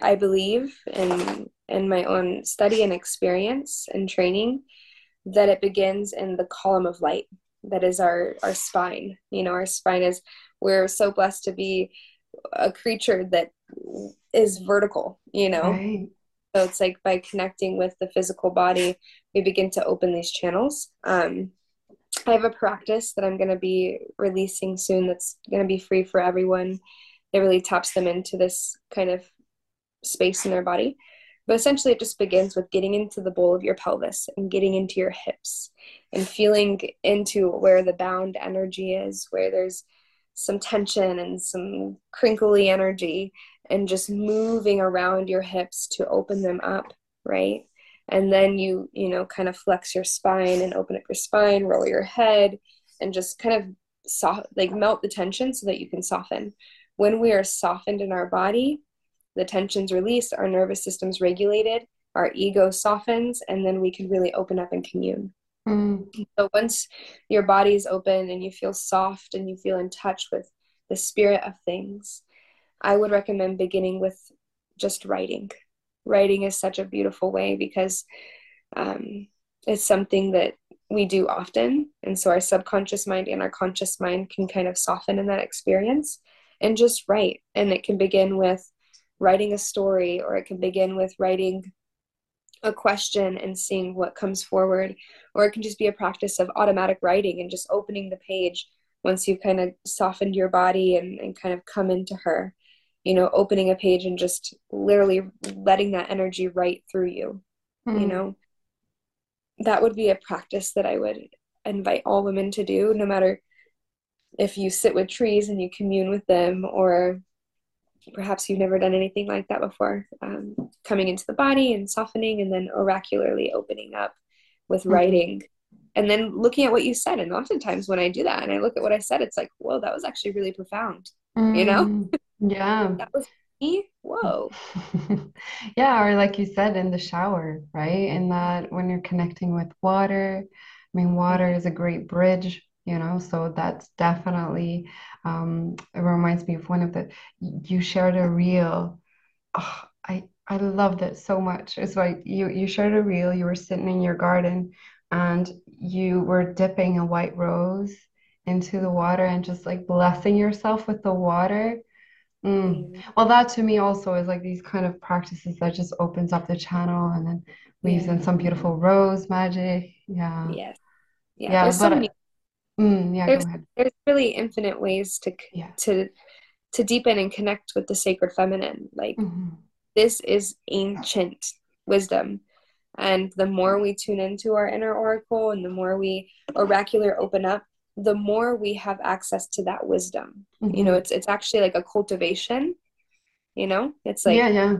i 0.00 0.14
believe 0.14 0.76
in 0.92 1.48
in 1.68 1.88
my 1.88 2.04
own 2.04 2.44
study 2.44 2.82
and 2.82 2.92
experience 2.92 3.88
and 3.92 4.08
training 4.08 4.62
that 5.24 5.48
it 5.48 5.60
begins 5.60 6.12
in 6.12 6.36
the 6.36 6.46
column 6.46 6.86
of 6.86 7.00
light 7.00 7.26
that 7.64 7.84
is 7.84 8.00
our 8.00 8.36
our 8.42 8.54
spine 8.54 9.16
you 9.30 9.42
know 9.42 9.52
our 9.52 9.66
spine 9.66 10.02
is 10.02 10.20
we're 10.60 10.88
so 10.88 11.10
blessed 11.10 11.44
to 11.44 11.52
be 11.52 11.90
a 12.54 12.72
creature 12.72 13.24
that 13.30 13.50
is 14.32 14.58
vertical 14.58 15.20
you 15.32 15.48
know 15.48 15.70
right. 15.70 16.08
so 16.54 16.64
it's 16.64 16.80
like 16.80 16.96
by 17.04 17.18
connecting 17.18 17.76
with 17.76 17.94
the 18.00 18.08
physical 18.08 18.50
body 18.50 18.96
we 19.34 19.42
begin 19.42 19.70
to 19.70 19.84
open 19.84 20.12
these 20.12 20.32
channels 20.32 20.88
um, 21.04 21.50
I 22.26 22.32
have 22.32 22.44
a 22.44 22.50
practice 22.50 23.14
that 23.14 23.24
I'm 23.24 23.36
going 23.36 23.50
to 23.50 23.56
be 23.56 23.98
releasing 24.18 24.76
soon 24.76 25.06
that's 25.06 25.38
going 25.50 25.62
to 25.62 25.66
be 25.66 25.78
free 25.78 26.04
for 26.04 26.20
everyone. 26.20 26.80
It 27.32 27.38
really 27.38 27.60
taps 27.60 27.94
them 27.94 28.06
into 28.06 28.36
this 28.36 28.76
kind 28.94 29.10
of 29.10 29.24
space 30.04 30.44
in 30.44 30.50
their 30.50 30.62
body. 30.62 30.96
But 31.46 31.56
essentially, 31.56 31.92
it 31.92 31.98
just 31.98 32.18
begins 32.18 32.54
with 32.54 32.70
getting 32.70 32.94
into 32.94 33.20
the 33.20 33.30
bowl 33.30 33.54
of 33.54 33.64
your 33.64 33.74
pelvis 33.74 34.28
and 34.36 34.50
getting 34.50 34.74
into 34.74 35.00
your 35.00 35.10
hips 35.10 35.70
and 36.12 36.26
feeling 36.26 36.80
into 37.02 37.50
where 37.50 37.82
the 37.82 37.94
bound 37.94 38.36
energy 38.40 38.94
is, 38.94 39.26
where 39.30 39.50
there's 39.50 39.84
some 40.34 40.60
tension 40.60 41.18
and 41.18 41.42
some 41.42 41.96
crinkly 42.12 42.68
energy, 42.68 43.32
and 43.68 43.88
just 43.88 44.08
moving 44.08 44.80
around 44.80 45.28
your 45.28 45.42
hips 45.42 45.88
to 45.88 46.06
open 46.08 46.42
them 46.42 46.60
up, 46.62 46.92
right? 47.24 47.62
And 48.12 48.32
then 48.32 48.58
you 48.58 48.88
you 48.92 49.08
know 49.08 49.26
kind 49.26 49.48
of 49.48 49.56
flex 49.56 49.94
your 49.94 50.04
spine 50.04 50.60
and 50.60 50.74
open 50.74 50.94
up 50.94 51.02
your 51.08 51.16
spine 51.16 51.64
roll 51.64 51.88
your 51.88 52.02
head 52.02 52.58
and 53.00 53.12
just 53.12 53.38
kind 53.38 53.54
of 53.54 53.68
soft 54.06 54.46
like 54.56 54.72
melt 54.72 55.02
the 55.02 55.08
tension 55.08 55.54
so 55.54 55.66
that 55.66 55.80
you 55.80 55.88
can 55.88 56.02
soften. 56.02 56.52
When 56.96 57.20
we 57.20 57.32
are 57.32 57.44
softened 57.44 58.00
in 58.00 58.12
our 58.12 58.26
body 58.26 58.80
the 59.34 59.44
tension's 59.44 59.92
released 59.92 60.34
our 60.34 60.46
nervous 60.46 60.84
system's 60.84 61.20
regulated 61.20 61.86
our 62.14 62.30
ego 62.34 62.70
softens 62.70 63.42
and 63.48 63.64
then 63.64 63.80
we 63.80 63.90
can 63.90 64.10
really 64.10 64.32
open 64.34 64.58
up 64.58 64.72
and 64.72 64.88
commune. 64.88 65.32
Mm. 65.66 66.06
so 66.36 66.48
once 66.52 66.88
your 67.28 67.44
body 67.44 67.76
is 67.76 67.86
open 67.86 68.28
and 68.30 68.42
you 68.42 68.50
feel 68.50 68.74
soft 68.74 69.34
and 69.34 69.48
you 69.48 69.56
feel 69.56 69.78
in 69.78 69.90
touch 69.90 70.26
with 70.32 70.50
the 70.90 70.96
spirit 70.96 71.40
of 71.44 71.52
things 71.64 72.22
i 72.80 72.96
would 72.96 73.12
recommend 73.12 73.58
beginning 73.58 74.00
with 74.00 74.18
just 74.76 75.04
writing 75.04 75.52
writing 76.04 76.42
is 76.42 76.56
such 76.56 76.78
a 76.78 76.84
beautiful 76.84 77.32
way 77.32 77.56
because 77.56 78.04
um, 78.76 79.28
it's 79.66 79.84
something 79.84 80.32
that 80.32 80.54
we 80.90 81.06
do 81.06 81.28
often. 81.28 81.90
And 82.02 82.18
so 82.18 82.30
our 82.30 82.40
subconscious 82.40 83.06
mind 83.06 83.28
and 83.28 83.42
our 83.42 83.50
conscious 83.50 84.00
mind 84.00 84.30
can 84.30 84.48
kind 84.48 84.68
of 84.68 84.78
soften 84.78 85.18
in 85.18 85.26
that 85.26 85.42
experience 85.42 86.18
and 86.60 86.76
just 86.76 87.04
write. 87.08 87.40
And 87.54 87.72
it 87.72 87.82
can 87.82 87.98
begin 87.98 88.36
with 88.36 88.68
writing 89.18 89.52
a 89.52 89.58
story, 89.58 90.20
or 90.20 90.36
it 90.36 90.46
can 90.46 90.58
begin 90.58 90.96
with 90.96 91.14
writing 91.18 91.72
a 92.62 92.72
question 92.72 93.38
and 93.38 93.58
seeing 93.58 93.94
what 93.94 94.14
comes 94.14 94.42
forward, 94.42 94.94
or 95.34 95.44
it 95.44 95.52
can 95.52 95.62
just 95.62 95.78
be 95.78 95.86
a 95.86 95.92
practice 95.92 96.38
of 96.38 96.50
automatic 96.56 96.98
writing 97.02 97.40
and 97.40 97.50
just 97.50 97.66
opening 97.70 98.10
the 98.10 98.16
page 98.16 98.68
once 99.02 99.26
you've 99.26 99.40
kind 99.40 99.60
of 99.60 99.74
softened 99.84 100.34
your 100.34 100.48
body 100.48 100.96
and, 100.96 101.18
and 101.18 101.38
kind 101.40 101.54
of 101.54 101.64
come 101.64 101.90
into 101.90 102.14
her 102.16 102.54
you 103.04 103.14
know 103.14 103.28
opening 103.32 103.70
a 103.70 103.76
page 103.76 104.04
and 104.04 104.18
just 104.18 104.54
literally 104.70 105.22
letting 105.54 105.92
that 105.92 106.10
energy 106.10 106.48
right 106.48 106.82
through 106.90 107.08
you 107.08 107.42
mm-hmm. 107.88 108.00
you 108.00 108.06
know 108.06 108.36
that 109.58 109.82
would 109.82 109.94
be 109.94 110.10
a 110.10 110.14
practice 110.16 110.72
that 110.72 110.86
i 110.86 110.98
would 110.98 111.18
invite 111.64 112.02
all 112.04 112.24
women 112.24 112.50
to 112.50 112.64
do 112.64 112.92
no 112.94 113.06
matter 113.06 113.40
if 114.38 114.56
you 114.56 114.70
sit 114.70 114.94
with 114.94 115.08
trees 115.08 115.48
and 115.48 115.60
you 115.60 115.68
commune 115.70 116.10
with 116.10 116.26
them 116.26 116.64
or 116.64 117.20
perhaps 118.14 118.48
you've 118.48 118.58
never 118.58 118.78
done 118.78 118.94
anything 118.94 119.28
like 119.28 119.46
that 119.48 119.60
before 119.60 120.06
um, 120.22 120.56
coming 120.84 121.08
into 121.08 121.24
the 121.26 121.32
body 121.32 121.72
and 121.72 121.88
softening 121.88 122.40
and 122.40 122.52
then 122.52 122.68
oracularly 122.74 123.52
opening 123.54 123.94
up 123.94 124.14
with 124.68 124.80
mm-hmm. 124.80 124.92
writing 124.92 125.42
and 125.94 126.10
then 126.10 126.40
looking 126.40 126.64
at 126.64 126.72
what 126.72 126.84
you 126.84 126.94
said 126.94 127.20
and 127.20 127.32
oftentimes 127.32 127.88
when 127.88 127.98
i 127.98 128.08
do 128.08 128.24
that 128.24 128.42
and 128.42 128.52
i 128.52 128.58
look 128.58 128.76
at 128.76 128.82
what 128.82 128.92
i 128.92 128.98
said 128.98 129.20
it's 129.20 129.36
like 129.36 129.50
whoa 129.58 129.80
that 129.80 129.94
was 129.94 130.04
actually 130.04 130.32
really 130.32 130.52
profound 130.52 131.10
mm-hmm. 131.36 131.54
you 131.54 131.64
know 131.64 131.84
mm-hmm. 131.84 132.16
Yeah. 132.42 132.94
That 132.98 133.12
was 133.14 133.26
me. 133.60 133.88
Whoa. 134.02 134.50
yeah, 135.76 136.04
or 136.04 136.16
like 136.16 136.38
you 136.38 136.46
said, 136.46 136.76
in 136.76 136.90
the 136.90 136.98
shower, 136.98 137.62
right? 137.72 138.08
In 138.08 138.30
that 138.30 138.72
when 138.72 138.90
you're 138.90 139.00
connecting 139.00 139.54
with 139.54 139.72
water, 139.80 140.44
I 140.44 140.96
mean, 140.96 141.14
water 141.14 141.52
is 141.52 141.66
a 141.66 141.70
great 141.70 142.08
bridge, 142.08 142.62
you 142.84 142.98
know, 142.98 143.18
so 143.18 143.52
that's 143.54 143.88
definitely, 143.96 144.90
um, 145.24 145.76
it 145.94 146.00
reminds 146.00 146.46
me 146.46 146.56
of 146.56 146.68
one 146.68 146.82
of 146.82 146.92
the, 146.92 147.10
you 147.40 147.80
shared 147.80 148.16
a 148.16 148.28
reel. 148.28 149.00
Oh, 149.54 149.82
I, 150.08 150.24
I 150.48 150.56
loved 150.58 151.02
it 151.02 151.18
so 151.18 151.40
much. 151.40 151.78
It's 151.78 151.96
like 151.96 152.22
you, 152.24 152.48
you 152.50 152.66
shared 152.66 152.94
a 152.94 153.02
reel, 153.02 153.34
you 153.34 153.46
were 153.46 153.54
sitting 153.54 153.88
in 153.88 154.02
your 154.02 154.16
garden 154.16 154.72
and 155.12 155.48
you 155.66 156.20
were 156.20 156.52
dipping 156.54 156.98
a 156.98 157.06
white 157.06 157.36
rose 157.36 157.94
into 158.46 158.80
the 158.80 158.90
water 158.90 159.24
and 159.24 159.44
just 159.44 159.66
like 159.66 159.86
blessing 159.86 160.36
yourself 160.36 160.88
with 160.88 161.02
the 161.02 161.14
water 161.14 161.78
Mm. 162.44 163.02
Well, 163.16 163.28
that 163.28 163.48
to 163.50 163.62
me 163.62 163.78
also 163.78 164.14
is 164.14 164.26
like 164.26 164.42
these 164.42 164.62
kind 164.62 164.84
of 164.84 165.00
practices 165.00 165.56
that 165.60 165.74
just 165.74 165.94
opens 166.00 166.32
up 166.32 166.48
the 166.48 166.56
channel 166.56 167.10
and 167.12 167.26
then 167.26 167.44
weaves 167.82 168.06
yeah. 168.06 168.12
in 168.12 168.22
some 168.22 168.36
beautiful 168.36 168.76
rose 168.76 169.28
magic. 169.28 169.90
Yeah. 170.06 170.50
Yes. 170.52 170.78
Yeah. 171.36 171.52
yeah 171.52 171.64
but 171.66 171.72
so 171.72 171.90
many 171.90 172.10
Mm, 172.80 173.14
yeah, 173.14 173.26
there's 173.26 173.44
there's 173.76 173.92
really 174.06 174.28
infinite 174.28 174.80
ways 174.80 175.18
to 175.20 175.32
Yeah. 175.52 175.72
to 175.78 176.08
to 176.72 176.84
deepen 176.84 177.18
and 177.18 177.30
connect 177.30 177.72
with 177.76 177.86
the 177.86 177.94
sacred 177.94 178.32
feminine. 178.32 178.88
Like 178.94 179.16
hmm 179.16 179.50
this 179.94 180.20
is 180.20 180.56
ancient 180.70 181.44
wisdom. 181.86 182.40
And 182.96 183.30
the 183.36 183.46
more 183.46 183.78
we 183.78 183.94
tune 183.94 184.20
into 184.20 184.54
our 184.54 184.66
inner 184.66 184.94
oracle 184.94 185.50
and 185.50 185.64
the 185.64 185.68
more 185.70 185.98
we 185.98 186.30
oracular 186.56 187.20
open 187.20 187.44
up, 187.44 187.62
the 187.96 188.14
more 188.14 188.56
we 188.56 188.74
have 188.74 189.00
access 189.02 189.46
to 189.48 189.64
that 189.64 189.86
wisdom. 189.86 190.46
You 190.70 190.84
know, 190.84 190.94
it's 190.94 191.10
it's 191.10 191.28
actually 191.28 191.60
like 191.60 191.74
a 191.74 191.82
cultivation, 191.82 192.74
you 193.56 193.66
know? 193.68 193.94
It's 194.04 194.26
like 194.26 194.36
yeah, 194.36 194.48
yeah. 194.48 194.78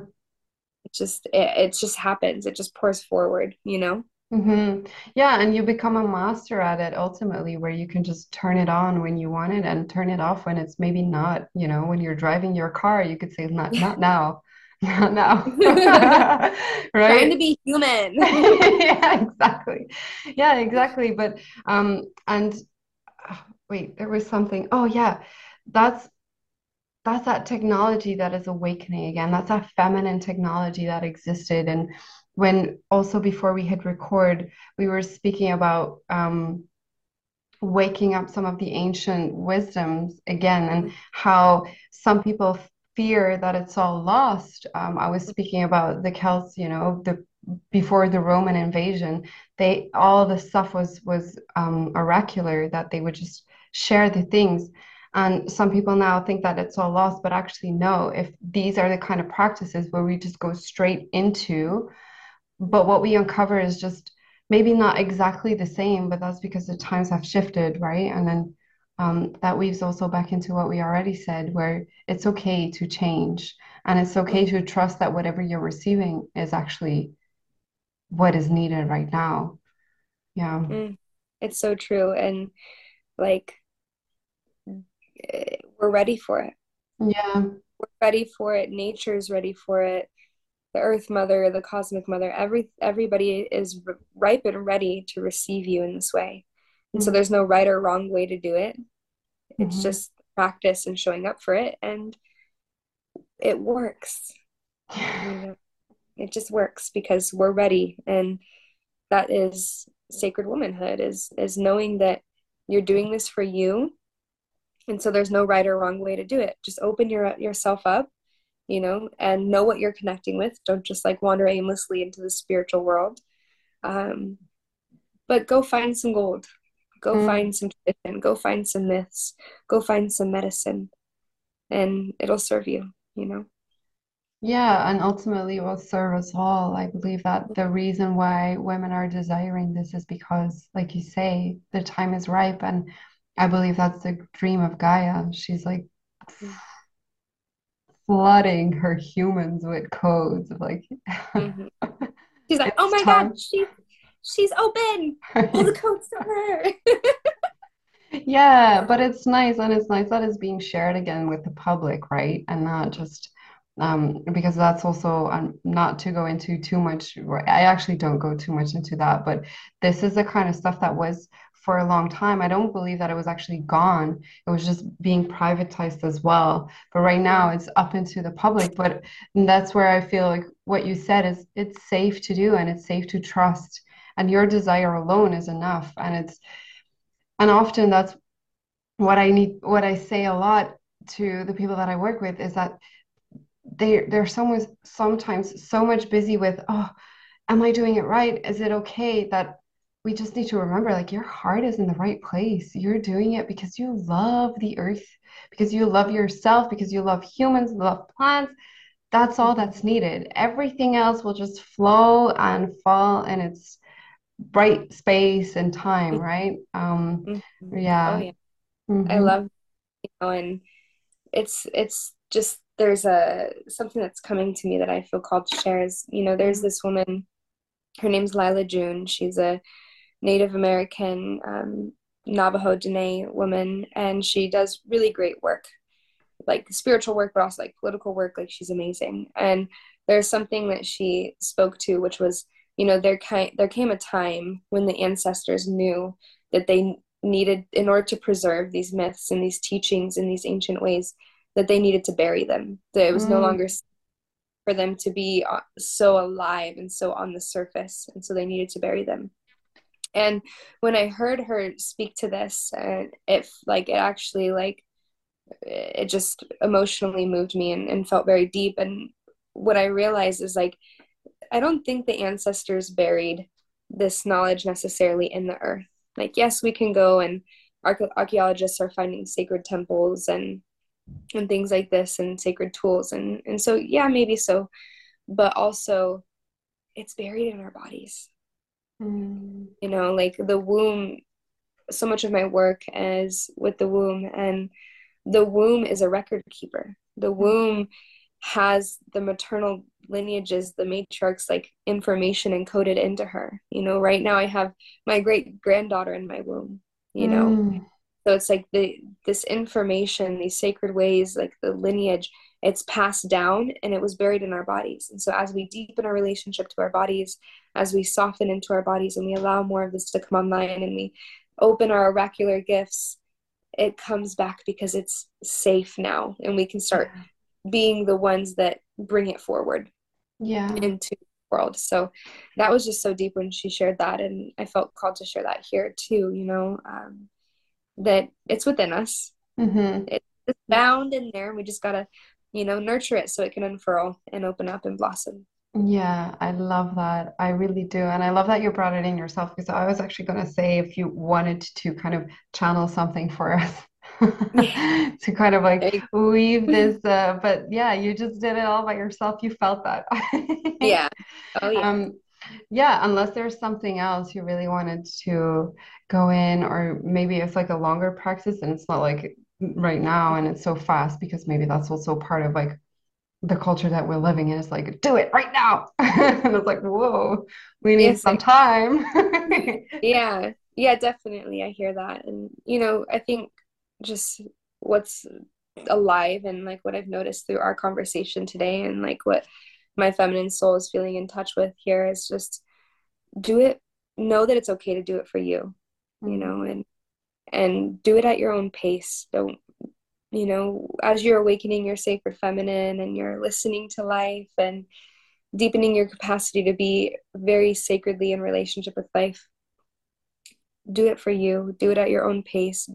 it 0.85 0.93
just 0.93 1.27
it, 1.33 1.59
it 1.59 1.77
just 1.79 1.97
happens. 1.97 2.47
It 2.47 2.57
just 2.57 2.75
pours 2.75 3.03
forward, 3.03 3.57
you 3.65 3.79
know? 3.79 4.05
hmm 4.31 4.85
Yeah, 5.15 5.41
and 5.41 5.55
you 5.55 5.63
become 5.63 5.97
a 5.97 6.09
master 6.09 6.61
at 6.61 6.81
it 6.81 6.97
ultimately, 6.97 7.57
where 7.59 7.71
you 7.71 7.87
can 7.87 8.03
just 8.03 8.33
turn 8.33 8.57
it 8.57 8.69
on 8.69 9.03
when 9.03 9.19
you 9.19 9.31
want 9.31 9.53
it 9.53 9.65
and 9.67 9.89
turn 9.91 10.09
it 10.09 10.21
off 10.21 10.47
when 10.47 10.57
it's 10.57 10.79
maybe 10.79 11.03
not, 11.03 11.49
you 11.55 11.69
know, 11.69 11.85
when 11.85 12.01
you're 12.01 12.15
driving 12.15 12.55
your 12.57 12.71
car, 12.71 13.03
you 13.03 13.17
could 13.19 13.33
say, 13.35 13.47
not 13.47 13.77
not 13.77 13.99
now, 14.01 14.43
not 14.83 15.13
now. 15.13 15.45
Trying 17.07 17.31
Right? 17.31 17.31
to 17.31 17.37
be 17.37 17.59
human. 17.65 18.17
Yeah, 18.21 19.21
exactly. 19.23 19.91
Yeah, 20.37 20.57
exactly. 20.59 21.13
But 21.13 21.39
um 21.67 22.05
and 22.27 22.55
wait, 23.71 23.97
there 23.97 24.09
was 24.09 24.27
something. 24.27 24.69
Oh 24.73 24.85
yeah, 24.85 25.23
that's 25.71 26.09
that's 27.05 27.25
that 27.25 27.47
technology 27.47 28.15
that 28.17 28.33
is 28.33 28.47
awakening 28.47 29.07
again. 29.07 29.33
That's 29.33 29.49
that 29.49 29.71
feminine 29.77 30.21
technology 30.21 30.87
that 30.87 31.03
existed. 31.03 31.69
And 31.69 31.91
when 32.35 32.79
also 32.91 33.19
before 33.19 33.53
we 33.53 33.63
hit 33.63 33.85
record, 33.85 34.51
we 34.79 34.87
were 34.87 35.03
speaking 35.03 35.53
about 35.53 35.99
um, 36.09 36.65
waking 37.61 38.15
up 38.15 38.31
some 38.31 38.47
of 38.47 38.59
the 38.59 38.71
ancient 38.73 39.35
wisdoms 39.35 40.21
again 40.27 40.69
and 40.69 40.93
how 41.13 41.65
some 41.91 42.23
people 42.23 42.59
fear 42.95 43.37
that 43.39 43.55
it's 43.55 43.79
all 43.79 44.03
lost. 44.03 44.67
Um, 44.75 44.99
I 44.99 45.11
was 45.11 45.27
speaking 45.27 45.65
about 45.65 46.03
the 46.03 46.13
Celts, 46.13 46.57
you 46.57 46.69
know, 46.69 47.03
the 47.05 47.25
before 47.71 48.09
the 48.09 48.21
Roman 48.21 48.57
invasion, 48.57 49.25
they 49.59 49.91
all 49.95 50.27
the 50.27 50.39
stuff 50.39 50.75
was 50.75 51.01
was 51.05 51.39
um, 51.57 51.93
oracular 51.95 52.69
that 52.71 52.91
they 52.91 53.01
would 53.01 53.15
just 53.15 53.45
share 53.73 54.11
the 54.11 54.23
things. 54.23 54.71
And 55.15 55.51
some 55.51 55.71
people 55.71 55.95
now 55.97 56.21
think 56.23 56.43
that 56.43 56.59
it's 56.59 56.79
all 56.79 56.91
lost, 56.91 57.23
but 57.23 57.33
actually 57.33 57.73
no, 57.73 58.09
if 58.09 58.31
these 58.41 58.79
are 58.79 58.89
the 58.89 58.99
kind 58.99 59.21
of 59.21 59.29
practices 59.29 59.89
where 59.91 60.05
we 60.05 60.17
just 60.17 60.39
go 60.39 60.53
straight 60.53 61.09
into 61.13 61.91
but 62.61 62.87
what 62.87 63.03
we 63.03 63.17
uncover 63.17 63.59
is 63.59 63.81
just 63.81 64.13
maybe 64.49 64.73
not 64.73 64.99
exactly 64.99 65.55
the 65.55 65.67
same, 65.67 66.09
but 66.09 66.21
that's 66.21 66.41
because 66.41 66.67
the 66.67 66.77
times 66.77 67.11
have 67.11 67.27
shifted, 67.27 67.81
right? 67.81 68.13
And 68.13 68.27
then 68.27 68.55
um, 68.99 69.33
that 69.43 69.59
weaves 69.59 69.83
also 69.83 70.09
back 70.09 70.33
into 70.33 70.55
what 70.55 70.69
we 70.69 70.81
already 70.81 71.15
said, 71.15 71.53
where 71.53 71.87
it's 72.07 72.27
okay 72.27 72.71
to 72.73 72.87
change 72.87 73.55
and 73.85 73.99
it's 73.99 74.17
okay 74.17 74.47
to 74.47 74.63
trust 74.63 75.01
that 75.01 75.13
whatever 75.13 75.43
you're 75.43 75.61
receiving 75.61 76.29
is 76.37 76.53
actually 76.53 77.13
what 78.13 78.35
is 78.37 78.51
needed 78.51 78.89
right 78.89 79.11
now. 79.13 79.59
Yeah. 80.35 80.61
Mm, 80.61 80.97
it's 81.41 81.59
so 81.61 81.75
true. 81.75 82.13
And 82.13 82.51
like 83.19 83.55
eh, 85.33 85.57
we're 85.79 85.91
ready 85.91 86.17
for 86.17 86.41
it. 86.41 86.55
Yeah. 87.01 87.43
We're 87.79 87.87
ready 88.01 88.25
for 88.25 88.55
it. 88.55 88.71
Nature's 88.71 89.31
ready 89.31 89.53
for 89.53 89.83
it. 89.83 90.09
The 90.75 90.81
Earth 90.81 91.11
Mother, 91.11 91.51
the 91.51 91.63
Cosmic 91.63 92.09
Mother, 92.09 92.31
every 92.33 92.71
everybody 92.81 93.41
is 93.51 93.81
ripe 94.15 94.43
and 94.47 94.65
ready 94.65 95.05
to 95.09 95.21
receive 95.21 95.67
you 95.67 95.83
in 95.83 95.95
this 95.95 96.13
way. 96.15 96.45
And 96.95 97.03
so 97.03 97.11
Mm-hmm. 97.11 97.15
there's 97.15 97.31
no 97.31 97.43
right 97.43 97.69
or 97.69 97.81
wrong 97.81 98.11
way 98.11 98.27
to 98.27 98.39
do 98.39 98.55
it. 98.55 98.77
It's 99.59 99.77
Mhm. 99.77 99.83
just 99.83 100.13
practice 100.37 100.87
and 100.87 100.99
showing 100.99 101.27
up 101.27 101.43
for 101.43 101.55
it, 101.55 101.77
and 101.83 102.17
it 103.39 103.59
works. 103.59 104.33
Know, 105.23 105.57
it 106.23 106.33
just 106.33 106.51
works 106.51 106.91
because 106.95 107.33
we're 107.35 107.53
ready, 107.53 107.99
and 108.07 108.39
that 109.11 109.31
is 109.31 109.87
sacred 110.11 110.47
womanhood 110.47 111.01
is 111.01 111.31
is 111.39 111.57
knowing 111.57 111.99
that 111.99 112.21
you're 112.69 112.83
doing 112.83 113.11
this 113.11 113.29
for 113.29 113.43
you. 113.43 113.95
And 114.89 115.01
so 115.03 115.11
there's 115.11 115.31
no 115.31 115.45
right 115.45 115.67
or 115.67 115.79
wrong 115.79 115.99
way 116.01 116.17
to 116.17 116.25
do 116.25 116.41
it. 116.41 116.57
Just 116.65 116.79
open 116.83 117.11
your 117.11 117.35
yourself 117.39 117.83
up 117.87 118.09
you 118.69 118.81
know 118.81 119.09
and 119.19 119.49
know 119.51 119.65
what 119.65 119.79
you're 119.81 119.93
connecting 119.93 120.39
with. 120.39 120.59
Don't 120.67 120.85
just 120.85 121.05
like 121.05 121.23
wander 121.23 121.47
aimlessly 121.49 122.03
into 122.03 122.21
the 122.23 122.31
spiritual 122.31 122.85
world. 122.85 123.21
Um, 123.83 124.39
but 125.29 125.47
go 125.47 125.63
find 125.63 125.97
some 125.99 126.13
gold. 126.13 126.47
Go 127.01 127.17
Mm. 127.17 127.27
find 127.27 127.57
some 127.57 127.71
tradition. 127.71 128.21
Go 128.21 128.35
find 128.37 128.67
some 128.69 128.87
myths. 128.89 129.35
Go 129.69 129.81
find 129.81 130.13
some 130.13 130.31
medicine 130.31 130.91
and 131.71 132.15
it'll 132.21 132.39
serve 132.39 132.69
you 132.69 132.91
you 133.17 133.27
know 133.27 133.47
Yeah, 134.45 134.91
and 134.91 135.01
ultimately 135.01 135.57
it 135.59 135.63
will 135.63 135.79
serve 135.79 136.19
us 136.19 136.33
all. 136.35 136.77
I 136.77 136.89
believe 136.89 137.23
that 137.23 137.55
the 137.55 137.69
reason 137.71 138.17
why 138.17 138.57
women 138.59 138.91
are 138.91 139.09
desiring 139.09 139.73
this 139.73 139.95
is 139.95 140.05
because, 140.05 140.69
like 140.75 140.95
you 140.97 141.03
say, 141.03 141.59
the 141.73 141.83
time 141.83 142.13
is 142.13 142.29
ripe, 142.29 142.63
and 142.65 142.91
I 143.39 143.47
believe 143.47 143.77
that's 143.77 144.03
the 144.03 144.27
dream 144.35 144.61
of 144.61 144.79
Gaia. 144.79 145.33
She's 145.33 145.65
like 145.65 145.87
flooding 148.07 148.73
her 148.73 148.95
humans 148.95 149.65
with 149.65 149.91
codes 149.91 150.51
of 150.51 150.61
like, 150.61 150.85
Mhm. 151.37 151.69
she's 152.49 152.59
like 152.59 152.75
oh 152.79 152.91
my 152.91 153.03
time. 153.03 153.29
god 153.29 153.39
she 153.39 153.67
she's 154.23 154.53
open 154.59 155.17
pull 155.51 155.65
the 155.65 155.73
coats 155.73 156.09
to 156.11 156.17
her 156.19 156.65
Yeah, 158.13 158.85
but 158.87 159.01
it's 159.01 159.27
nice, 159.27 159.59
and 159.59 159.73
it's 159.73 159.89
nice 159.89 160.11
that 160.11 160.23
it's 160.23 160.37
being 160.37 160.61
shared 160.61 160.97
again 160.97 161.29
with 161.29 161.45
the 161.45 161.51
public, 161.53 162.11
right? 162.11 162.45
And 162.49 162.65
not 162.65 162.91
just 162.91 163.31
um, 163.81 164.23
because 164.33 164.55
that's 164.55 164.85
also 164.85 165.29
um, 165.29 165.59
not 165.65 165.99
to 166.01 166.13
go 166.13 166.27
into 166.27 166.59
too 166.59 166.79
much. 166.79 167.17
I 167.19 167.63
actually 167.63 167.97
don't 167.97 168.19
go 168.19 168.37
too 168.37 168.53
much 168.53 168.75
into 168.75 168.97
that, 168.97 169.25
but 169.25 169.45
this 169.81 170.03
is 170.03 170.15
the 170.15 170.25
kind 170.25 170.49
of 170.49 170.55
stuff 170.55 170.81
that 170.81 170.95
was 170.95 171.29
for 171.53 171.79
a 171.79 171.87
long 171.87 172.09
time. 172.09 172.43
I 172.43 172.49
don't 172.49 172.73
believe 172.73 172.99
that 172.99 173.11
it 173.11 173.15
was 173.15 173.29
actually 173.29 173.59
gone. 173.59 174.21
It 174.47 174.51
was 174.51 174.67
just 174.67 174.85
being 175.01 175.27
privatized 175.27 176.03
as 176.05 176.23
well. 176.23 176.71
But 176.93 177.01
right 177.01 177.21
now, 177.21 177.51
it's 177.51 177.69
up 177.77 177.95
into 177.95 178.21
the 178.21 178.33
public. 178.33 178.75
But 178.75 179.03
that's 179.35 179.75
where 179.75 179.89
I 179.89 180.01
feel 180.01 180.27
like 180.27 180.45
what 180.65 180.85
you 180.85 180.95
said 180.95 181.25
is 181.25 181.47
it's 181.55 181.89
safe 181.89 182.21
to 182.23 182.35
do 182.35 182.57
and 182.57 182.69
it's 182.69 182.87
safe 182.87 183.07
to 183.09 183.21
trust, 183.21 183.81
and 184.17 184.31
your 184.31 184.47
desire 184.47 184.95
alone 184.95 185.33
is 185.33 185.49
enough. 185.49 185.93
And 185.97 186.25
it's 186.25 186.39
and 187.39 187.51
often 187.51 187.91
that's 187.91 188.15
what 188.97 189.19
I 189.19 189.31
need, 189.31 189.57
what 189.63 189.85
I 189.85 189.97
say 189.97 190.27
a 190.27 190.35
lot 190.35 190.75
to 191.11 191.45
the 191.45 191.55
people 191.55 191.77
that 191.77 191.89
I 191.89 191.97
work 191.97 192.21
with 192.21 192.39
is 192.39 192.55
that 192.55 192.79
they 193.77 194.07
they're 194.09 194.27
sometimes 194.27 194.67
sometimes 194.85 195.69
so 195.69 195.85
much 195.85 196.11
busy 196.11 196.37
with, 196.37 196.61
oh, 196.69 196.91
am 197.49 197.63
I 197.63 197.73
doing 197.73 197.97
it 197.97 198.03
right? 198.05 198.45
Is 198.45 198.61
it 198.61 198.73
okay 198.73 199.29
that 199.31 199.59
we 200.05 200.15
just 200.15 200.35
need 200.37 200.49
to 200.49 200.59
remember 200.59 200.91
like 200.91 201.13
your 201.13 201.23
heart 201.23 201.65
is 201.65 201.79
in 201.79 201.87
the 201.87 201.95
right 201.95 202.21
place. 202.23 202.75
You're 202.75 202.99
doing 203.01 203.35
it 203.35 203.49
because 203.49 203.79
you 203.79 203.97
love 203.97 204.53
the 204.59 204.79
earth, 204.79 205.05
because 205.51 205.73
you 205.73 205.87
love 205.87 206.11
yourself, 206.11 206.71
because 206.71 206.93
you 206.93 207.03
love 207.03 207.23
humans, 207.23 207.73
love 207.73 208.09
plants. 208.17 208.53
That's 209.13 209.39
all 209.39 209.55
that's 209.55 209.85
needed. 209.85 210.33
Everything 210.35 210.97
else 210.97 211.23
will 211.23 211.35
just 211.35 211.63
flow 211.63 212.31
and 212.31 212.73
fall 212.83 213.25
in 213.25 213.41
its 213.41 213.79
bright 214.39 214.93
space 214.93 215.57
and 215.57 215.73
time, 215.73 216.19
right? 216.19 216.57
Um, 216.75 217.25
Mhm. 217.27 217.43
oh 217.73 217.77
yeah. 217.77 218.19
yeah 218.19 218.33
i 219.09 219.19
love 219.19 219.49
you 220.03 220.11
know 220.21 220.31
and 220.31 220.61
it's 221.33 221.67
it's 221.75 222.15
just 222.31 222.62
there's 222.83 223.05
a 223.05 223.53
something 223.69 224.03
that's 224.03 224.19
coming 224.19 224.53
to 224.53 224.69
me 224.69 224.79
that 224.79 224.91
I 224.91 225.03
feel 225.03 225.21
called 225.21 225.47
to 225.47 225.61
share 225.61 225.83
is 225.83 226.05
you 226.09 226.25
know 226.25 226.37
there's 226.37 226.61
this 226.61 226.83
woman 226.83 227.27
her 228.01 228.09
name's 228.09 228.35
Lyla 228.35 228.65
June. 228.65 229.07
She's 229.07 229.39
a 229.39 229.61
Native 230.21 230.57
American 230.57 231.41
um, 231.47 231.93
Navajo 232.27 232.75
Dene 232.75 233.33
woman 233.33 233.87
and 233.95 234.25
she 234.25 234.51
does 234.51 234.81
really 234.89 235.11
great 235.13 235.41
work 235.43 235.65
like 236.49 236.67
spiritual 236.71 237.15
work 237.15 237.31
but 237.35 237.45
also 237.45 237.63
like 237.63 237.77
political 237.79 238.15
work 238.15 238.35
like 238.37 238.51
she's 238.51 238.71
amazing. 238.71 239.31
And 239.37 239.69
there's 240.09 240.29
something 240.29 240.69
that 240.71 240.85
she 240.85 241.37
spoke 241.41 241.79
to 241.79 241.99
which 241.99 242.19
was 242.19 242.47
you 242.77 242.85
know 242.85 242.99
there 242.99 243.19
kind 243.19 243.53
there 243.57 243.69
came 243.69 243.93
a 243.93 243.97
time 243.97 244.63
when 244.71 244.87
the 244.87 245.01
ancestors 245.03 245.69
knew 245.69 246.17
that 246.51 246.67
they 246.67 246.97
needed 247.23 247.65
in 247.73 247.89
order 247.89 248.03
to 248.03 248.17
preserve 248.17 248.73
these 248.73 248.93
myths 248.93 249.31
and 249.31 249.41
these 249.41 249.61
teachings 249.61 250.17
and 250.17 250.29
these 250.29 250.45
ancient 250.45 250.83
ways 250.83 251.15
that 251.57 251.69
they 251.69 251.79
needed 251.79 252.05
to 252.05 252.13
bury 252.13 252.45
them 252.45 252.79
that 252.95 253.09
it 253.09 253.13
was 253.13 253.29
no 253.29 253.41
Mm, 253.41 253.41
longer 253.41 253.69
for 254.65 254.75
them 254.75 254.97
to 254.97 255.11
be 255.11 255.45
uh, 255.49 255.61
so 255.79 256.19
alive 256.25 256.77
and 256.77 256.91
so 256.91 257.13
on 257.13 257.33
the 257.33 257.41
surface 257.41 258.09
and 258.15 258.25
so 258.25 258.35
they 258.35 258.47
needed 258.47 258.69
to 258.71 258.79
bury 258.79 259.05
them. 259.05 259.31
And 260.15 260.43
when 260.81 260.97
i 260.97 261.09
heard 261.09 261.41
her 261.41 261.73
speak 261.79 262.15
to 262.17 262.29
this 262.29 262.73
uh, 262.77 263.05
it 263.27 263.49
like 263.67 263.89
it 263.89 263.95
actually 263.95 264.51
like 264.53 264.85
it 265.63 266.09
just 266.09 266.45
emotionally 266.63 267.27
moved 267.27 267.55
me 267.55 267.73
and, 267.73 267.89
and 267.89 268.09
felt 268.09 268.27
very 268.27 268.47
deep. 268.47 268.77
And 268.79 269.11
what 269.55 269.77
i 269.77 269.87
realized 269.87 270.43
is 270.43 270.57
like 270.57 270.77
i 271.53 271.61
don't 271.61 271.85
think 271.85 272.07
the 272.07 272.23
ancestors 272.23 272.91
buried 272.91 273.49
this 273.91 274.27
knowledge 274.27 274.65
necessarily 274.67 275.27
in 275.27 275.47
the 275.47 275.59
earth. 275.59 275.87
Like 276.17 276.37
yes 276.37 276.63
we 276.63 276.73
can 276.73 276.93
go 276.93 277.21
and 277.21 277.43
archaeologists 277.85 278.81
are 278.81 278.91
finding 278.91 279.27
sacred 279.27 279.65
temples 279.65 280.29
and 280.29 280.63
and 281.35 281.49
things 281.49 281.71
like 281.71 281.91
this 281.91 282.19
and 282.19 282.41
sacred 282.41 282.73
tools 282.73 283.13
and 283.13 283.43
and 283.47 283.61
so 283.61 283.75
yeah 283.75 284.09
maybe 284.09 284.37
so 284.37 284.69
but 285.29 285.57
also 285.57 286.23
it's 286.95 287.15
buried 287.15 287.53
in 287.53 287.61
our 287.61 287.71
bodies 287.71 288.29
mm. 289.03 289.67
you 289.81 289.89
know 289.89 290.15
like 290.15 290.37
the 290.39 290.59
womb 290.59 291.19
so 291.91 292.07
much 292.07 292.25
of 292.25 292.33
my 292.33 292.47
work 292.47 292.83
is 292.95 293.51
with 293.57 293.79
the 293.79 293.89
womb 293.89 294.29
and 294.35 294.71
the 295.27 295.45
womb 295.45 295.85
is 295.85 296.01
a 296.03 296.09
record 296.09 296.43
keeper 296.51 296.97
the 297.17 297.33
mm. 297.33 297.37
womb 297.37 297.89
has 298.41 298.99
the 299.13 299.21
maternal 299.21 299.85
lineages 300.09 300.75
the 300.75 300.85
matriarchs 300.85 301.49
like 301.49 301.71
information 301.87 302.53
encoded 302.53 303.01
into 303.03 303.25
her 303.25 303.61
you 303.71 303.83
know 303.83 304.01
right 304.01 304.23
now 304.23 304.37
i 304.37 304.47
have 304.47 304.73
my 305.07 305.21
great 305.21 305.61
granddaughter 305.61 306.13
in 306.13 306.27
my 306.27 306.41
womb 306.41 306.81
you 307.15 307.29
know 307.29 307.45
mm. 307.47 307.87
So 308.27 308.35
it's 308.35 308.49
like 308.49 308.67
the 308.73 308.99
this 309.27 309.45
information 309.45 310.39
these 310.39 310.59
sacred 310.59 310.95
ways 310.95 311.37
like 311.37 311.53
the 311.63 311.73
lineage 311.73 312.31
it's 312.63 312.85
passed 312.85 313.29
down 313.29 313.73
and 313.83 313.93
it 313.93 314.01
was 314.01 314.15
buried 314.15 314.43
in 314.43 314.53
our 314.53 314.63
bodies. 314.63 315.09
And 315.11 315.21
so 315.21 315.33
as 315.33 315.53
we 315.53 315.67
deepen 315.67 316.07
our 316.07 316.13
relationship 316.13 316.69
to 316.69 316.81
our 316.81 316.91
bodies 316.91 317.39
as 317.75 317.93
we 317.93 318.05
soften 318.05 318.51
into 318.51 318.73
our 318.73 318.83
bodies 318.83 319.17
and 319.17 319.27
we 319.27 319.35
allow 319.35 319.63
more 319.63 319.83
of 319.83 319.93
this 319.93 320.11
to 320.13 320.21
come 320.21 320.39
online 320.39 320.71
and 320.71 320.95
we 320.95 321.13
open 321.61 321.91
our 321.91 322.11
oracular 322.13 322.61
gifts 322.61 323.19
it 323.77 323.97
comes 323.97 324.35
back 324.35 324.61
because 324.67 324.95
it's 324.95 325.29
safe 325.43 325.95
now 325.99 326.37
and 326.41 326.55
we 326.55 326.67
can 326.67 326.79
start 326.79 327.11
being 327.71 328.05
the 328.05 328.17
ones 328.17 328.55
that 328.57 328.81
bring 328.99 329.29
it 329.29 329.41
forward 329.41 329.91
yeah. 330.39 330.75
into 330.75 331.11
the 331.11 331.27
world. 331.51 331.77
So 331.77 332.13
that 332.59 332.71
was 332.71 332.85
just 332.85 333.01
so 333.01 333.15
deep 333.15 333.33
when 333.35 333.51
she 333.51 333.71
shared 333.71 333.99
that 333.99 334.21
and 334.21 334.53
i 334.59 334.65
felt 334.65 334.95
called 334.95 335.17
to 335.17 335.25
share 335.25 335.43
that 335.43 335.65
here 335.69 335.95
too 335.97 336.33
you 336.35 336.45
know 336.45 336.79
um, 336.85 337.29
that 337.99 338.29
it's 338.49 338.67
within 338.67 338.93
us 338.93 339.33
mm-hmm. 339.59 340.05
it's 340.07 340.25
bound 340.69 341.15
in 341.15 341.31
there 341.33 341.49
And 341.49 341.57
we 341.57 341.63
just 341.63 341.83
gotta 341.83 342.07
you 342.53 342.65
know 342.65 342.79
nurture 342.79 343.17
it 343.17 343.31
so 343.31 343.43
it 343.43 343.53
can 343.53 343.63
unfurl 343.63 344.21
and 344.33 344.45
open 344.45 344.69
up 344.69 344.85
and 344.85 344.99
blossom 344.99 345.47
yeah, 345.75 346.35
I 346.39 346.51
love 346.51 346.97
that. 346.97 347.35
I 347.39 347.49
really 347.49 347.85
do. 347.85 347.99
And 347.99 348.23
I 348.23 348.29
love 348.29 348.47
that 348.49 348.61
you 348.61 348.71
brought 348.71 348.93
it 348.93 349.07
in 349.07 349.17
yourself 349.17 349.57
because 349.57 349.71
I 349.71 349.87
was 349.87 350.01
actually 350.01 350.27
going 350.27 350.45
to 350.45 350.51
say 350.51 350.79
if 350.79 350.99
you 350.99 351.09
wanted 351.09 351.63
to 351.77 351.95
kind 351.95 352.15
of 352.15 352.27
channel 352.53 352.89
something 352.89 353.31
for 353.31 353.55
us 353.55 353.75
to 354.21 355.33
kind 355.35 355.55
of 355.55 355.63
like 355.63 356.03
weave 356.13 356.67
this 356.67 357.03
uh, 357.05 357.39
but 357.43 357.67
yeah 357.71 357.93
you 357.93 358.15
just 358.15 358.41
did 358.41 358.57
it 358.57 358.65
all 358.65 358.85
by 358.85 358.95
yourself 358.95 359.43
you 359.43 359.51
felt 359.51 359.85
that 359.85 360.05
yeah 360.81 361.09
oh 361.61 361.71
yeah 361.71 361.81
um, 361.89 362.13
yeah 362.71 363.01
unless 363.05 363.31
there's 363.31 363.59
something 363.59 363.99
else 363.99 364.35
you 364.35 364.43
really 364.43 364.69
wanted 364.69 365.07
to 365.25 365.75
go 366.09 366.31
in 366.31 366.63
or 366.63 367.01
maybe 367.03 367.37
it's 367.39 367.57
like 367.57 367.71
a 367.71 367.77
longer 367.77 368.13
practice 368.13 368.63
and 368.63 368.73
it's 368.73 368.89
not 368.89 369.01
like 369.01 369.37
right 369.61 370.01
now 370.01 370.35
and 370.37 370.47
it's 370.47 370.63
so 370.63 370.75
fast 370.75 371.21
because 371.21 371.47
maybe 371.47 371.65
that's 371.65 371.91
also 371.91 372.17
part 372.17 372.45
of 372.45 372.55
like 372.55 372.79
the 373.45 373.57
culture 373.57 373.89
that 373.89 374.07
we're 374.07 374.17
living 374.17 374.49
in. 374.51 374.59
Is 374.59 374.71
like 374.71 375.01
do 375.01 375.17
it 375.17 375.31
right 375.33 375.53
now. 375.53 375.89
And 375.99 376.55
it's 376.55 376.67
like 376.67 376.81
whoa 376.83 377.47
we 377.83 377.97
need 377.97 378.05
yes, 378.05 378.23
some 378.23 378.39
time. 378.39 379.05
Yeah 380.03 380.53
yeah 380.75 380.95
definitely 380.95 381.63
i 381.63 381.69
hear 381.69 381.93
that. 381.93 382.25
And 382.27 382.51
you 382.65 382.79
know 382.79 383.05
i 383.11 383.19
think 383.19 383.51
just 384.01 384.41
what's 384.81 385.27
alive 385.89 386.45
and 386.45 386.65
like 386.65 386.81
what 386.83 386.95
I've 386.95 387.09
noticed 387.09 387.47
through 387.47 387.59
our 387.59 387.75
conversation 387.75 388.47
today 388.47 388.83
and 388.83 389.01
like 389.03 389.25
what 389.25 389.47
my 389.97 390.11
feminine 390.11 390.51
soul 390.51 390.75
is 390.75 390.91
feeling 390.91 391.17
in 391.17 391.29
touch 391.29 391.53
with 391.57 391.73
here 391.77 392.07
is 392.07 392.27
just 392.27 392.63
do 393.41 393.61
it 393.61 393.81
know 394.17 394.47
that 394.47 394.57
it's 394.57 394.69
okay 394.69 394.95
to 394.95 395.03
do 395.03 395.17
it 395.17 395.29
for 395.29 395.39
you 395.39 395.75
you 396.23 396.29
mm-hmm. 396.29 396.39
know 396.41 396.63
and 396.63 396.85
and 397.53 398.03
do 398.03 398.17
it 398.17 398.25
at 398.25 398.39
your 398.39 398.53
own 398.53 398.71
pace. 398.71 399.27
Don't 399.33 399.59
you 400.31 400.47
know 400.47 400.89
as 401.03 401.23
you're 401.23 401.41
awakening 401.41 401.85
your 401.85 401.97
sacred 401.97 402.39
feminine 402.39 403.01
and 403.01 403.17
you're 403.17 403.41
listening 403.41 403.89
to 403.91 404.03
life 404.03 404.49
and 404.57 404.87
deepening 405.55 405.95
your 405.95 406.07
capacity 406.07 406.65
to 406.65 406.73
be 406.73 407.17
very 407.37 407.75
sacredly 407.75 408.33
in 408.33 408.41
relationship 408.41 408.95
with 408.97 409.07
life 409.15 409.47
do 410.91 411.07
it 411.07 411.21
for 411.21 411.31
you. 411.31 411.77
Do 411.79 411.93
it 411.93 411.99
at 411.99 412.11
your 412.11 412.29
own 412.29 412.43
pace. 412.43 412.89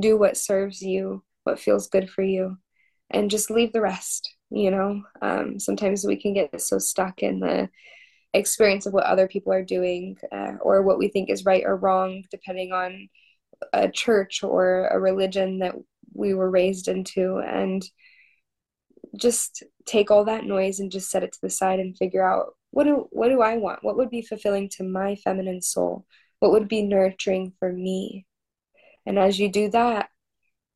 Do 0.00 0.16
what 0.16 0.36
serves 0.36 0.82
you 0.82 1.22
what 1.44 1.60
feels 1.60 1.88
good 1.88 2.10
for 2.10 2.22
you 2.22 2.58
and 3.10 3.30
just 3.30 3.50
leave 3.50 3.72
the 3.72 3.80
rest 3.80 4.34
you 4.50 4.70
know 4.70 5.02
um, 5.22 5.58
sometimes 5.58 6.04
we 6.04 6.16
can 6.16 6.34
get 6.34 6.60
so 6.60 6.78
stuck 6.78 7.22
in 7.22 7.40
the 7.40 7.68
experience 8.34 8.86
of 8.86 8.92
what 8.92 9.04
other 9.04 9.26
people 9.26 9.52
are 9.52 9.64
doing 9.64 10.16
uh, 10.32 10.52
or 10.60 10.82
what 10.82 10.98
we 10.98 11.08
think 11.08 11.30
is 11.30 11.44
right 11.44 11.64
or 11.64 11.76
wrong 11.76 12.22
depending 12.30 12.72
on 12.72 13.08
a 13.72 13.88
church 13.88 14.42
or 14.42 14.86
a 14.88 15.00
religion 15.00 15.58
that 15.58 15.74
we 16.14 16.34
were 16.34 16.50
raised 16.50 16.88
into 16.88 17.38
and 17.38 17.84
just 19.16 19.62
take 19.86 20.10
all 20.10 20.24
that 20.24 20.44
noise 20.44 20.80
and 20.80 20.92
just 20.92 21.10
set 21.10 21.22
it 21.22 21.32
to 21.32 21.38
the 21.42 21.50
side 21.50 21.80
and 21.80 21.96
figure 21.96 22.26
out 22.26 22.54
what 22.70 22.84
do 22.84 23.08
what 23.10 23.30
do 23.30 23.40
I 23.40 23.56
want? 23.56 23.82
What 23.82 23.96
would 23.96 24.10
be 24.10 24.20
fulfilling 24.20 24.68
to 24.76 24.84
my 24.84 25.16
feminine 25.16 25.62
soul? 25.62 26.04
what 26.40 26.52
would 26.52 26.68
be 26.68 26.82
nurturing 26.82 27.52
for 27.58 27.72
me 27.72 28.26
and 29.06 29.18
as 29.18 29.38
you 29.38 29.50
do 29.50 29.70
that 29.70 30.08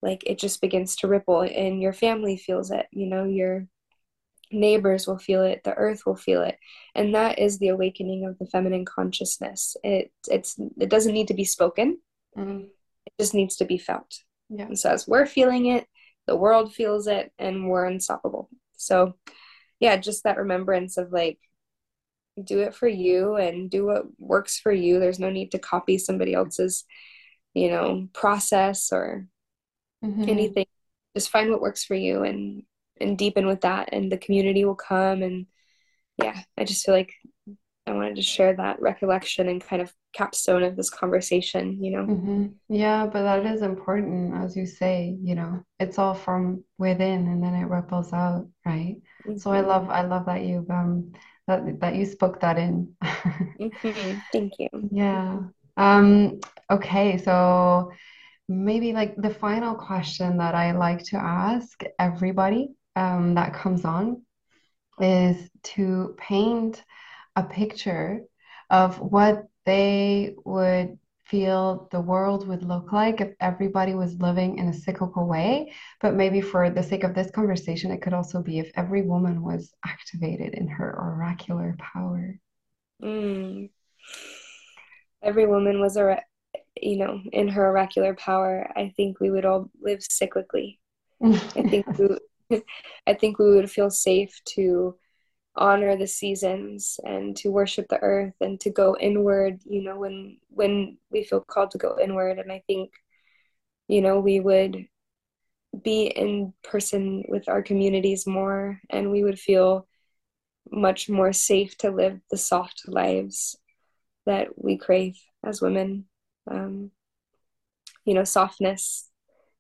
like 0.03 0.23
it 0.27 0.39
just 0.39 0.61
begins 0.61 0.97
to 0.97 1.09
ripple 1.09 1.41
and 1.43 1.81
your 1.81 1.93
family 1.93 2.37
feels 2.37 2.71
it 2.71 2.87
you 2.91 3.07
know 3.07 3.25
your 3.25 3.67
neighbors 4.51 5.07
will 5.07 5.19
feel 5.19 5.43
it 5.43 5.63
the 5.65 5.75
earth 5.75 6.03
will 6.05 6.17
feel 6.17 6.43
it 6.43 6.59
and 6.95 7.15
that 7.15 7.39
is 7.39 7.59
the 7.59 7.69
awakening 7.69 8.25
of 8.25 8.39
the 8.39 8.47
feminine 8.47 8.85
consciousness. 8.85 9.77
It 9.83 10.13
it's 10.29 10.57
it 10.79 10.89
doesn't 10.89 11.15
need 11.15 11.29
to 11.29 11.35
be 11.35 11.45
spoken. 11.45 11.99
Mm-hmm. 12.37 12.65
it 13.07 13.13
just 13.21 13.35
needs 13.35 13.57
to 13.57 13.67
be 13.67 13.77
felt. 13.77 14.21
Yeah. 14.49 14.65
And 14.65 14.79
so 14.79 14.91
as 14.91 15.07
we're 15.07 15.27
feeling 15.27 15.67
it 15.67 15.87
the 16.27 16.37
world 16.37 16.73
feels 16.73 17.07
it 17.07 17.33
and 17.39 17.69
we're 17.69 17.87
unstoppable. 17.87 18.49
So 18.77 19.15
yeah 19.81 19.97
just 19.97 20.25
that 20.25 20.39
remembrance 20.39 20.97
of 20.97 21.13
like 21.13 21.39
do 22.43 22.61
it 22.61 22.75
for 22.75 22.89
you 22.89 23.37
and 23.37 23.71
do 23.71 23.87
what 23.87 24.05
works 24.19 24.59
for 24.59 24.73
you. 24.73 24.99
There's 24.99 25.19
no 25.19 25.31
need 25.31 25.53
to 25.53 25.59
copy 25.59 25.99
somebody 25.99 26.35
else's 26.35 26.85
you 27.55 27.71
know 27.71 28.09
process 28.13 28.93
or 28.93 29.27
mm-hmm. 30.03 30.29
anything 30.29 30.67
just 31.15 31.31
find 31.31 31.51
what 31.51 31.61
works 31.61 31.85
for 31.85 31.95
you 31.95 32.23
and 32.23 32.63
and 33.01 33.19
deepen 33.19 33.47
with 33.47 33.63
that 33.63 33.91
and 33.93 34.11
the 34.11 34.19
community 34.19 34.65
will 34.65 34.75
come 34.75 35.23
and 35.23 35.47
yeah 36.23 36.41
i 36.57 36.65
just 36.65 36.85
feel 36.85 36.95
like 36.95 37.13
i 37.87 37.93
wanted 37.93 38.17
to 38.17 38.23
share 38.23 38.55
that 38.55 38.81
recollection 38.81 39.49
and 39.49 39.65
kind 39.65 39.83
of 39.83 39.93
capstone 40.13 40.63
of 40.63 40.77
this 40.77 40.91
conversation 40.91 41.83
you 41.83 41.91
know 41.91 42.05
mm-hmm. 42.05 42.47
yeah 42.69 43.07
but 43.07 43.23
that 43.23 43.47
is 43.47 43.63
important 43.63 44.35
as 44.35 44.55
you 44.57 44.67
say 44.67 45.17
you 45.23 45.35
know 45.35 45.65
it's 45.81 45.99
all 45.99 46.15
from 46.15 46.63
within 46.79 47.27
and 47.29 47.43
then 47.43 47.55
it 47.55 47.69
ripples 47.69 48.13
out 48.13 48.47
right 48.67 48.97
mm-hmm. 49.27 49.37
so 49.37 49.51
i 49.51 49.59
mm-hmm. 49.59 49.69
love 49.69 49.89
i 49.89 50.03
love 50.03 50.27
that 50.27 50.43
you've 50.43 50.71
um 50.71 51.13
that 51.47 51.81
that 51.81 51.95
you 51.95 52.07
spoke 52.07 52.41
that 52.41 52.59
in. 52.59 52.95
mm-hmm. 53.03 54.19
Thank 54.33 54.53
you. 54.59 54.69
Yeah. 54.93 55.41
Um, 55.77 56.41
okay, 56.71 57.19
so 57.19 57.93
maybe 58.53 58.93
like 58.93 59.17
the 59.17 59.35
final 59.35 59.75
question 59.75 60.39
that 60.39 60.55
I 60.55 60.73
like 60.73 61.03
to 61.05 61.17
ask 61.17 61.83
everybody 61.99 62.71
um, 62.97 63.35
that 63.35 63.55
comes 63.55 63.85
on 63.85 64.23
is 65.01 65.51
to 65.63 66.15
paint 66.19 66.83
a 67.37 67.43
picture 67.43 68.21
of 68.71 69.01
what 69.01 69.47
they 69.65 70.35
would 70.45 70.99
feel 71.25 71.89
the 71.91 72.01
world 72.01 72.47
would 72.47 72.63
look 72.63 72.93
like 72.93 73.21
if 73.21 73.33
everybody 73.41 73.95
was 73.95 74.21
living 74.21 74.59
in 74.59 74.69
a 74.69 74.75
cyclical 74.75 75.27
way. 75.27 75.73
But 76.01 76.15
maybe 76.15 76.41
for 76.41 76.69
the 76.69 76.83
sake 76.83 77.05
of 77.05 77.15
this 77.15 77.31
conversation, 77.31 77.91
it 77.91 78.03
could 78.03 78.13
also 78.13 78.43
be 78.43 78.59
if 78.59 78.71
every 78.77 79.03
woman 79.03 79.43
was 79.43 79.73
activated 79.85 80.55
in 80.55 80.69
her 80.69 80.95
oracular 80.99 81.75
power. 81.79 82.39
Mm. 83.03 83.71
Every 85.23 85.47
woman 85.47 85.81
was 85.81 85.97
a, 85.97 86.21
you 86.81 86.97
know, 86.97 87.21
in 87.33 87.49
her 87.49 87.69
oracular 87.69 88.15
power. 88.15 88.71
I 88.77 88.93
think 88.97 89.21
we 89.21 89.31
would 89.31 89.45
all 89.45 89.71
live 89.81 90.01
cyclically. 90.01 90.79
I 91.25 91.63
think 91.69 91.87
we, 91.99 92.63
I 93.07 93.15
think 93.15 93.39
we 93.39 93.55
would 93.55 93.71
feel 93.71 93.91
safe 93.91 94.41
to 94.57 94.97
honor 95.55 95.97
the 95.97 96.07
seasons 96.07 96.99
and 97.05 97.37
to 97.37 97.51
worship 97.51 97.87
the 97.89 98.01
earth 98.01 98.35
and 98.41 98.59
to 98.59 98.71
go 98.71 98.97
inward 98.99 99.61
you 99.67 99.83
know 99.83 99.99
when 99.99 100.39
when 100.49 100.97
we 101.11 101.25
feel 101.25 101.41
called 101.41 101.71
to 101.71 101.77
go 101.77 101.99
inward 102.03 102.39
and 102.39 102.51
i 102.51 102.63
think 102.67 102.91
you 103.87 104.01
know 104.01 104.19
we 104.19 104.41
would 104.41 104.87
be 105.83 106.05
in 106.07 106.53
person 106.63 107.23
with 107.29 107.49
our 107.49 107.63
communities 107.63 108.27
more 108.27 108.81
and 108.89 109.11
we 109.11 109.23
would 109.23 109.39
feel 109.39 109.87
much 110.71 111.09
more 111.09 111.33
safe 111.33 111.77
to 111.77 111.91
live 111.91 112.19
the 112.31 112.37
soft 112.37 112.83
lives 112.87 113.57
that 114.25 114.49
we 114.57 114.79
crave 114.79 115.19
as 115.45 115.61
women 115.61 116.05
um, 116.51 116.91
you 118.05 118.15
know 118.15 118.25
softness 118.25 119.09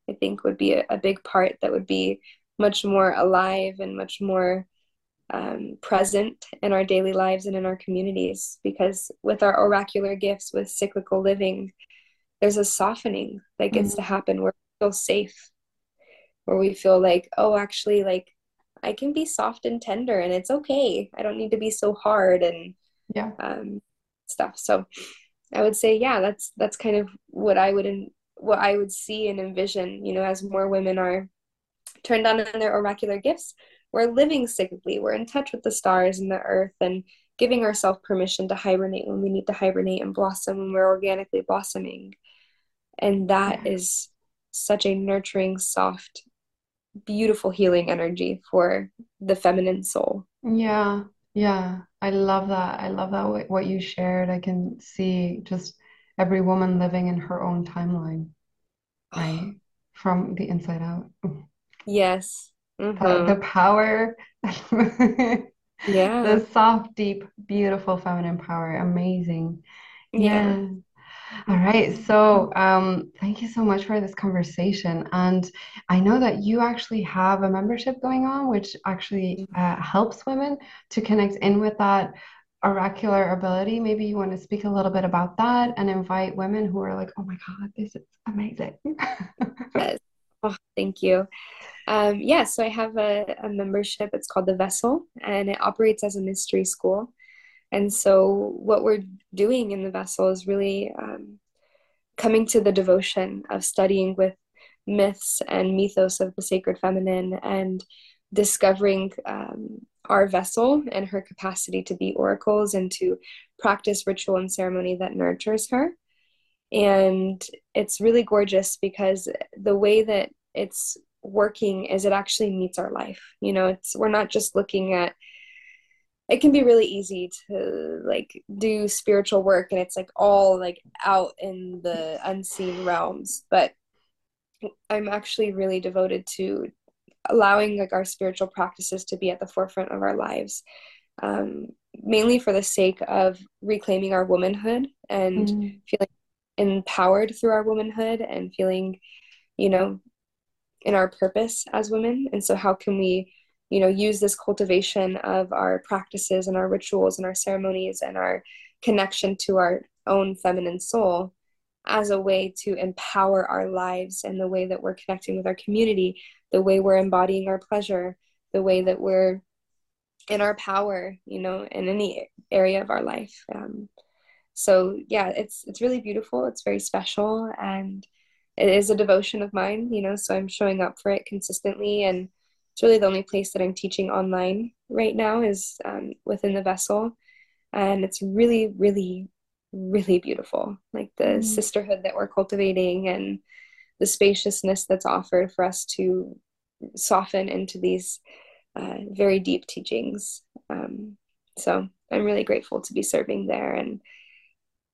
i 0.09 0.13
think 0.13 0.45
would 0.45 0.59
be 0.59 0.73
a, 0.73 0.85
a 0.91 0.99
big 0.99 1.23
part 1.25 1.57
that 1.61 1.73
would 1.73 1.87
be 1.87 2.21
much 2.59 2.85
more 2.85 3.13
alive 3.13 3.77
and 3.81 3.97
much 3.97 4.21
more 4.21 4.67
um, 5.31 5.79
present 5.81 6.45
in 6.63 6.73
our 6.73 6.85
daily 6.85 7.13
lives 7.13 7.47
and 7.47 7.57
in 7.57 7.65
our 7.65 7.77
communities 7.77 8.59
because 8.63 9.11
with 9.23 9.43
our 9.43 9.59
oracular 9.59 10.15
gifts 10.15 10.53
with 10.53 10.69
cyclical 10.69 11.23
living 11.23 11.73
there's 12.41 12.59
a 12.59 12.65
softening 12.65 13.41
that 13.59 13.73
gets 13.73 13.91
mm-hmm. 13.91 13.97
to 13.97 14.03
happen 14.03 14.43
where 14.43 14.53
we 14.53 14.85
feel 14.85 14.93
safe 14.93 15.51
where 16.45 16.59
we 16.59 16.75
feel 16.75 17.01
like 17.01 17.29
oh 17.39 17.57
actually 17.57 18.05
like 18.05 18.35
i 18.83 18.93
can 18.93 19.13
be 19.13 19.25
soft 19.25 19.65
and 19.65 19.81
tender 19.81 20.19
and 20.19 20.33
it's 20.33 20.51
okay. 20.51 21.11
I 21.15 21.23
don't 21.23 21.39
need 21.39 21.53
to 21.53 21.57
be 21.57 21.71
so 21.71 21.95
hard 21.95 22.43
and 22.43 22.75
yeah. 23.15 23.31
um, 23.39 23.81
stuff. 24.27 24.59
So 24.59 24.87
i 25.53 25.63
would 25.63 25.77
say 25.77 25.97
yeah 25.97 26.21
that's 26.21 26.53
that's 26.57 26.77
kind 26.77 26.97
of 26.97 27.09
what 27.29 27.59
i 27.59 27.73
would 27.73 27.87
in, 27.87 28.11
what 28.37 28.59
i 28.59 28.77
would 28.77 28.93
see 28.93 29.29
and 29.29 29.39
envision 29.39 30.05
you 30.05 30.13
know 30.13 30.23
as 30.23 30.43
more 30.43 30.69
women 30.69 30.99
are 30.99 31.29
turned 32.03 32.27
on 32.27 32.41
in 32.41 32.59
their 32.59 32.75
oracular 32.75 33.19
gifts. 33.19 33.55
We're 33.93 34.11
living 34.11 34.47
cyclically. 34.47 35.01
We're 35.01 35.13
in 35.13 35.27
touch 35.27 35.53
with 35.53 35.63
the 35.63 35.71
stars 35.71 36.19
and 36.19 36.31
the 36.31 36.41
earth 36.41 36.75
and 36.81 37.05
giving 37.39 37.65
ourselves 37.65 38.01
permission 38.03 38.49
to 38.49 38.55
hibernate 38.55 39.07
when 39.07 39.21
we 39.21 39.29
need 39.29 39.47
to 39.49 39.53
hibernate 39.53 40.03
and 40.03 40.15
blossom 40.15 40.59
when 40.59 40.73
we're 40.73 40.87
organically 40.87 41.43
blossoming. 41.43 42.15
And 42.99 43.31
that 43.31 43.67
is 43.67 44.09
such 44.51 44.87
a 44.87 44.95
nurturing 44.95 45.59
soft 45.59 46.23
beautiful 47.07 47.51
healing 47.51 47.91
energy 47.91 48.43
for 48.51 48.91
the 49.21 49.37
feminine 49.37 49.83
soul. 49.83 50.27
Yeah 50.43 51.05
yeah 51.35 51.81
i 52.03 52.11
love 52.11 52.49
that. 52.49 52.81
I 52.81 52.89
love 52.89 53.13
that 53.13 53.49
what 53.49 53.67
you 53.67 53.81
shared. 53.81 54.29
I 54.29 54.41
can 54.41 54.81
see 54.81 55.41
just 55.45 55.75
every 56.19 56.41
woman 56.41 56.79
living 56.79 57.07
in 57.07 57.17
her 57.17 57.43
own 57.43 57.65
timeline 57.65 58.31
right 59.15 59.55
from 59.93 60.35
the 60.35 60.49
inside 60.49 60.83
out. 60.83 61.11
Yes. 61.87 62.51
Mm-hmm. 62.81 63.05
the, 63.05 63.35
the 63.35 63.41
power 63.41 64.17
yeah. 65.87 66.23
the 66.23 66.47
soft 66.53 66.95
deep 66.97 67.25
beautiful 67.47 67.97
feminine 67.97 68.39
power. 68.39 68.77
Amazing. 68.77 69.63
Yeah. 70.13 70.57
yeah. 70.57 70.67
All 71.49 71.57
right. 71.57 71.97
So, 72.07 72.53
um, 72.55 73.11
thank 73.21 73.43
you 73.43 73.49
so 73.49 73.65
much 73.65 73.85
for 73.85 74.01
this 74.01 74.15
conversation. 74.15 75.09
And 75.13 75.51
I 75.89 75.99
know 76.01 76.21
that 76.21 76.39
you 76.43 76.61
actually 76.61 77.03
have 77.03 77.43
a 77.43 77.51
membership 77.51 78.01
going 78.01 78.27
on, 78.27 78.49
which 78.49 78.77
actually 78.87 79.47
uh, 79.57 79.77
helps 79.77 80.25
women 80.27 80.59
to 80.91 81.01
connect 81.01 81.37
in 81.37 81.61
with 81.61 81.77
that 81.79 82.15
oracular 82.65 83.33
ability. 83.33 83.81
Maybe 83.81 84.05
you 84.05 84.17
want 84.17 84.31
to 84.31 84.39
speak 84.39 84.65
a 84.65 84.71
little 84.71 84.93
bit 84.93 85.05
about 85.05 85.37
that 85.39 85.75
and 85.77 85.91
invite 85.91 86.37
women 86.37 86.67
who 86.67 86.81
are 86.81 86.95
like, 86.95 87.11
oh 87.19 87.25
my 87.25 87.37
God, 87.47 87.73
this 87.77 87.97
is 87.97 88.03
amazing. 88.27 88.77
yes. 89.75 89.99
Oh, 90.45 90.57
thank 90.77 91.03
you. 91.03 91.27
Um, 91.87 92.21
yeah, 92.21 92.45
so 92.45 92.65
I 92.65 92.69
have 92.69 92.97
a, 92.97 93.37
a 93.43 93.49
membership. 93.49 94.11
It's 94.13 94.27
called 94.27 94.47
The 94.47 94.57
Vessel, 94.57 95.07
and 95.21 95.51
it 95.51 95.61
operates 95.61 96.05
as 96.05 96.17
a 96.17 96.21
mystery 96.21 96.65
school. 96.65 97.13
And 97.73 97.93
so, 97.93 98.53
what 98.57 98.85
we're 98.85 99.03
doing 99.35 99.73
in 99.73 99.83
the 99.83 99.91
vessel 99.91 100.29
is 100.29 100.47
really 100.47 100.93
um, 100.97 101.39
coming 102.17 102.47
to 102.49 102.61
the 102.61 102.73
devotion 102.73 103.43
of 103.51 103.65
studying 103.65 104.15
with 104.15 104.35
myths 104.87 105.41
and 105.49 105.75
mythos 105.75 106.21
of 106.21 106.35
the 106.37 106.43
sacred 106.43 106.79
feminine 106.79 107.35
and 107.43 107.85
discovering 108.33 109.11
um, 109.25 109.81
our 110.09 110.27
vessel 110.27 110.83
and 110.93 111.09
her 111.09 111.23
capacity 111.23 111.83
to 111.85 111.95
be 111.95 112.15
oracles 112.15 112.75
and 112.75 112.91
to 112.91 113.19
practice 113.59 114.07
ritual 114.07 114.37
and 114.37 114.53
ceremony 114.53 114.97
that 114.97 115.15
nurtures 115.15 115.71
her. 115.71 115.93
And 116.71 117.43
it's 117.75 118.01
really 118.01 118.23
gorgeous 118.23 118.77
because 118.77 119.29
the 119.57 119.77
way 119.77 120.03
that 120.03 120.31
it's 120.55 120.97
working 121.23 121.85
is 121.87 122.05
it 122.05 122.13
actually 122.13 122.51
meets 122.51 122.79
our 122.79 122.91
life. 122.91 123.23
You 123.41 123.53
know, 123.53 123.69
it's 123.69 123.95
we're 123.95 124.09
not 124.09 124.31
just 124.31 124.57
looking 124.57 124.95
at 124.95 125.15
it 126.33 126.41
can 126.41 126.51
be 126.51 126.63
really 126.63 126.87
easy 126.87 127.31
to 127.47 128.01
like 128.07 128.43
do 128.57 128.89
spiritual 128.89 129.43
work 129.43 129.71
and 129.71 129.79
it's 129.79 129.99
like 129.99 130.09
all 130.17 130.59
like 130.59 130.81
out 131.05 131.33
in 131.39 131.81
the 131.83 132.19
unseen 132.25 132.87
realms 132.87 133.45
but 133.51 133.75
i'm 134.89 135.09
actually 135.09 135.53
really 135.53 135.79
devoted 135.79 136.27
to 136.27 136.69
allowing 137.29 137.79
like 137.79 137.93
our 137.93 138.07
spiritual 138.07 138.47
practices 138.47 139.05
to 139.05 139.19
be 139.19 139.31
at 139.31 139.41
the 139.41 139.47
forefront 139.47 139.93
of 139.93 140.01
our 140.01 140.17
lives 140.17 140.63
um, 141.23 141.67
mainly 142.03 142.39
for 142.39 142.55
the 142.55 142.63
sake 142.63 143.01
of 143.07 143.39
reclaiming 143.61 144.15
our 144.15 144.25
womanhood 144.25 144.89
and 145.11 145.49
mm. 145.49 145.81
feeling 145.87 146.09
empowered 146.57 147.35
through 147.39 147.51
our 147.51 147.63
womanhood 147.63 148.23
and 148.23 148.55
feeling 148.55 148.99
you 149.59 149.69
know 149.69 150.01
in 150.81 150.95
our 150.95 151.11
purpose 151.11 151.67
as 151.75 151.91
women 151.91 152.29
and 152.33 152.43
so 152.43 152.55
how 152.55 152.73
can 152.73 152.99
we 152.99 153.31
you 153.73 153.81
know 153.81 153.89
use 153.89 154.21
this 154.21 154.35
cultivation 154.35 155.17
of 155.19 155.53
our 155.53 155.83
practices 155.87 156.47
and 156.47 156.57
our 156.57 156.69
rituals 156.69 157.19
and 157.19 157.27
our 157.27 157.35
ceremonies 157.35 158.03
and 158.03 158.17
our 158.17 158.43
connection 158.83 159.37
to 159.37 159.57
our 159.57 159.83
own 160.07 160.35
feminine 160.35 160.81
soul 160.81 161.33
as 161.87 162.11
a 162.11 162.21
way 162.21 162.53
to 162.57 162.75
empower 162.75 163.45
our 163.49 163.69
lives 163.69 164.25
and 164.25 164.41
the 164.41 164.49
way 164.55 164.67
that 164.67 164.83
we're 164.83 164.95
connecting 164.95 165.37
with 165.37 165.47
our 165.47 165.57
community 165.57 166.21
the 166.53 166.63
way 166.63 166.81
we're 166.81 166.97
embodying 166.97 167.49
our 167.49 167.59
pleasure 167.59 168.17
the 168.53 168.63
way 168.63 168.83
that 168.83 169.01
we're 169.01 169.41
in 170.29 170.41
our 170.41 170.55
power 170.57 171.17
you 171.27 171.41
know 171.41 171.67
in 171.71 171.89
any 171.89 172.31
area 172.51 172.83
of 172.83 172.91
our 172.91 173.03
life. 173.03 173.45
Um, 173.55 173.89
so 174.55 174.99
yeah 175.09 175.29
it's 175.29 175.65
it's 175.67 175.81
really 175.81 176.01
beautiful. 176.01 176.45
It's 176.45 176.63
very 176.63 176.79
special 176.79 177.51
and 177.61 178.07
it 178.57 178.69
is 178.69 178.91
a 178.91 178.95
devotion 178.95 179.43
of 179.43 179.53
mine 179.53 179.93
you 179.93 180.03
know 180.03 180.17
so 180.17 180.37
i'm 180.37 180.49
showing 180.49 180.81
up 180.81 180.99
for 181.01 181.11
it 181.11 181.25
consistently 181.27 182.05
and 182.05 182.29
it's 182.73 182.83
really 182.83 182.99
the 182.99 183.07
only 183.07 183.23
place 183.23 183.53
that 183.53 183.63
I'm 183.63 183.75
teaching 183.75 184.11
online 184.11 184.73
right 184.89 185.15
now 185.15 185.43
is 185.43 185.77
um, 185.85 186.13
within 186.25 186.55
the 186.55 186.63
vessel. 186.63 187.17
And 187.73 188.05
it's 188.05 188.23
really, 188.23 188.73
really, 188.77 189.29
really 189.73 190.19
beautiful. 190.19 190.79
Like 190.93 191.11
the 191.17 191.25
mm. 191.25 191.45
sisterhood 191.45 192.01
that 192.05 192.15
we're 192.15 192.29
cultivating 192.29 193.09
and 193.09 193.41
the 194.01 194.07
spaciousness 194.07 194.87
that's 194.87 195.07
offered 195.07 195.53
for 195.53 195.65
us 195.65 195.85
to 195.85 196.37
soften 196.97 197.49
into 197.49 197.79
these 197.79 198.21
uh, 198.75 198.97
very 199.11 199.39
deep 199.39 199.67
teachings. 199.67 200.43
Um, 200.71 201.17
so 201.59 201.89
I'm 202.11 202.25
really 202.25 202.45
grateful 202.45 202.81
to 202.81 202.95
be 202.95 203.03
serving 203.03 203.47
there 203.47 203.75
and 203.75 204.01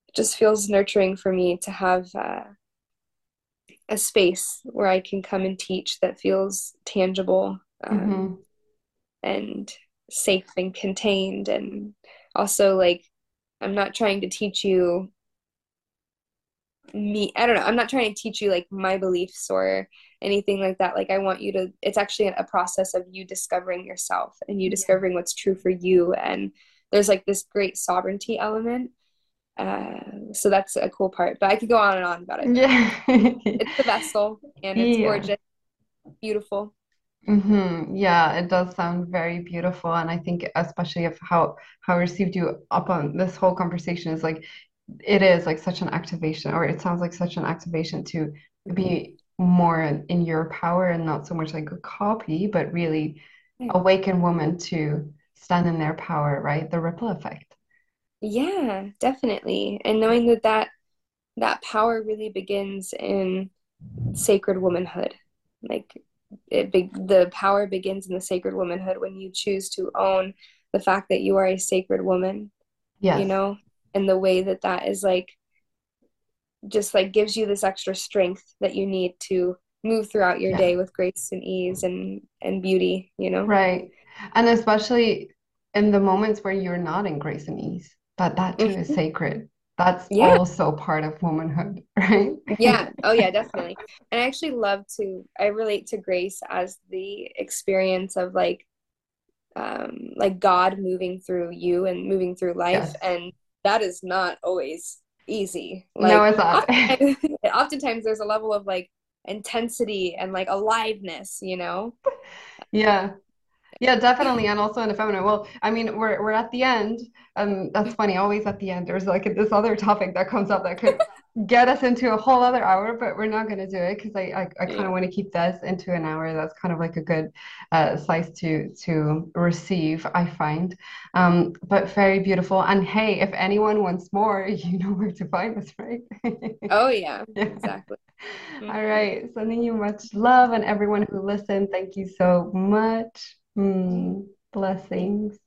it 0.08 0.14
just 0.16 0.36
feels 0.36 0.68
nurturing 0.68 1.16
for 1.16 1.32
me 1.32 1.58
to 1.62 1.70
have 1.70 2.08
uh, 2.14 2.44
a 3.88 3.96
space 3.96 4.60
where 4.64 4.88
I 4.88 5.00
can 5.00 5.22
come 5.22 5.42
and 5.42 5.58
teach 5.58 6.00
that 6.00 6.20
feels 6.20 6.74
tangible 6.84 7.60
um, 7.86 8.00
mm-hmm. 8.00 8.34
and 9.22 9.72
safe 10.10 10.46
and 10.56 10.74
contained. 10.74 11.48
And 11.48 11.94
also 12.38 12.76
like 12.76 13.04
i'm 13.60 13.74
not 13.74 13.94
trying 13.94 14.20
to 14.20 14.28
teach 14.28 14.64
you 14.64 15.10
me 16.94 17.30
i 17.36 17.44
don't 17.44 17.56
know 17.56 17.62
i'm 17.62 17.76
not 17.76 17.88
trying 17.88 18.14
to 18.14 18.20
teach 18.20 18.40
you 18.40 18.50
like 18.50 18.66
my 18.70 18.96
beliefs 18.96 19.50
or 19.50 19.88
anything 20.22 20.58
like 20.58 20.78
that. 20.78 20.96
Like 20.96 21.10
i 21.10 21.18
want 21.18 21.40
you 21.40 21.52
to 21.52 21.72
it's 21.82 21.98
actually 21.98 22.28
a 22.28 22.44
process 22.44 22.94
of 22.94 23.04
you 23.10 23.24
discovering 23.24 23.84
yourself 23.84 24.36
and 24.48 24.60
you 24.60 24.70
discovering 24.70 25.14
what's 25.14 25.34
true 25.34 25.54
for 25.54 25.70
you. 25.70 26.12
And 26.14 26.52
there's 26.90 27.08
like 27.08 27.24
this 27.26 27.44
great 27.44 27.76
sovereignty 27.76 28.38
element. 28.38 28.92
Uh, 29.56 30.32
so 30.32 30.48
that's 30.48 30.76
a 30.76 30.88
cool 30.88 31.10
part 31.10 31.36
but 31.40 31.50
i 31.50 31.56
could 31.56 31.68
go 31.68 31.76
on 31.76 31.96
and 31.96 32.06
on 32.06 32.22
about 32.22 32.44
it. 32.44 32.54
Yeah. 32.54 32.94
It's 33.08 33.76
the 33.76 33.82
vessel 33.82 34.40
and 34.62 34.78
it's 34.78 34.98
yeah. 34.98 35.04
gorgeous 35.04 35.36
beautiful 36.20 36.74
Mm-hmm. 37.26 37.94
Yeah, 37.96 38.34
it 38.38 38.48
does 38.48 38.74
sound 38.74 39.08
very 39.08 39.40
beautiful, 39.40 39.94
and 39.94 40.10
I 40.10 40.16
think 40.18 40.48
especially 40.56 41.04
of 41.04 41.18
how 41.20 41.56
how 41.80 41.94
I 41.94 41.98
received 41.98 42.34
you 42.34 42.62
up 42.70 42.88
on 42.88 43.16
this 43.16 43.36
whole 43.36 43.54
conversation 43.54 44.12
is 44.12 44.22
like 44.22 44.44
it 45.04 45.22
is 45.22 45.44
like 45.44 45.58
such 45.58 45.82
an 45.82 45.88
activation, 45.90 46.52
or 46.54 46.64
it 46.64 46.80
sounds 46.80 47.00
like 47.02 47.12
such 47.12 47.36
an 47.36 47.44
activation 47.44 48.04
to 48.04 48.32
be 48.72 49.18
more 49.38 49.82
in 49.82 50.24
your 50.24 50.48
power 50.50 50.88
and 50.88 51.04
not 51.04 51.26
so 51.26 51.34
much 51.34 51.52
like 51.52 51.70
a 51.70 51.76
copy, 51.78 52.46
but 52.46 52.72
really 52.72 53.20
awaken 53.68 54.22
women 54.22 54.56
to 54.58 55.12
stand 55.34 55.68
in 55.68 55.78
their 55.78 55.94
power, 55.94 56.40
right? 56.42 56.70
The 56.70 56.80
ripple 56.80 57.08
effect. 57.08 57.54
Yeah, 58.20 58.88
definitely, 58.98 59.80
and 59.84 60.00
knowing 60.00 60.26
that 60.26 60.42
that 60.42 60.68
that 61.36 61.62
power 61.62 62.02
really 62.02 62.30
begins 62.30 62.94
in 62.98 63.50
sacred 64.14 64.58
womanhood, 64.60 65.14
like 65.62 66.02
it 66.48 66.72
be, 66.72 66.90
the 66.92 67.30
power 67.32 67.66
begins 67.66 68.06
in 68.08 68.14
the 68.14 68.20
sacred 68.20 68.54
womanhood 68.54 68.98
when 68.98 69.16
you 69.16 69.30
choose 69.32 69.70
to 69.70 69.90
own 69.94 70.34
the 70.72 70.80
fact 70.80 71.08
that 71.08 71.20
you 71.20 71.36
are 71.36 71.46
a 71.46 71.58
sacred 71.58 72.02
woman 72.02 72.50
yes. 73.00 73.18
you 73.18 73.24
know 73.24 73.56
and 73.94 74.08
the 74.08 74.18
way 74.18 74.42
that 74.42 74.60
that 74.62 74.86
is 74.86 75.02
like 75.02 75.30
just 76.66 76.92
like 76.92 77.12
gives 77.12 77.36
you 77.36 77.46
this 77.46 77.64
extra 77.64 77.94
strength 77.94 78.42
that 78.60 78.74
you 78.74 78.86
need 78.86 79.14
to 79.20 79.56
move 79.84 80.10
throughout 80.10 80.40
your 80.40 80.50
yeah. 80.52 80.58
day 80.58 80.76
with 80.76 80.92
grace 80.92 81.28
and 81.32 81.42
ease 81.42 81.82
and 81.84 82.20
and 82.42 82.62
beauty 82.62 83.12
you 83.16 83.30
know 83.30 83.44
right 83.44 83.90
and 84.34 84.48
especially 84.48 85.30
in 85.74 85.90
the 85.90 86.00
moments 86.00 86.40
where 86.42 86.52
you're 86.52 86.76
not 86.76 87.06
in 87.06 87.18
grace 87.18 87.48
and 87.48 87.60
ease 87.60 87.94
but 88.16 88.36
that 88.36 88.58
too 88.58 88.66
mm-hmm. 88.66 88.80
is 88.80 88.88
sacred 88.88 89.48
that's 89.78 90.06
yeah. 90.10 90.36
also 90.36 90.72
part 90.72 91.04
of 91.04 91.20
womanhood 91.22 91.82
right 91.96 92.32
yeah 92.58 92.90
oh 93.04 93.12
yeah 93.12 93.30
definitely 93.30 93.76
and 94.10 94.20
i 94.20 94.26
actually 94.26 94.50
love 94.50 94.84
to 94.88 95.24
i 95.38 95.46
relate 95.46 95.86
to 95.86 95.96
grace 95.96 96.42
as 96.50 96.78
the 96.90 97.30
experience 97.36 98.16
of 98.16 98.34
like 98.34 98.66
um 99.56 100.10
like 100.16 100.38
god 100.38 100.78
moving 100.78 101.20
through 101.20 101.50
you 101.52 101.86
and 101.86 102.06
moving 102.06 102.36
through 102.36 102.54
life 102.54 102.74
yes. 102.74 102.96
and 103.02 103.32
that 103.64 103.82
is 103.82 104.02
not 104.02 104.38
always 104.42 104.98
easy. 105.28 105.86
Like, 105.94 106.12
no, 106.12 106.24
it's 106.24 106.38
not. 106.38 106.68
oftentimes, 106.68 107.16
oftentimes 107.54 108.04
there's 108.04 108.20
a 108.20 108.24
level 108.24 108.52
of 108.52 108.66
like 108.66 108.90
intensity 109.26 110.16
and 110.16 110.32
like 110.32 110.48
aliveness, 110.50 111.38
you 111.42 111.56
know? 111.56 111.94
Yeah. 112.70 113.12
Yeah, 113.80 113.94
definitely. 113.96 114.48
And 114.48 114.58
also 114.58 114.82
in 114.82 114.88
the 114.88 114.94
feminine. 114.94 115.22
Well, 115.24 115.46
I 115.62 115.70
mean, 115.70 115.96
we're 115.96 116.20
we're 116.20 116.32
at 116.32 116.50
the 116.50 116.62
end. 116.64 117.00
and 117.36 117.72
that's 117.72 117.94
funny, 117.94 118.16
always 118.16 118.44
at 118.46 118.58
the 118.58 118.70
end. 118.70 118.88
There's 118.88 119.06
like 119.06 119.24
this 119.36 119.52
other 119.52 119.76
topic 119.76 120.14
that 120.14 120.28
comes 120.28 120.50
up 120.50 120.64
that 120.64 120.78
could 120.78 121.00
get 121.46 121.68
us 121.68 121.84
into 121.84 122.12
a 122.12 122.16
whole 122.16 122.42
other 122.42 122.64
hour, 122.64 122.94
but 122.98 123.16
we're 123.16 123.26
not 123.26 123.46
going 123.46 123.58
to 123.60 123.68
do 123.68 123.76
it 123.76 123.94
because 123.96 124.16
I, 124.16 124.22
I, 124.40 124.48
I 124.60 124.66
kind 124.66 124.86
of 124.86 124.90
want 124.90 125.04
to 125.04 125.10
keep 125.10 125.30
this 125.32 125.62
into 125.62 125.94
an 125.94 126.04
hour. 126.04 126.34
That's 126.34 126.54
kind 126.60 126.72
of 126.74 126.80
like 126.80 126.96
a 126.96 127.02
good 127.02 127.30
uh, 127.70 127.96
slice 127.96 128.30
to 128.40 128.74
to 128.84 129.30
receive, 129.36 130.04
I 130.14 130.26
find. 130.26 130.76
Um, 131.14 131.52
but 131.62 131.88
very 131.94 132.18
beautiful. 132.18 132.60
And 132.62 132.84
hey, 132.84 133.20
if 133.20 133.30
anyone 133.32 133.82
wants 133.84 134.12
more, 134.12 134.48
you 134.48 134.78
know 134.78 134.90
where 134.92 135.12
to 135.12 135.24
find 135.28 135.56
us, 135.56 135.72
right? 135.78 136.00
oh 136.70 136.88
yeah, 136.88 137.24
yeah. 137.36 137.44
exactly. 137.44 137.96
All 138.68 138.84
right, 138.84 139.28
sending 139.34 139.62
you 139.62 139.74
much 139.74 140.12
love, 140.14 140.52
and 140.52 140.64
everyone 140.64 141.06
who 141.10 141.20
listened, 141.20 141.68
thank 141.70 141.96
you 141.96 142.08
so 142.08 142.50
much. 142.54 143.36
Mm, 143.58 144.26
blessings. 144.52 145.38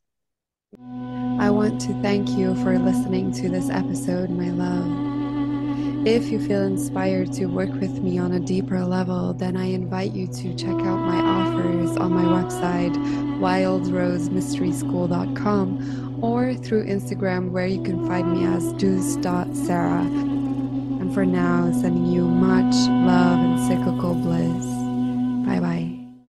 I 1.39 1.49
want 1.49 1.79
to 1.81 1.93
thank 2.01 2.29
you 2.31 2.55
for 2.55 2.77
listening 2.77 3.31
to 3.33 3.47
this 3.47 3.69
episode, 3.69 4.29
my 4.29 4.49
love. 4.49 5.11
If 6.05 6.29
you 6.29 6.45
feel 6.45 6.63
inspired 6.63 7.31
to 7.33 7.45
work 7.45 7.71
with 7.71 8.01
me 8.01 8.17
on 8.17 8.33
a 8.33 8.39
deeper 8.39 8.83
level, 8.83 9.33
then 9.33 9.55
I 9.55 9.67
invite 9.67 10.11
you 10.11 10.27
to 10.27 10.53
check 10.55 10.73
out 10.73 10.99
my 10.99 11.21
offers 11.21 11.95
on 11.95 12.11
my 12.11 12.25
website, 12.25 12.93
wildrosemysteryschool.com, 13.39 16.19
or 16.21 16.53
through 16.55 16.87
Instagram, 16.87 17.51
where 17.51 17.67
you 17.67 17.81
can 17.81 18.05
find 18.07 18.33
me 18.33 18.45
as 18.45 18.73
dous.sarah. 18.73 20.01
And 20.01 21.13
for 21.13 21.25
now, 21.25 21.71
sending 21.71 22.07
you 22.07 22.25
much 22.25 22.75
love 22.89 23.39
and 23.39 23.57
cyclical 23.69 24.15
bliss. 24.15 24.65
Bye 25.47 25.61
bye. 25.61 26.00